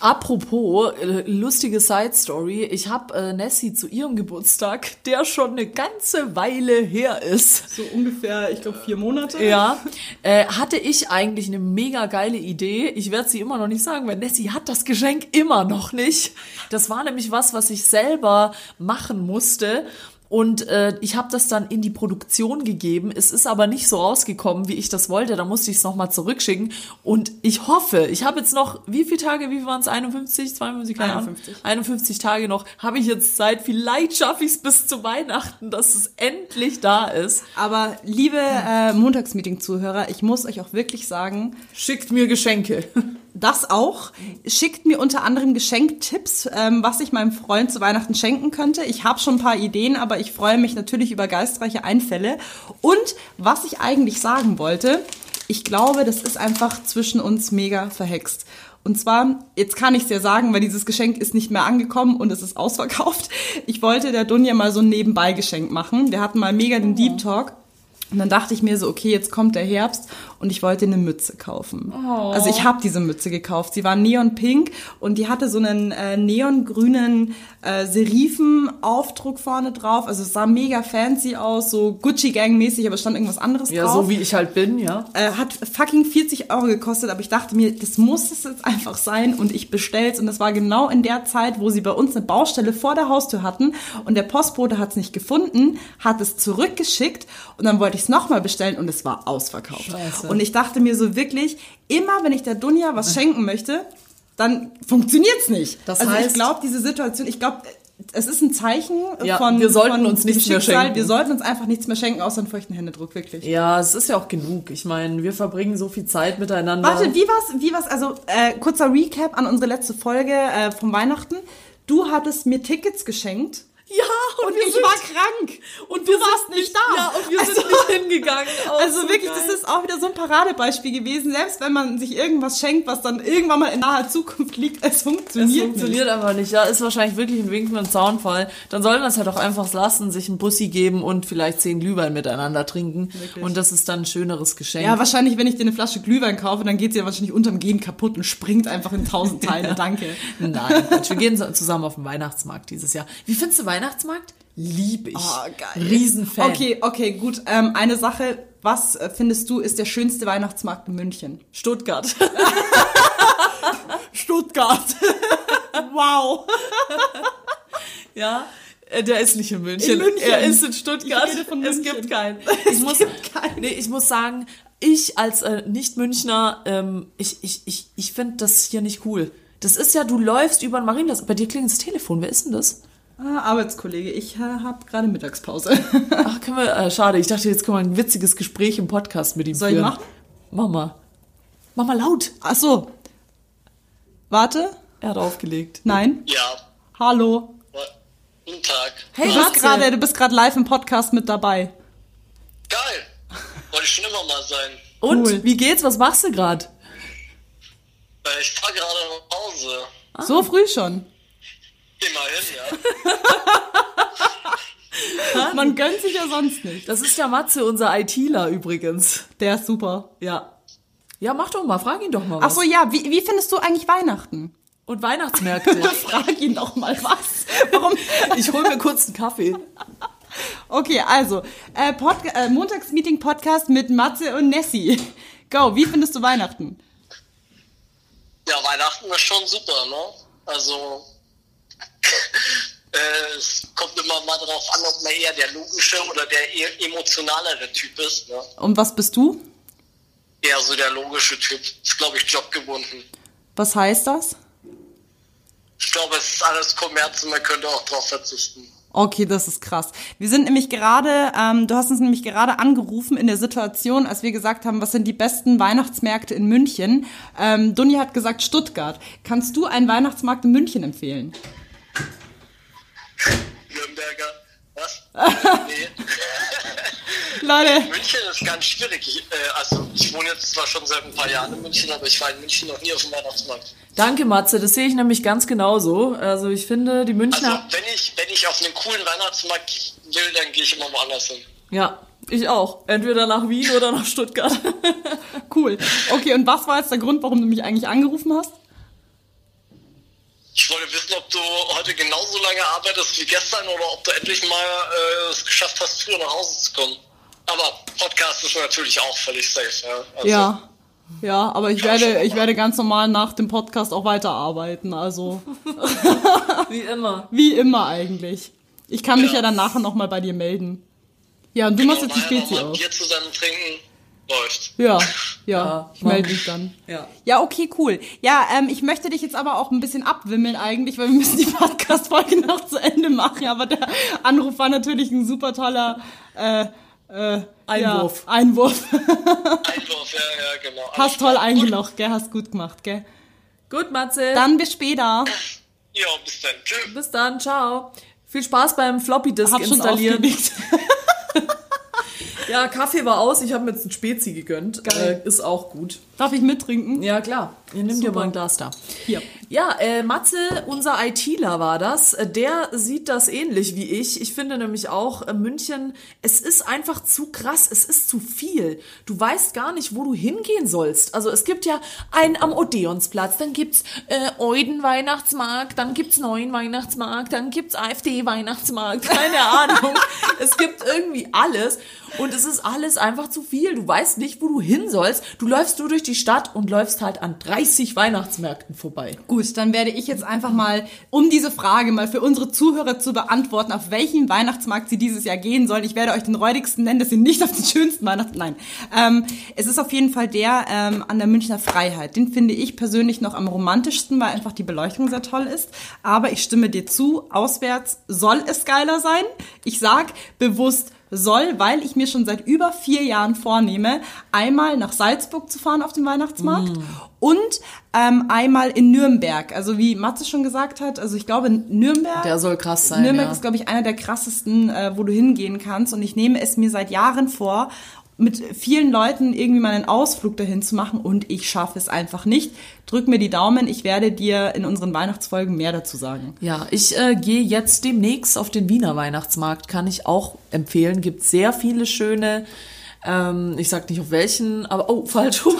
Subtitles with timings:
[0.00, 2.64] Apropos, äh, lustige Side Story.
[2.64, 7.76] Ich habe äh, Nessie zu ihrem Geburtstag, der schon eine ganze Weile her ist.
[7.76, 9.42] So ungefähr, ich glaube, vier Monate.
[9.42, 9.78] Ja,
[10.22, 12.88] äh, hatte ich eigentlich eine mega geile Idee.
[12.88, 16.32] Ich werde sie immer noch nicht sagen, weil Nessie hat das Geschenk immer noch nicht.
[16.70, 19.86] Das war nämlich was, was ich selber machen musste.
[20.28, 23.12] Und äh, ich habe das dann in die Produktion gegeben.
[23.14, 25.36] Es ist aber nicht so rausgekommen, wie ich das wollte.
[25.36, 26.72] Da musste ich es nochmal zurückschicken.
[27.02, 29.88] Und ich hoffe, ich habe jetzt noch, wie viele Tage, wie waren es?
[29.88, 31.28] 51, 52, keine Ahnung.
[31.36, 31.64] 51.
[31.64, 33.62] 51 Tage noch, habe ich jetzt Zeit.
[33.62, 37.44] Vielleicht schaffe ich es bis zu Weihnachten, dass es endlich da ist.
[37.54, 42.88] Aber liebe äh, Montagsmeeting-Zuhörer, ich muss euch auch wirklich sagen, Schickt mir Geschenke.
[43.38, 44.12] Das auch.
[44.46, 48.82] Schickt mir unter anderem Geschenktipps, ähm, was ich meinem Freund zu Weihnachten schenken könnte.
[48.84, 52.38] Ich habe schon ein paar Ideen, aber ich freue mich natürlich über geistreiche Einfälle.
[52.80, 52.96] Und
[53.36, 55.04] was ich eigentlich sagen wollte,
[55.48, 58.46] ich glaube, das ist einfach zwischen uns mega verhext.
[58.84, 62.16] Und zwar, jetzt kann ich es dir sagen, weil dieses Geschenk ist nicht mehr angekommen
[62.16, 63.28] und es ist ausverkauft.
[63.66, 66.10] Ich wollte der Dunja mal so ein Nebenbeigeschenk machen.
[66.10, 67.52] Wir hatten mal mega den Deep Talk.
[68.10, 70.96] Und dann dachte ich mir so, okay, jetzt kommt der Herbst und ich wollte eine
[70.96, 71.92] Mütze kaufen.
[71.92, 73.74] Also ich habe diese Mütze gekauft.
[73.74, 80.06] Sie war neonpink und die hatte so einen äh, neongrünen äh, Serifen-Aufdruck vorne drauf.
[80.06, 83.94] Also es sah mega fancy aus, so Gucci Gang-mäßig, aber stand irgendwas anderes Ja, drauf.
[84.04, 85.06] so wie ich halt bin, ja.
[85.14, 88.96] Äh, hat fucking 40 Euro gekostet, aber ich dachte mir, das muss es jetzt einfach
[88.96, 92.14] sein und ich bestell's und das war genau in der Zeit, wo sie bei uns
[92.16, 96.36] eine Baustelle vor der Haustür hatten und der Postbote hat es nicht gefunden, hat es
[96.36, 97.26] zurückgeschickt
[97.58, 99.90] und dann wollte ich es nochmal bestellen und es war ausverkauft.
[99.90, 100.28] Scheiße.
[100.28, 103.84] Und ich dachte mir so wirklich, immer wenn ich der Dunja was schenken möchte,
[104.36, 105.80] dann funktioniert's nicht.
[105.86, 107.62] Das also ich heißt- glaube, diese Situation, ich glaube,
[108.12, 110.94] es ist ein Zeichen Ja, von wir sollten von uns nichts mehr schenken.
[110.94, 113.44] Wir sollten uns einfach nichts mehr schenken, außer einen feuchten Händedruck, wirklich.
[113.44, 114.70] Ja, es ist ja auch genug.
[114.70, 116.86] Ich meine, wir verbringen so viel Zeit miteinander.
[116.86, 120.92] Warte, wie war's, wie war's, also äh, kurzer Recap an unsere letzte Folge äh, vom
[120.92, 121.36] Weihnachten.
[121.86, 124.02] Du hattest mir Tickets geschenkt Ja,
[124.46, 126.80] und, wir ich sind- war krank und du warst nicht da.
[126.96, 128.48] Ja, und wir sind nicht hingegangen.
[128.68, 129.40] Auch Also so wirklich, geil.
[129.46, 131.30] das ist auch wieder so ein Paradebeispiel gewesen.
[131.32, 134.96] Selbst wenn man sich irgendwas schenkt, was dann irgendwann mal in naher Zukunft liegt, es
[134.96, 136.50] Es funktioniert, funktioniert einfach nicht.
[136.50, 138.50] Ja, ist wahrscheinlich wirklich ein Wink mit dem Zaunfall.
[138.70, 141.78] Dann soll man es halt auch einfach lassen, sich einen Bussi geben und vielleicht zehn
[141.78, 143.10] Glühwein miteinander trinken.
[143.40, 144.82] Und das ist dann ein schöneres Geschenk.
[144.82, 144.90] nicht.
[144.92, 147.60] Ja, wahrscheinlich, wenn ich dir eine Flasche Glühwein kaufe, dann geht sie ja wahrscheinlich unterm
[147.60, 149.74] Gehen kaputt und springt einfach in tausend Teile.
[149.76, 150.06] Danke.
[150.40, 151.08] Nein, Quatsch.
[151.10, 153.06] wir gehen zusammen auf den Weihnachtsmarkt dieses Jahr.
[153.26, 154.34] Wie findest du Weihnachtsmarkt?
[154.56, 155.16] Liebe ich.
[155.16, 155.86] Oh, geil.
[155.86, 156.50] Riesenfan.
[156.50, 157.42] Okay, okay, gut.
[157.44, 161.40] Ähm, eine Sache, was äh, findest du ist der schönste Weihnachtsmarkt in München?
[161.52, 162.06] Stuttgart.
[164.12, 164.96] Stuttgart.
[165.92, 166.46] wow.
[168.14, 168.46] Ja,
[168.86, 169.92] äh, der ist nicht in München.
[169.92, 170.22] In München.
[170.22, 171.28] Er ist in Stuttgart.
[171.28, 172.38] Es gibt keinen.
[172.70, 173.60] Ich muss, gibt keinen.
[173.60, 174.46] Nee, ich muss sagen,
[174.80, 179.32] ich als äh, Nicht-Münchner, ähm, ich, ich, ich, ich finde das hier nicht cool.
[179.60, 181.26] Das ist ja, du läufst über den Marienplatz.
[181.26, 182.22] Bei dir klingelt das Telefon.
[182.22, 182.82] Wer ist denn das?
[183.18, 185.70] Ah, Arbeitskollege, ich äh, habe gerade Mittagspause.
[186.10, 187.18] Ach, können wir, äh, schade.
[187.18, 189.84] Ich dachte, jetzt können wir ein witziges Gespräch im Podcast mit ihm Soll ich führen.
[189.88, 190.02] machen?
[190.50, 190.94] Mach mal.
[191.74, 192.30] Mach mal laut.
[192.42, 192.90] Ach so.
[194.28, 194.70] Warte.
[195.00, 195.80] Er hat aufgelegt.
[195.84, 196.22] Nein.
[196.26, 196.42] Ja,
[196.98, 197.54] Hallo.
[198.44, 198.92] guten Tag.
[199.12, 201.72] Hey, Du bist gerade, du bist gerade live im Podcast mit dabei.
[202.68, 202.80] Geil.
[203.70, 204.70] Wollte ich schon immer mal sein.
[205.00, 205.42] Und, Cool.
[205.44, 205.82] wie geht's?
[205.82, 206.66] Was machst du gerade?
[208.24, 208.90] Äh, Ich fahre gerade
[209.30, 210.26] nach Hause.
[210.26, 211.06] So früh schon.
[212.00, 213.14] Immerhin, ja.
[215.54, 216.88] Man gönnt sich ja sonst nicht.
[216.88, 219.24] Das ist ja Matze, unser ITler übrigens.
[219.40, 220.10] Der ist super.
[220.20, 220.58] Ja.
[221.20, 221.78] Ja, mach doch mal.
[221.78, 222.44] Frag ihn doch mal was.
[222.44, 222.90] Ach so, ja.
[222.92, 224.54] Wie, wie findest du eigentlich Weihnachten?
[224.84, 225.82] Und Weihnachtsmärkte.
[225.84, 227.46] Frag ihn doch mal was.
[227.72, 227.94] Warum?
[228.36, 229.56] Ich hol mir kurz einen Kaffee.
[230.68, 231.42] Okay, also
[231.74, 235.00] äh, Pod äh, Montagsmeeting Podcast mit Matze und Nessie.
[235.50, 235.74] Go.
[235.74, 236.78] Wie findest du Weihnachten?
[238.48, 239.96] Ja, Weihnachten ist schon super, ne?
[240.44, 241.02] Also,
[243.36, 247.72] es kommt immer mal drauf an, ob man eher der logische oder der eher emotionalere
[247.72, 248.40] Typ ist, ne?
[248.58, 249.40] Und was bist du?
[250.42, 251.60] Eher so der logische Typ.
[251.60, 253.04] Ist, glaube ich, jobgebunden.
[253.56, 254.36] Was heißt das?
[255.78, 258.72] Ich glaube, es ist alles Kommerz und man könnte auch drauf verzichten.
[258.92, 259.92] Okay, das ist krass.
[260.18, 264.22] Wir sind nämlich gerade, ähm, du hast uns nämlich gerade angerufen in der Situation, als
[264.22, 267.04] wir gesagt haben, was sind die besten Weihnachtsmärkte in München.
[267.38, 268.98] Ähm, Dunni hat gesagt Stuttgart.
[269.22, 271.34] Kannst du einen Weihnachtsmarkt in München empfehlen?
[273.68, 274.32] Nürnberger,
[274.74, 275.02] was?
[275.66, 275.88] nee.
[277.42, 279.06] Leute, München ist ganz schwierig.
[279.06, 282.06] Ich, äh, also ich wohne jetzt zwar schon seit ein paar Jahren in München, aber
[282.06, 283.74] ich war in München noch nie auf dem Weihnachtsmarkt.
[283.94, 284.60] Danke, Matze.
[284.60, 286.16] Das sehe ich nämlich ganz genauso.
[286.20, 287.66] Also ich finde, die Also Münchner...
[287.70, 291.38] wenn ich, wenn ich auf einen coolen Weihnachtsmarkt will, dann gehe ich immer woanders hin.
[291.70, 292.86] Ja, ich auch.
[292.88, 294.52] Entweder nach Wien oder nach Stuttgart.
[295.54, 295.78] cool.
[296.10, 298.52] Okay, und was war jetzt der Grund, warum du mich eigentlich angerufen hast?
[300.58, 301.38] Ich wollte wissen, ob du
[301.76, 306.02] heute genauso lange arbeitest wie gestern oder ob du endlich mal äh, es geschafft hast,
[306.02, 306.96] früher nach Hause zu kommen.
[307.46, 309.70] Aber Podcast ist natürlich auch völlig safe.
[309.86, 310.68] Ja, also, Ja.
[311.22, 314.92] Ja, aber ich werde, ich werde ganz normal nach dem Podcast auch weiterarbeiten.
[314.92, 315.40] Also
[316.68, 317.28] Wie immer.
[317.30, 318.50] wie immer eigentlich.
[318.88, 319.42] Ich kann mich ja, Ja.
[319.42, 320.82] dann nachher nochmal bei dir melden.
[321.54, 322.78] Ja, und du machst jetzt die nachher noch Spezi mal ein auf.
[322.78, 323.80] Bier zusammen trinken,
[324.28, 324.72] läuft.
[324.78, 324.98] Ja,
[325.46, 326.74] ja, Ja, ich melde mich dann.
[326.86, 327.06] Ja.
[327.24, 328.00] Ja, okay, cool.
[328.20, 331.38] Ja, ähm, ich möchte dich jetzt aber auch ein bisschen abwimmeln eigentlich, weil wir müssen
[331.38, 333.46] die Podcast-Folge noch zu Ende machen.
[333.46, 333.88] Aber der
[334.22, 336.00] Anruf war natürlich ein super toller
[336.34, 336.66] äh,
[337.08, 338.24] äh, Einwurf.
[338.26, 338.84] Ja, Einwurf.
[338.92, 340.82] Einwurf, ja, ja, genau.
[340.82, 342.10] Alles Hast toll eingelocht, gell?
[342.10, 343.04] Hast gut gemacht, gell?
[343.70, 344.34] Gut, Matze.
[344.34, 345.24] Dann bis später.
[345.92, 346.52] Ja, bis dann.
[346.64, 346.94] Tschüss.
[346.94, 347.40] Bis dann.
[347.40, 347.92] Ciao.
[348.26, 350.22] Viel Spaß beim Floppy Disk Hab schon installieren.
[352.48, 353.42] Ja, Kaffee war aus.
[353.42, 354.84] Ich habe mir jetzt einen Spezi gegönnt.
[354.84, 355.22] Geil.
[355.24, 355.98] Äh, ist auch gut.
[356.16, 357.02] Darf ich mittrinken?
[357.02, 357.54] Ja, klar.
[357.74, 358.70] Ihr nehmt dir mal ein Glas da.
[359.06, 359.20] Hier.
[359.48, 360.36] Ja, äh, Matze,
[360.66, 362.14] unser ITler war das.
[362.14, 364.20] Äh, Der sieht das ähnlich wie ich.
[364.20, 368.80] Ich finde nämlich auch, äh, München, es ist einfach zu krass, es ist zu viel.
[369.04, 371.14] Du weißt gar nicht, wo du hingehen sollst.
[371.14, 371.80] Also es gibt ja
[372.12, 378.24] einen am Odeonsplatz, dann gibt's äh, Euden Weihnachtsmarkt, dann gibt's Neuen Weihnachtsmarkt, dann gibt's AfD
[378.26, 379.94] Weihnachtsmarkt, keine Ahnung.
[380.40, 381.78] es gibt irgendwie alles.
[382.18, 383.74] Und es ist alles einfach zu viel.
[383.74, 385.22] Du weißt nicht, wo du hin sollst.
[385.38, 389.16] Du läufst nur durch die Stadt und läufst halt an 30 Weihnachtsmärkten vorbei.
[389.26, 393.12] Gut, dann werde ich jetzt einfach mal, um diese Frage mal für unsere Zuhörer zu
[393.12, 395.84] beantworten, auf welchen Weihnachtsmarkt sie dieses Jahr gehen sollen.
[395.84, 398.38] Ich werde euch den räudigsten nennen, das sind nicht auf den schönsten Weihnachten.
[398.38, 398.56] Nein.
[398.96, 399.24] Ähm,
[399.56, 402.16] es ist auf jeden Fall der ähm, an der Münchner Freiheit.
[402.16, 405.70] Den finde ich persönlich noch am romantischsten, weil einfach die Beleuchtung sehr toll ist.
[406.02, 409.24] Aber ich stimme dir zu, auswärts soll es geiler sein.
[409.64, 414.00] Ich sag bewusst soll, weil ich mir schon seit über vier Jahren vornehme,
[414.32, 416.72] einmal nach Salzburg zu fahren auf den Weihnachtsmarkt
[417.20, 417.60] und
[417.92, 419.54] ähm, einmal in Nürnberg.
[419.54, 422.22] Also wie Matze schon gesagt hat, also ich glaube Nürnberg.
[422.24, 423.32] Der soll krass sein, Nürnberg ja.
[423.32, 425.92] ist, glaube ich, einer der krassesten, äh, wo du hingehen kannst.
[425.94, 427.70] Und ich nehme es mir seit Jahren vor,
[428.18, 432.24] mit vielen Leuten irgendwie mal einen Ausflug dahin zu machen und ich schaffe es einfach
[432.24, 432.52] nicht.
[432.86, 436.34] Drück mir die Daumen, ich werde dir in unseren Weihnachtsfolgen mehr dazu sagen.
[436.40, 441.02] Ja, ich äh, gehe jetzt demnächst auf den Wiener Weihnachtsmarkt, kann ich auch empfehlen.
[441.02, 442.46] Gibt sehr viele schöne,
[443.04, 445.56] ähm, ich sag nicht auf welchen, aber oh, falsch rum.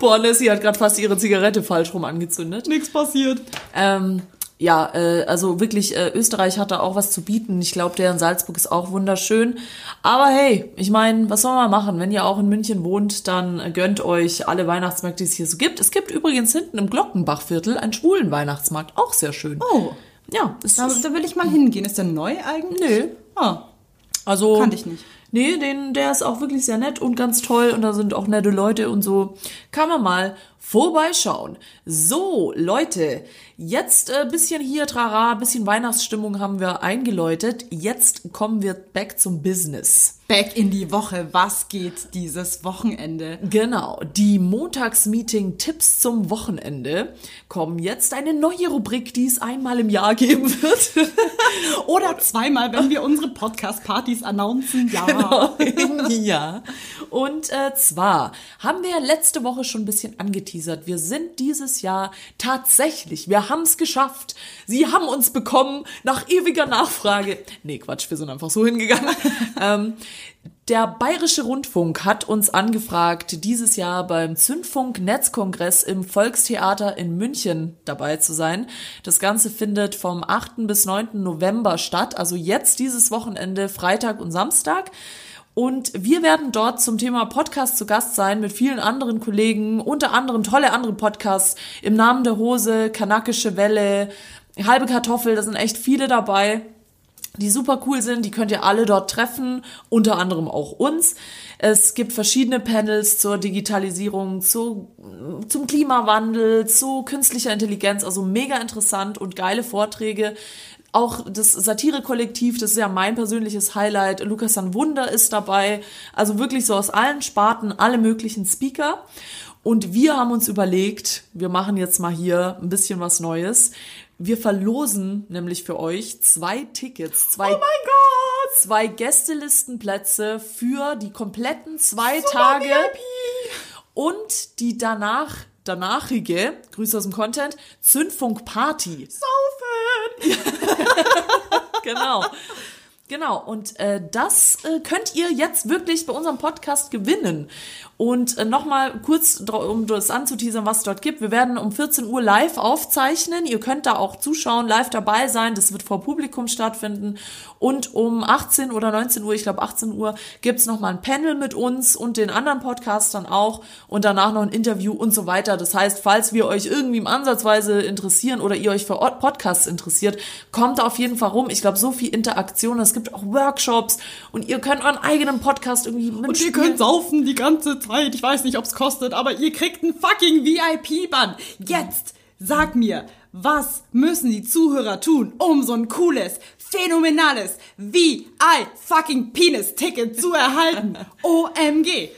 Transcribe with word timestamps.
Boah, 0.00 0.18
Nessie 0.18 0.50
hat 0.50 0.60
gerade 0.60 0.78
fast 0.78 0.98
ihre 0.98 1.16
Zigarette 1.16 1.62
falsch 1.62 1.94
rum 1.94 2.04
angezündet. 2.04 2.66
Nichts 2.66 2.90
passiert. 2.90 3.40
Ähm, 3.74 4.20
ja, 4.58 4.90
äh, 4.94 5.24
also 5.24 5.58
wirklich, 5.60 5.96
äh, 5.96 6.10
Österreich 6.14 6.58
hat 6.58 6.70
da 6.70 6.80
auch 6.80 6.94
was 6.94 7.10
zu 7.10 7.22
bieten. 7.22 7.60
Ich 7.60 7.72
glaube, 7.72 7.96
der 7.96 8.12
in 8.12 8.18
Salzburg 8.18 8.56
ist 8.56 8.70
auch 8.70 8.92
wunderschön. 8.92 9.58
Aber 10.02 10.26
hey, 10.26 10.70
ich 10.76 10.90
meine, 10.90 11.28
was 11.28 11.42
soll 11.42 11.54
man 11.54 11.70
machen? 11.70 11.98
Wenn 11.98 12.12
ihr 12.12 12.24
auch 12.24 12.38
in 12.38 12.48
München 12.48 12.84
wohnt, 12.84 13.26
dann 13.26 13.72
gönnt 13.72 14.00
euch 14.04 14.46
alle 14.48 14.66
Weihnachtsmärkte, 14.66 15.24
die 15.24 15.28
es 15.28 15.34
hier 15.34 15.46
so 15.46 15.56
gibt. 15.56 15.80
Es 15.80 15.90
gibt 15.90 16.10
übrigens 16.10 16.52
hinten 16.52 16.78
im 16.78 16.88
Glockenbachviertel 16.88 17.76
einen 17.76 17.92
schwulen 17.92 18.30
Weihnachtsmarkt, 18.30 18.96
auch 18.96 19.12
sehr 19.12 19.32
schön. 19.32 19.60
Oh, 19.72 19.90
Ja, 20.32 20.56
es 20.62 20.76
da, 20.76 20.86
ist, 20.86 21.04
da 21.04 21.12
will 21.12 21.24
ich 21.24 21.34
mal 21.34 21.48
hingehen. 21.48 21.84
Ist 21.84 21.98
der 21.98 22.04
neu 22.04 22.36
eigentlich? 22.46 22.80
Nö. 22.80 23.08
Ah, 23.34 23.64
also 24.24 24.58
kannte 24.58 24.76
ich 24.76 24.86
nicht. 24.86 25.04
Nee, 25.32 25.58
den, 25.58 25.94
der 25.94 26.12
ist 26.12 26.22
auch 26.22 26.40
wirklich 26.40 26.64
sehr 26.64 26.78
nett 26.78 27.00
und 27.00 27.16
ganz 27.16 27.42
toll 27.42 27.70
und 27.70 27.82
da 27.82 27.92
sind 27.92 28.14
auch 28.14 28.28
nette 28.28 28.50
Leute 28.50 28.88
und 28.88 29.02
so. 29.02 29.34
Kann 29.72 29.88
man 29.88 30.00
mal 30.00 30.36
vorbeischauen. 30.64 31.58
So, 31.84 32.52
Leute, 32.56 33.22
jetzt 33.58 34.08
äh, 34.08 34.26
bisschen 34.28 34.62
hier 34.62 34.86
trara, 34.86 35.34
bisschen 35.34 35.66
Weihnachtsstimmung 35.66 36.40
haben 36.40 36.58
wir 36.58 36.82
eingeläutet. 36.82 37.66
Jetzt 37.70 38.32
kommen 38.32 38.62
wir 38.62 38.72
back 38.72 39.20
zum 39.20 39.42
Business. 39.42 40.20
Back 40.26 40.56
in 40.56 40.70
die 40.70 40.90
Woche. 40.90 41.28
Was 41.32 41.68
geht 41.68 42.14
dieses 42.14 42.64
Wochenende? 42.64 43.38
Genau, 43.50 44.00
die 44.16 44.38
Montagsmeeting-Tipps 44.38 46.00
zum 46.00 46.30
Wochenende 46.30 47.14
kommen 47.48 47.78
jetzt 47.78 48.14
eine 48.14 48.32
neue 48.32 48.68
Rubrik, 48.68 49.12
die 49.12 49.26
es 49.26 49.42
einmal 49.42 49.80
im 49.80 49.90
Jahr 49.90 50.14
geben 50.14 50.50
wird. 50.62 50.92
Oder 51.86 52.16
zweimal, 52.18 52.72
wenn 52.72 52.88
wir 52.88 53.02
unsere 53.02 53.28
Podcast-Partys 53.28 54.22
announcen. 54.22 54.90
Ja. 54.90 55.54
ja. 56.08 56.62
Und 57.10 57.50
äh, 57.50 57.74
zwar 57.76 58.32
haben 58.60 58.82
wir 58.82 58.98
letzte 59.00 59.44
Woche 59.44 59.62
schon 59.62 59.82
ein 59.82 59.84
bisschen 59.84 60.18
angeteasert. 60.18 60.53
Wir 60.86 60.98
sind 60.98 61.38
dieses 61.38 61.82
Jahr 61.82 62.12
tatsächlich, 62.38 63.28
wir 63.28 63.48
haben 63.48 63.62
es 63.62 63.76
geschafft. 63.76 64.34
Sie 64.66 64.86
haben 64.86 65.08
uns 65.08 65.30
bekommen 65.30 65.84
nach 66.04 66.28
ewiger 66.28 66.66
Nachfrage. 66.66 67.38
Nee, 67.62 67.78
Quatsch, 67.78 68.08
wir 68.10 68.16
sind 68.16 68.30
einfach 68.30 68.50
so 68.50 68.64
hingegangen. 68.64 69.14
ähm, 69.60 69.94
der 70.68 70.86
Bayerische 70.86 71.42
Rundfunk 71.42 72.06
hat 72.06 72.24
uns 72.24 72.48
angefragt, 72.48 73.44
dieses 73.44 73.76
Jahr 73.76 74.06
beim 74.06 74.34
Zündfunk 74.34 74.98
Netzkongress 74.98 75.82
im 75.82 76.04
Volkstheater 76.04 76.96
in 76.96 77.18
München 77.18 77.76
dabei 77.84 78.16
zu 78.16 78.32
sein. 78.32 78.66
Das 79.02 79.18
Ganze 79.18 79.50
findet 79.50 79.94
vom 79.94 80.24
8. 80.24 80.66
bis 80.66 80.86
9. 80.86 81.08
November 81.22 81.76
statt, 81.76 82.16
also 82.16 82.34
jetzt 82.34 82.78
dieses 82.78 83.10
Wochenende, 83.10 83.68
Freitag 83.68 84.20
und 84.20 84.30
Samstag. 84.30 84.90
Und 85.54 85.92
wir 85.94 86.22
werden 86.22 86.50
dort 86.50 86.82
zum 86.82 86.98
Thema 86.98 87.26
Podcast 87.26 87.78
zu 87.78 87.86
Gast 87.86 88.16
sein 88.16 88.40
mit 88.40 88.52
vielen 88.52 88.80
anderen 88.80 89.20
Kollegen, 89.20 89.80
unter 89.80 90.12
anderem 90.12 90.42
tolle 90.42 90.72
andere 90.72 90.92
Podcasts 90.92 91.54
im 91.80 91.94
Namen 91.94 92.24
der 92.24 92.36
Hose, 92.36 92.90
Kanakische 92.90 93.56
Welle, 93.56 94.10
Halbe 94.64 94.86
Kartoffel, 94.86 95.36
da 95.36 95.42
sind 95.42 95.54
echt 95.54 95.76
viele 95.76 96.08
dabei 96.08 96.62
die 97.36 97.50
super 97.50 97.82
cool 97.86 98.00
sind. 98.00 98.24
Die 98.24 98.30
könnt 98.30 98.50
ihr 98.50 98.62
alle 98.62 98.86
dort 98.86 99.10
treffen, 99.10 99.64
unter 99.88 100.18
anderem 100.18 100.48
auch 100.48 100.72
uns. 100.72 101.16
Es 101.58 101.94
gibt 101.94 102.12
verschiedene 102.12 102.60
Panels 102.60 103.18
zur 103.18 103.38
Digitalisierung, 103.38 104.40
zu, 104.40 104.88
zum 105.48 105.66
Klimawandel, 105.66 106.66
zu 106.66 107.02
künstlicher 107.02 107.52
Intelligenz, 107.52 108.04
also 108.04 108.22
mega 108.22 108.58
interessant 108.58 109.18
und 109.18 109.36
geile 109.36 109.64
Vorträge. 109.64 110.34
Auch 110.94 111.28
das 111.28 111.50
Satire-Kollektiv, 111.50 112.58
das 112.58 112.70
ist 112.70 112.76
ja 112.76 112.86
mein 112.86 113.16
persönliches 113.16 113.74
Highlight. 113.74 114.20
Lukas 114.20 114.52
San 114.52 114.74
Wunder 114.74 115.10
ist 115.10 115.32
dabei. 115.32 115.82
Also 116.12 116.38
wirklich 116.38 116.66
so 116.66 116.76
aus 116.76 116.88
allen 116.88 117.20
Sparten, 117.20 117.72
alle 117.72 117.98
möglichen 117.98 118.46
Speaker. 118.46 119.04
Und 119.64 119.92
wir 119.92 120.16
haben 120.16 120.30
uns 120.30 120.46
überlegt, 120.46 121.24
wir 121.32 121.48
machen 121.48 121.76
jetzt 121.76 121.98
mal 121.98 122.12
hier 122.12 122.58
ein 122.62 122.68
bisschen 122.68 123.00
was 123.00 123.18
Neues. 123.18 123.72
Wir 124.18 124.38
verlosen 124.38 125.26
nämlich 125.28 125.64
für 125.64 125.80
euch 125.80 126.22
zwei 126.22 126.64
Tickets, 126.72 127.30
zwei, 127.30 127.48
oh 127.48 127.58
mein 127.58 127.60
Gott, 127.60 128.56
zwei 128.56 128.86
Gästelistenplätze 128.86 130.38
für 130.38 130.94
die 130.94 131.10
kompletten 131.10 131.80
zwei 131.80 132.20
Tage 132.20 132.72
und 133.94 134.60
die 134.60 134.78
danach 134.78 135.34
danachige, 135.64 136.56
Grüße 136.72 136.96
aus 136.96 137.04
dem 137.04 137.12
Content, 137.12 137.56
Zündfunk 137.80 138.44
Party. 138.44 139.08
Saufen! 139.10 140.38
Genau. 141.84 142.24
Genau, 143.06 143.38
und 143.38 143.78
äh, 143.78 144.00
das 144.10 144.58
äh, 144.64 144.80
könnt 144.80 145.14
ihr 145.14 145.30
jetzt 145.30 145.68
wirklich 145.68 146.06
bei 146.06 146.14
unserem 146.14 146.38
Podcast 146.38 146.90
gewinnen. 146.90 147.50
Und 147.96 148.38
äh, 148.38 148.46
nochmal 148.46 148.98
kurz, 149.02 149.40
um 149.40 149.86
das 149.86 150.10
anzuteasern, 150.10 150.64
was 150.64 150.78
es 150.78 150.82
dort 150.84 151.02
gibt. 151.02 151.20
Wir 151.20 151.30
werden 151.30 151.58
um 151.58 151.70
14 151.70 152.06
Uhr 152.06 152.22
live 152.22 152.56
aufzeichnen. 152.56 153.44
Ihr 153.44 153.60
könnt 153.60 153.86
da 153.86 153.96
auch 153.96 154.16
zuschauen, 154.16 154.66
live 154.66 154.88
dabei 154.88 155.28
sein. 155.28 155.54
Das 155.54 155.70
wird 155.70 155.82
vor 155.82 156.02
Publikum 156.02 156.48
stattfinden. 156.48 157.18
Und 157.58 157.94
um 157.94 158.24
18 158.24 158.72
oder 158.72 158.90
19 158.90 159.22
Uhr, 159.22 159.34
ich 159.34 159.42
glaube 159.42 159.62
18 159.62 159.92
Uhr, 159.92 160.14
gibt's 160.40 160.66
noch 160.66 160.74
nochmal 160.74 160.94
ein 160.94 161.02
Panel 161.02 161.34
mit 161.34 161.54
uns 161.54 161.96
und 161.96 162.16
den 162.16 162.30
anderen 162.30 162.60
Podcastern 162.60 163.26
auch. 163.26 163.62
Und 163.86 164.04
danach 164.04 164.32
noch 164.32 164.42
ein 164.42 164.48
Interview 164.48 164.92
und 164.92 165.12
so 165.12 165.26
weiter. 165.26 165.56
Das 165.56 165.74
heißt, 165.74 166.00
falls 166.00 166.32
wir 166.32 166.46
euch 166.46 166.66
irgendwie 166.66 166.98
im 166.98 167.06
Ansatzweise 167.06 167.80
interessieren 167.80 168.40
oder 168.40 168.56
ihr 168.56 168.70
euch 168.70 168.86
für 168.86 168.96
Podcasts 169.20 169.66
interessiert, 169.66 170.18
kommt 170.50 170.80
auf 170.80 170.98
jeden 170.98 171.16
Fall 171.16 171.30
rum. 171.30 171.48
Ich 171.48 171.60
glaube, 171.60 171.78
so 171.78 171.92
viel 171.92 172.08
Interaktion. 172.08 172.78
Es 172.94 173.02
gibt 173.02 173.12
auch 173.12 173.26
Workshops 173.26 173.98
und 174.30 174.48
ihr 174.48 174.60
könnt 174.60 174.84
euren 174.84 174.98
eigenen 174.98 175.40
Podcast 175.40 175.86
irgendwie 175.86 176.10
Und 176.10 176.18
ihr 176.22 176.28
mitspielen. 176.28 176.52
könnt 176.52 176.78
saufen 176.78 177.24
die 177.24 177.34
ganze 177.34 177.80
Zeit. 177.80 178.14
Ich 178.14 178.22
weiß 178.22 178.44
nicht, 178.44 178.56
ob's 178.56 178.72
kostet, 178.72 179.12
aber 179.14 179.32
ihr 179.32 179.52
kriegt 179.52 179.82
einen 179.82 179.94
fucking 179.94 180.44
VIP-Band. 180.44 181.36
Jetzt 181.58 182.14
sag 182.38 182.76
mir, 182.76 183.06
was 183.32 183.82
müssen 183.90 184.30
die 184.30 184.44
Zuhörer 184.44 185.00
tun, 185.00 185.32
um 185.38 185.64
so 185.64 185.72
ein 185.72 185.88
cooles, 185.88 186.38
phänomenales 186.56 187.56
VIP-fucking-Penis-Ticket 187.78 190.20
zu 190.20 190.32
erhalten? 190.32 190.96
OMG. 191.24 192.10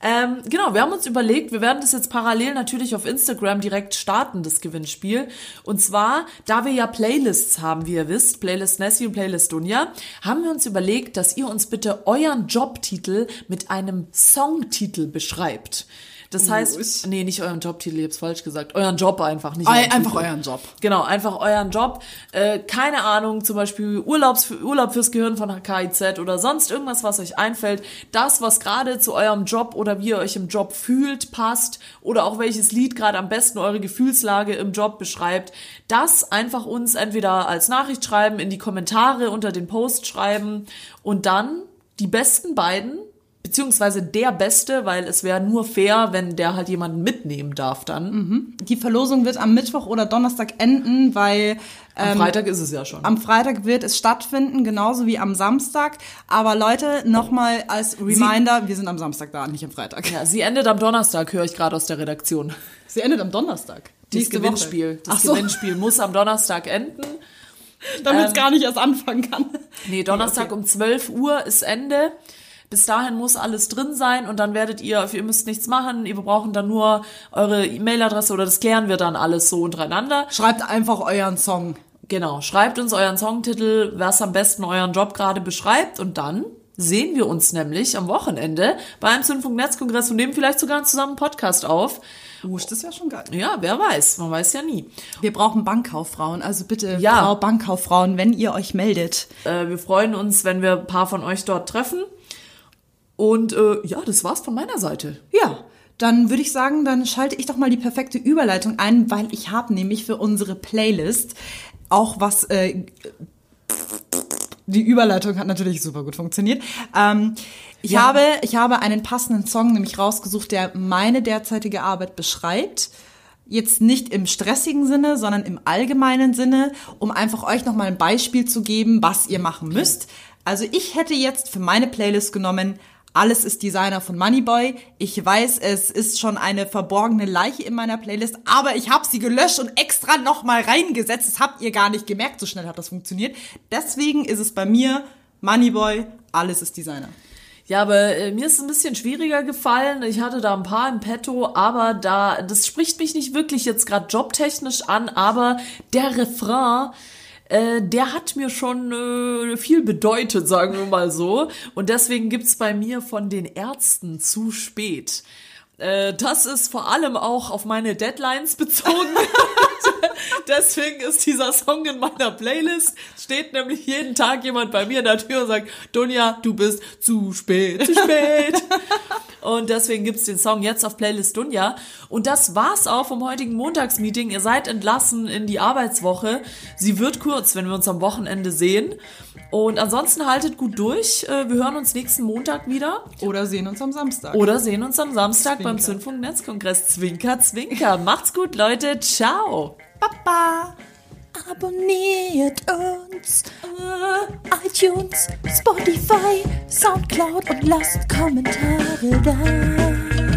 Ähm, 0.00 0.42
genau, 0.48 0.74
wir 0.74 0.82
haben 0.82 0.92
uns 0.92 1.06
überlegt, 1.06 1.50
wir 1.50 1.60
werden 1.60 1.80
das 1.80 1.90
jetzt 1.90 2.10
parallel 2.10 2.54
natürlich 2.54 2.94
auf 2.94 3.04
Instagram 3.04 3.60
direkt 3.60 3.94
starten, 3.94 4.44
das 4.44 4.60
Gewinnspiel. 4.60 5.28
Und 5.64 5.80
zwar, 5.80 6.26
da 6.46 6.64
wir 6.64 6.72
ja 6.72 6.86
Playlists 6.86 7.58
haben, 7.58 7.86
wie 7.86 7.94
ihr 7.94 8.08
wisst, 8.08 8.40
Playlist 8.40 8.78
Nessie 8.78 9.06
und 9.06 9.12
Playlist 9.12 9.50
Dunja, 9.50 9.92
haben 10.22 10.44
wir 10.44 10.50
uns 10.50 10.66
überlegt, 10.66 11.16
dass 11.16 11.36
ihr 11.36 11.48
uns 11.48 11.66
bitte 11.66 12.06
euren 12.06 12.46
Jobtitel 12.46 13.26
mit 13.48 13.70
einem 13.70 14.06
Songtitel 14.12 15.08
beschreibt. 15.08 15.86
Das 16.30 16.50
heißt, 16.50 17.06
nee, 17.06 17.24
nicht 17.24 17.40
euren 17.40 17.60
Jobtitel, 17.60 17.98
ich 17.98 18.04
hab's 18.04 18.18
falsch 18.18 18.44
gesagt. 18.44 18.74
Euren 18.74 18.98
Job 18.98 19.18
einfach, 19.20 19.56
nicht 19.56 19.66
euren 19.66 19.90
Einfach 19.90 20.10
Titel. 20.12 20.24
euren 20.24 20.42
Job. 20.42 20.60
Genau, 20.82 21.02
einfach 21.02 21.40
euren 21.40 21.70
Job. 21.70 22.02
Äh, 22.32 22.58
keine 22.58 23.02
Ahnung, 23.02 23.44
zum 23.44 23.56
Beispiel 23.56 24.00
Urlaubs, 24.00 24.50
Urlaub 24.50 24.92
fürs 24.92 25.10
Gehirn 25.10 25.38
von 25.38 25.50
KIZ 25.62 26.18
oder 26.18 26.38
sonst 26.38 26.70
irgendwas, 26.70 27.02
was 27.02 27.18
euch 27.18 27.38
einfällt. 27.38 27.82
Das, 28.12 28.42
was 28.42 28.60
gerade 28.60 28.98
zu 28.98 29.14
eurem 29.14 29.46
Job 29.46 29.74
oder 29.74 30.00
wie 30.00 30.10
ihr 30.10 30.18
euch 30.18 30.36
im 30.36 30.48
Job 30.48 30.72
fühlt, 30.72 31.30
passt 31.32 31.78
oder 32.02 32.24
auch 32.24 32.38
welches 32.38 32.72
Lied 32.72 32.94
gerade 32.94 33.16
am 33.16 33.30
besten 33.30 33.56
eure 33.58 33.80
Gefühlslage 33.80 34.54
im 34.54 34.72
Job 34.72 34.98
beschreibt. 34.98 35.52
Das 35.88 36.30
einfach 36.30 36.66
uns 36.66 36.94
entweder 36.94 37.48
als 37.48 37.68
Nachricht 37.68 38.04
schreiben, 38.04 38.38
in 38.38 38.50
die 38.50 38.58
Kommentare 38.58 39.30
unter 39.30 39.50
den 39.50 39.66
Post 39.66 40.06
schreiben 40.06 40.66
und 41.02 41.24
dann 41.24 41.62
die 42.00 42.06
besten 42.06 42.54
beiden, 42.54 42.98
beziehungsweise 43.48 44.02
der 44.02 44.30
Beste, 44.30 44.84
weil 44.84 45.04
es 45.04 45.24
wäre 45.24 45.40
nur 45.40 45.64
fair, 45.64 46.08
wenn 46.12 46.36
der 46.36 46.54
halt 46.54 46.68
jemanden 46.68 47.02
mitnehmen 47.02 47.54
darf 47.54 47.86
dann. 47.86 48.54
Die 48.60 48.76
Verlosung 48.76 49.24
wird 49.24 49.38
am 49.38 49.54
Mittwoch 49.54 49.86
oder 49.86 50.04
Donnerstag 50.04 50.54
enden, 50.58 51.14
weil 51.14 51.56
Am 51.94 52.18
Freitag 52.18 52.46
ist 52.46 52.60
es 52.60 52.70
ja 52.70 52.84
schon. 52.84 53.04
am 53.06 53.16
Freitag 53.16 53.64
wird 53.64 53.84
es 53.84 53.96
stattfinden, 53.96 54.64
genauso 54.64 55.06
wie 55.06 55.18
am 55.18 55.34
Samstag. 55.34 55.96
Aber 56.26 56.54
Leute, 56.56 57.04
nochmal 57.06 57.64
als 57.68 57.96
Reminder, 57.98 58.68
wir 58.68 58.76
sind 58.76 58.86
am 58.86 58.98
Samstag 58.98 59.32
da, 59.32 59.46
nicht 59.46 59.64
am 59.64 59.70
Freitag. 59.70 60.10
ja, 60.10 60.26
sie 60.26 60.42
endet 60.42 60.66
am 60.66 60.78
Donnerstag, 60.78 61.32
höre 61.32 61.44
ich 61.44 61.54
gerade 61.54 61.74
aus 61.74 61.86
der 61.86 61.96
Redaktion. 61.96 62.52
Sie 62.86 63.00
endet 63.00 63.20
am 63.20 63.30
Donnerstag. 63.30 63.90
Das 64.12 64.28
Gewinnspiel. 64.28 64.96
Woche. 64.96 65.02
Das 65.06 65.14
Ach 65.14 65.20
so, 65.20 65.32
Gewinnspiel 65.32 65.74
muss 65.74 66.00
am 66.00 66.12
Donnerstag 66.12 66.66
enden. 66.66 67.02
damit 68.04 68.26
es 68.26 68.34
gar 68.34 68.50
nicht 68.50 68.64
erst 68.64 68.78
anfangen 68.78 69.30
kann. 69.30 69.46
Nee, 69.86 70.02
Donnerstag 70.02 70.52
um 70.52 70.64
12 70.66 71.10
Uhr 71.10 71.46
ist 71.46 71.62
Ende. 71.62 72.12
Bis 72.70 72.84
dahin 72.84 73.14
muss 73.16 73.36
alles 73.36 73.68
drin 73.68 73.94
sein 73.94 74.28
und 74.28 74.38
dann 74.38 74.52
werdet 74.52 74.82
ihr, 74.82 75.08
ihr 75.12 75.22
müsst 75.22 75.46
nichts 75.46 75.66
machen, 75.68 76.04
ihr 76.04 76.16
brauchen 76.16 76.52
dann 76.52 76.68
nur 76.68 77.02
eure 77.32 77.64
E-Mail-Adresse 77.66 78.32
oder 78.34 78.44
das 78.44 78.60
klären 78.60 78.88
wir 78.88 78.98
dann 78.98 79.16
alles 79.16 79.48
so 79.48 79.62
untereinander. 79.62 80.26
Schreibt 80.30 80.62
einfach 80.68 81.00
euren 81.00 81.38
Song. 81.38 81.76
Genau, 82.08 82.40
schreibt 82.42 82.78
uns 82.78 82.92
euren 82.92 83.16
Songtitel, 83.16 83.92
was 83.96 84.20
am 84.20 84.32
besten 84.32 84.64
euren 84.64 84.92
Job 84.92 85.14
gerade 85.14 85.40
beschreibt 85.40 85.98
und 85.98 86.18
dann 86.18 86.44
sehen 86.76 87.16
wir 87.16 87.26
uns 87.26 87.52
nämlich 87.52 87.96
am 87.98 88.06
Wochenende 88.06 88.76
beim 89.00 89.22
Zündfunk-Netzkongress 89.22 90.10
und 90.10 90.16
nehmen 90.16 90.32
vielleicht 90.32 90.60
sogar 90.60 90.84
zusammen 90.84 91.10
einen 91.10 91.16
Podcast 91.16 91.64
auf. 91.64 92.00
Uh, 92.44 92.56
das 92.56 92.82
wäre 92.84 92.92
schon 92.92 93.08
geil. 93.08 93.24
Ja, 93.32 93.56
wer 93.60 93.78
weiß, 93.78 94.18
man 94.18 94.30
weiß 94.30 94.52
ja 94.52 94.62
nie. 94.62 94.88
Wir 95.20 95.32
brauchen 95.32 95.64
Bankkauffrauen, 95.64 96.40
also 96.40 96.64
bitte, 96.66 96.98
Ja. 97.00 97.24
Frau 97.24 97.34
Bankkauffrauen, 97.34 98.16
wenn 98.16 98.32
ihr 98.32 98.52
euch 98.54 98.74
meldet. 98.74 99.26
Äh, 99.44 99.68
wir 99.68 99.78
freuen 99.78 100.14
uns, 100.14 100.44
wenn 100.44 100.62
wir 100.62 100.78
ein 100.78 100.86
paar 100.86 101.08
von 101.08 101.24
euch 101.24 101.44
dort 101.44 101.68
treffen. 101.68 102.04
Und 103.18 103.52
äh, 103.52 103.84
ja, 103.84 104.00
das 104.06 104.22
war's 104.22 104.40
von 104.42 104.54
meiner 104.54 104.78
Seite. 104.78 105.18
Ja, 105.32 105.58
dann 105.98 106.30
würde 106.30 106.40
ich 106.40 106.52
sagen, 106.52 106.84
dann 106.84 107.04
schalte 107.04 107.34
ich 107.34 107.46
doch 107.46 107.56
mal 107.56 107.68
die 107.68 107.76
perfekte 107.76 108.16
Überleitung 108.16 108.78
ein, 108.78 109.10
weil 109.10 109.26
ich 109.32 109.50
habe 109.50 109.74
nämlich 109.74 110.04
für 110.04 110.16
unsere 110.18 110.54
Playlist 110.54 111.34
auch 111.88 112.20
was. 112.20 112.44
Äh, 112.44 112.84
die 114.66 114.82
Überleitung 114.82 115.36
hat 115.36 115.48
natürlich 115.48 115.82
super 115.82 116.04
gut 116.04 116.14
funktioniert. 116.14 116.62
Ähm, 116.94 117.34
ich, 117.82 117.90
Ja. 117.92 118.02
habe, 118.02 118.20
ich 118.42 118.54
habe 118.54 118.78
einen 118.82 119.02
passenden 119.02 119.46
Song 119.48 119.72
nämlich 119.72 119.98
rausgesucht, 119.98 120.52
der 120.52 120.76
meine 120.76 121.20
derzeitige 121.20 121.82
Arbeit 121.82 122.14
beschreibt. 122.14 122.90
Jetzt 123.46 123.80
nicht 123.80 124.10
im 124.10 124.26
stressigen 124.26 124.86
Sinne, 124.86 125.18
sondern 125.18 125.42
im 125.42 125.58
allgemeinen 125.64 126.34
Sinne, 126.34 126.70
um 127.00 127.10
einfach 127.10 127.42
euch 127.42 127.64
nochmal 127.64 127.88
ein 127.88 127.98
Beispiel 127.98 128.44
zu 128.44 128.62
geben, 128.62 129.02
was 129.02 129.26
ihr 129.26 129.40
machen 129.40 129.70
müsst. 129.70 130.06
Also 130.44 130.64
ich 130.70 130.94
hätte 130.94 131.14
jetzt 131.14 131.48
für 131.48 131.58
meine 131.58 131.88
Playlist 131.88 132.32
genommen, 132.32 132.78
alles 133.14 133.44
ist 133.44 133.62
Designer 133.62 134.00
von 134.00 134.16
Moneyboy. 134.16 134.74
Ich 134.98 135.24
weiß, 135.24 135.58
es 135.58 135.90
ist 135.90 136.20
schon 136.20 136.36
eine 136.36 136.66
verborgene 136.66 137.24
Leiche 137.24 137.62
in 137.62 137.74
meiner 137.74 137.96
Playlist, 137.96 138.38
aber 138.44 138.76
ich 138.76 138.90
habe 138.90 139.06
sie 139.06 139.18
gelöscht 139.18 139.58
und 139.58 139.80
extra 139.80 140.18
nochmal 140.18 140.62
reingesetzt. 140.62 141.26
Das 141.26 141.40
habt 141.40 141.60
ihr 141.60 141.70
gar 141.70 141.90
nicht 141.90 142.06
gemerkt, 142.06 142.38
so 142.40 142.46
schnell 142.46 142.66
hat 142.66 142.78
das 142.78 142.90
funktioniert. 142.90 143.36
Deswegen 143.72 144.24
ist 144.24 144.38
es 144.38 144.54
bei 144.54 144.66
mir 144.66 145.04
Moneyboy, 145.40 146.06
alles 146.32 146.62
ist 146.62 146.76
Designer. 146.76 147.08
Ja, 147.66 147.82
aber 147.82 148.16
äh, 148.16 148.32
mir 148.32 148.46
ist 148.46 148.54
es 148.54 148.60
ein 148.60 148.66
bisschen 148.66 148.94
schwieriger 148.94 149.42
gefallen. 149.42 150.02
Ich 150.02 150.20
hatte 150.20 150.40
da 150.40 150.54
ein 150.54 150.62
paar 150.62 150.88
im 150.88 151.00
Petto, 151.00 151.54
aber 151.54 151.92
da, 151.92 152.40
das 152.40 152.66
spricht 152.66 152.98
mich 152.98 153.14
nicht 153.14 153.34
wirklich 153.34 153.66
jetzt 153.66 153.84
gerade 153.86 154.06
jobtechnisch 154.08 154.88
an, 154.88 155.10
aber 155.10 155.58
der 155.92 156.16
Refrain, 156.16 156.92
äh, 157.48 157.80
der 157.82 158.12
hat 158.12 158.36
mir 158.36 158.50
schon 158.50 158.92
äh, 158.92 159.56
viel 159.56 159.82
bedeutet, 159.82 160.48
sagen 160.48 160.74
wir 160.74 160.86
mal 160.86 161.10
so. 161.10 161.50
Und 161.74 161.88
deswegen 161.88 162.28
gibt's 162.28 162.56
bei 162.56 162.74
mir 162.74 163.00
von 163.00 163.28
den 163.30 163.44
Ärzten 163.44 164.20
zu 164.20 164.50
spät. 164.50 165.22
Äh, 165.78 166.12
das 166.14 166.44
ist 166.44 166.70
vor 166.70 166.90
allem 166.90 167.16
auch 167.16 167.50
auf 167.50 167.64
meine 167.64 167.94
Deadlines 167.94 168.56
bezogen. 168.56 168.92
Deswegen 170.48 171.00
ist 171.00 171.24
dieser 171.24 171.52
Song 171.52 171.84
in 171.86 172.00
meiner 172.00 172.32
Playlist. 172.32 172.96
Steht 173.18 173.52
nämlich 173.52 173.86
jeden 173.86 174.14
Tag 174.14 174.44
jemand 174.44 174.72
bei 174.72 174.86
mir 174.86 174.98
in 175.00 175.04
der 175.04 175.18
Tür 175.18 175.42
und 175.42 175.48
sagt, 175.48 175.68
Dunja, 175.92 176.38
du 176.42 176.54
bist 176.54 176.82
zu 177.00 177.32
spät, 177.32 177.86
zu 177.86 177.94
spät. 177.94 178.60
und 179.40 179.70
deswegen 179.70 180.04
gibt's 180.04 180.24
den 180.24 180.38
Song 180.38 180.62
jetzt 180.62 180.84
auf 180.84 180.96
Playlist 180.96 181.36
Dunja. 181.36 181.76
Und 182.08 182.26
das 182.26 182.54
war's 182.54 182.86
auch 182.86 183.06
vom 183.06 183.24
heutigen 183.24 183.54
Montagsmeeting. 183.54 184.30
Ihr 184.30 184.40
seid 184.40 184.66
entlassen 184.66 185.28
in 185.28 185.46
die 185.46 185.60
Arbeitswoche. 185.60 186.42
Sie 186.76 186.98
wird 186.98 187.20
kurz, 187.20 187.54
wenn 187.54 187.66
wir 187.66 187.74
uns 187.74 187.86
am 187.86 188.00
Wochenende 188.00 188.50
sehen. 188.50 188.94
Und 189.50 189.78
ansonsten 189.78 190.26
haltet 190.26 190.56
gut 190.58 190.78
durch. 190.78 191.24
Äh, 191.28 191.48
Wir 191.48 191.56
hören 191.64 191.76
uns 191.76 191.94
nächsten 191.94 192.22
Montag 192.22 192.68
wieder. 192.68 193.04
Oder 193.20 193.46
sehen 193.46 193.66
uns 193.66 193.80
am 193.80 193.92
Samstag. 193.92 194.34
Oder 194.34 194.58
sehen 194.60 194.82
uns 194.82 194.98
am 194.98 195.14
Samstag 195.14 195.62
beim 195.62 195.78
Zwinker. 195.78 196.00
Zündfunk-Netzkongress. 196.00 196.88
Zwinker, 196.88 197.40
zwinker. 197.40 197.96
Macht's 197.98 198.34
gut, 198.34 198.54
Leute. 198.54 199.00
Ciao. 199.00 199.76
Baba. 200.00 200.76
Abonniert 201.50 202.60
uns. 202.70 203.44
Äh, 203.62 204.66
iTunes, 204.66 205.28
Spotify, 205.56 206.42
Soundcloud 206.68 207.48
und 207.48 207.62
lasst 207.62 208.08
Kommentare 208.08 209.22
da. 209.24 210.27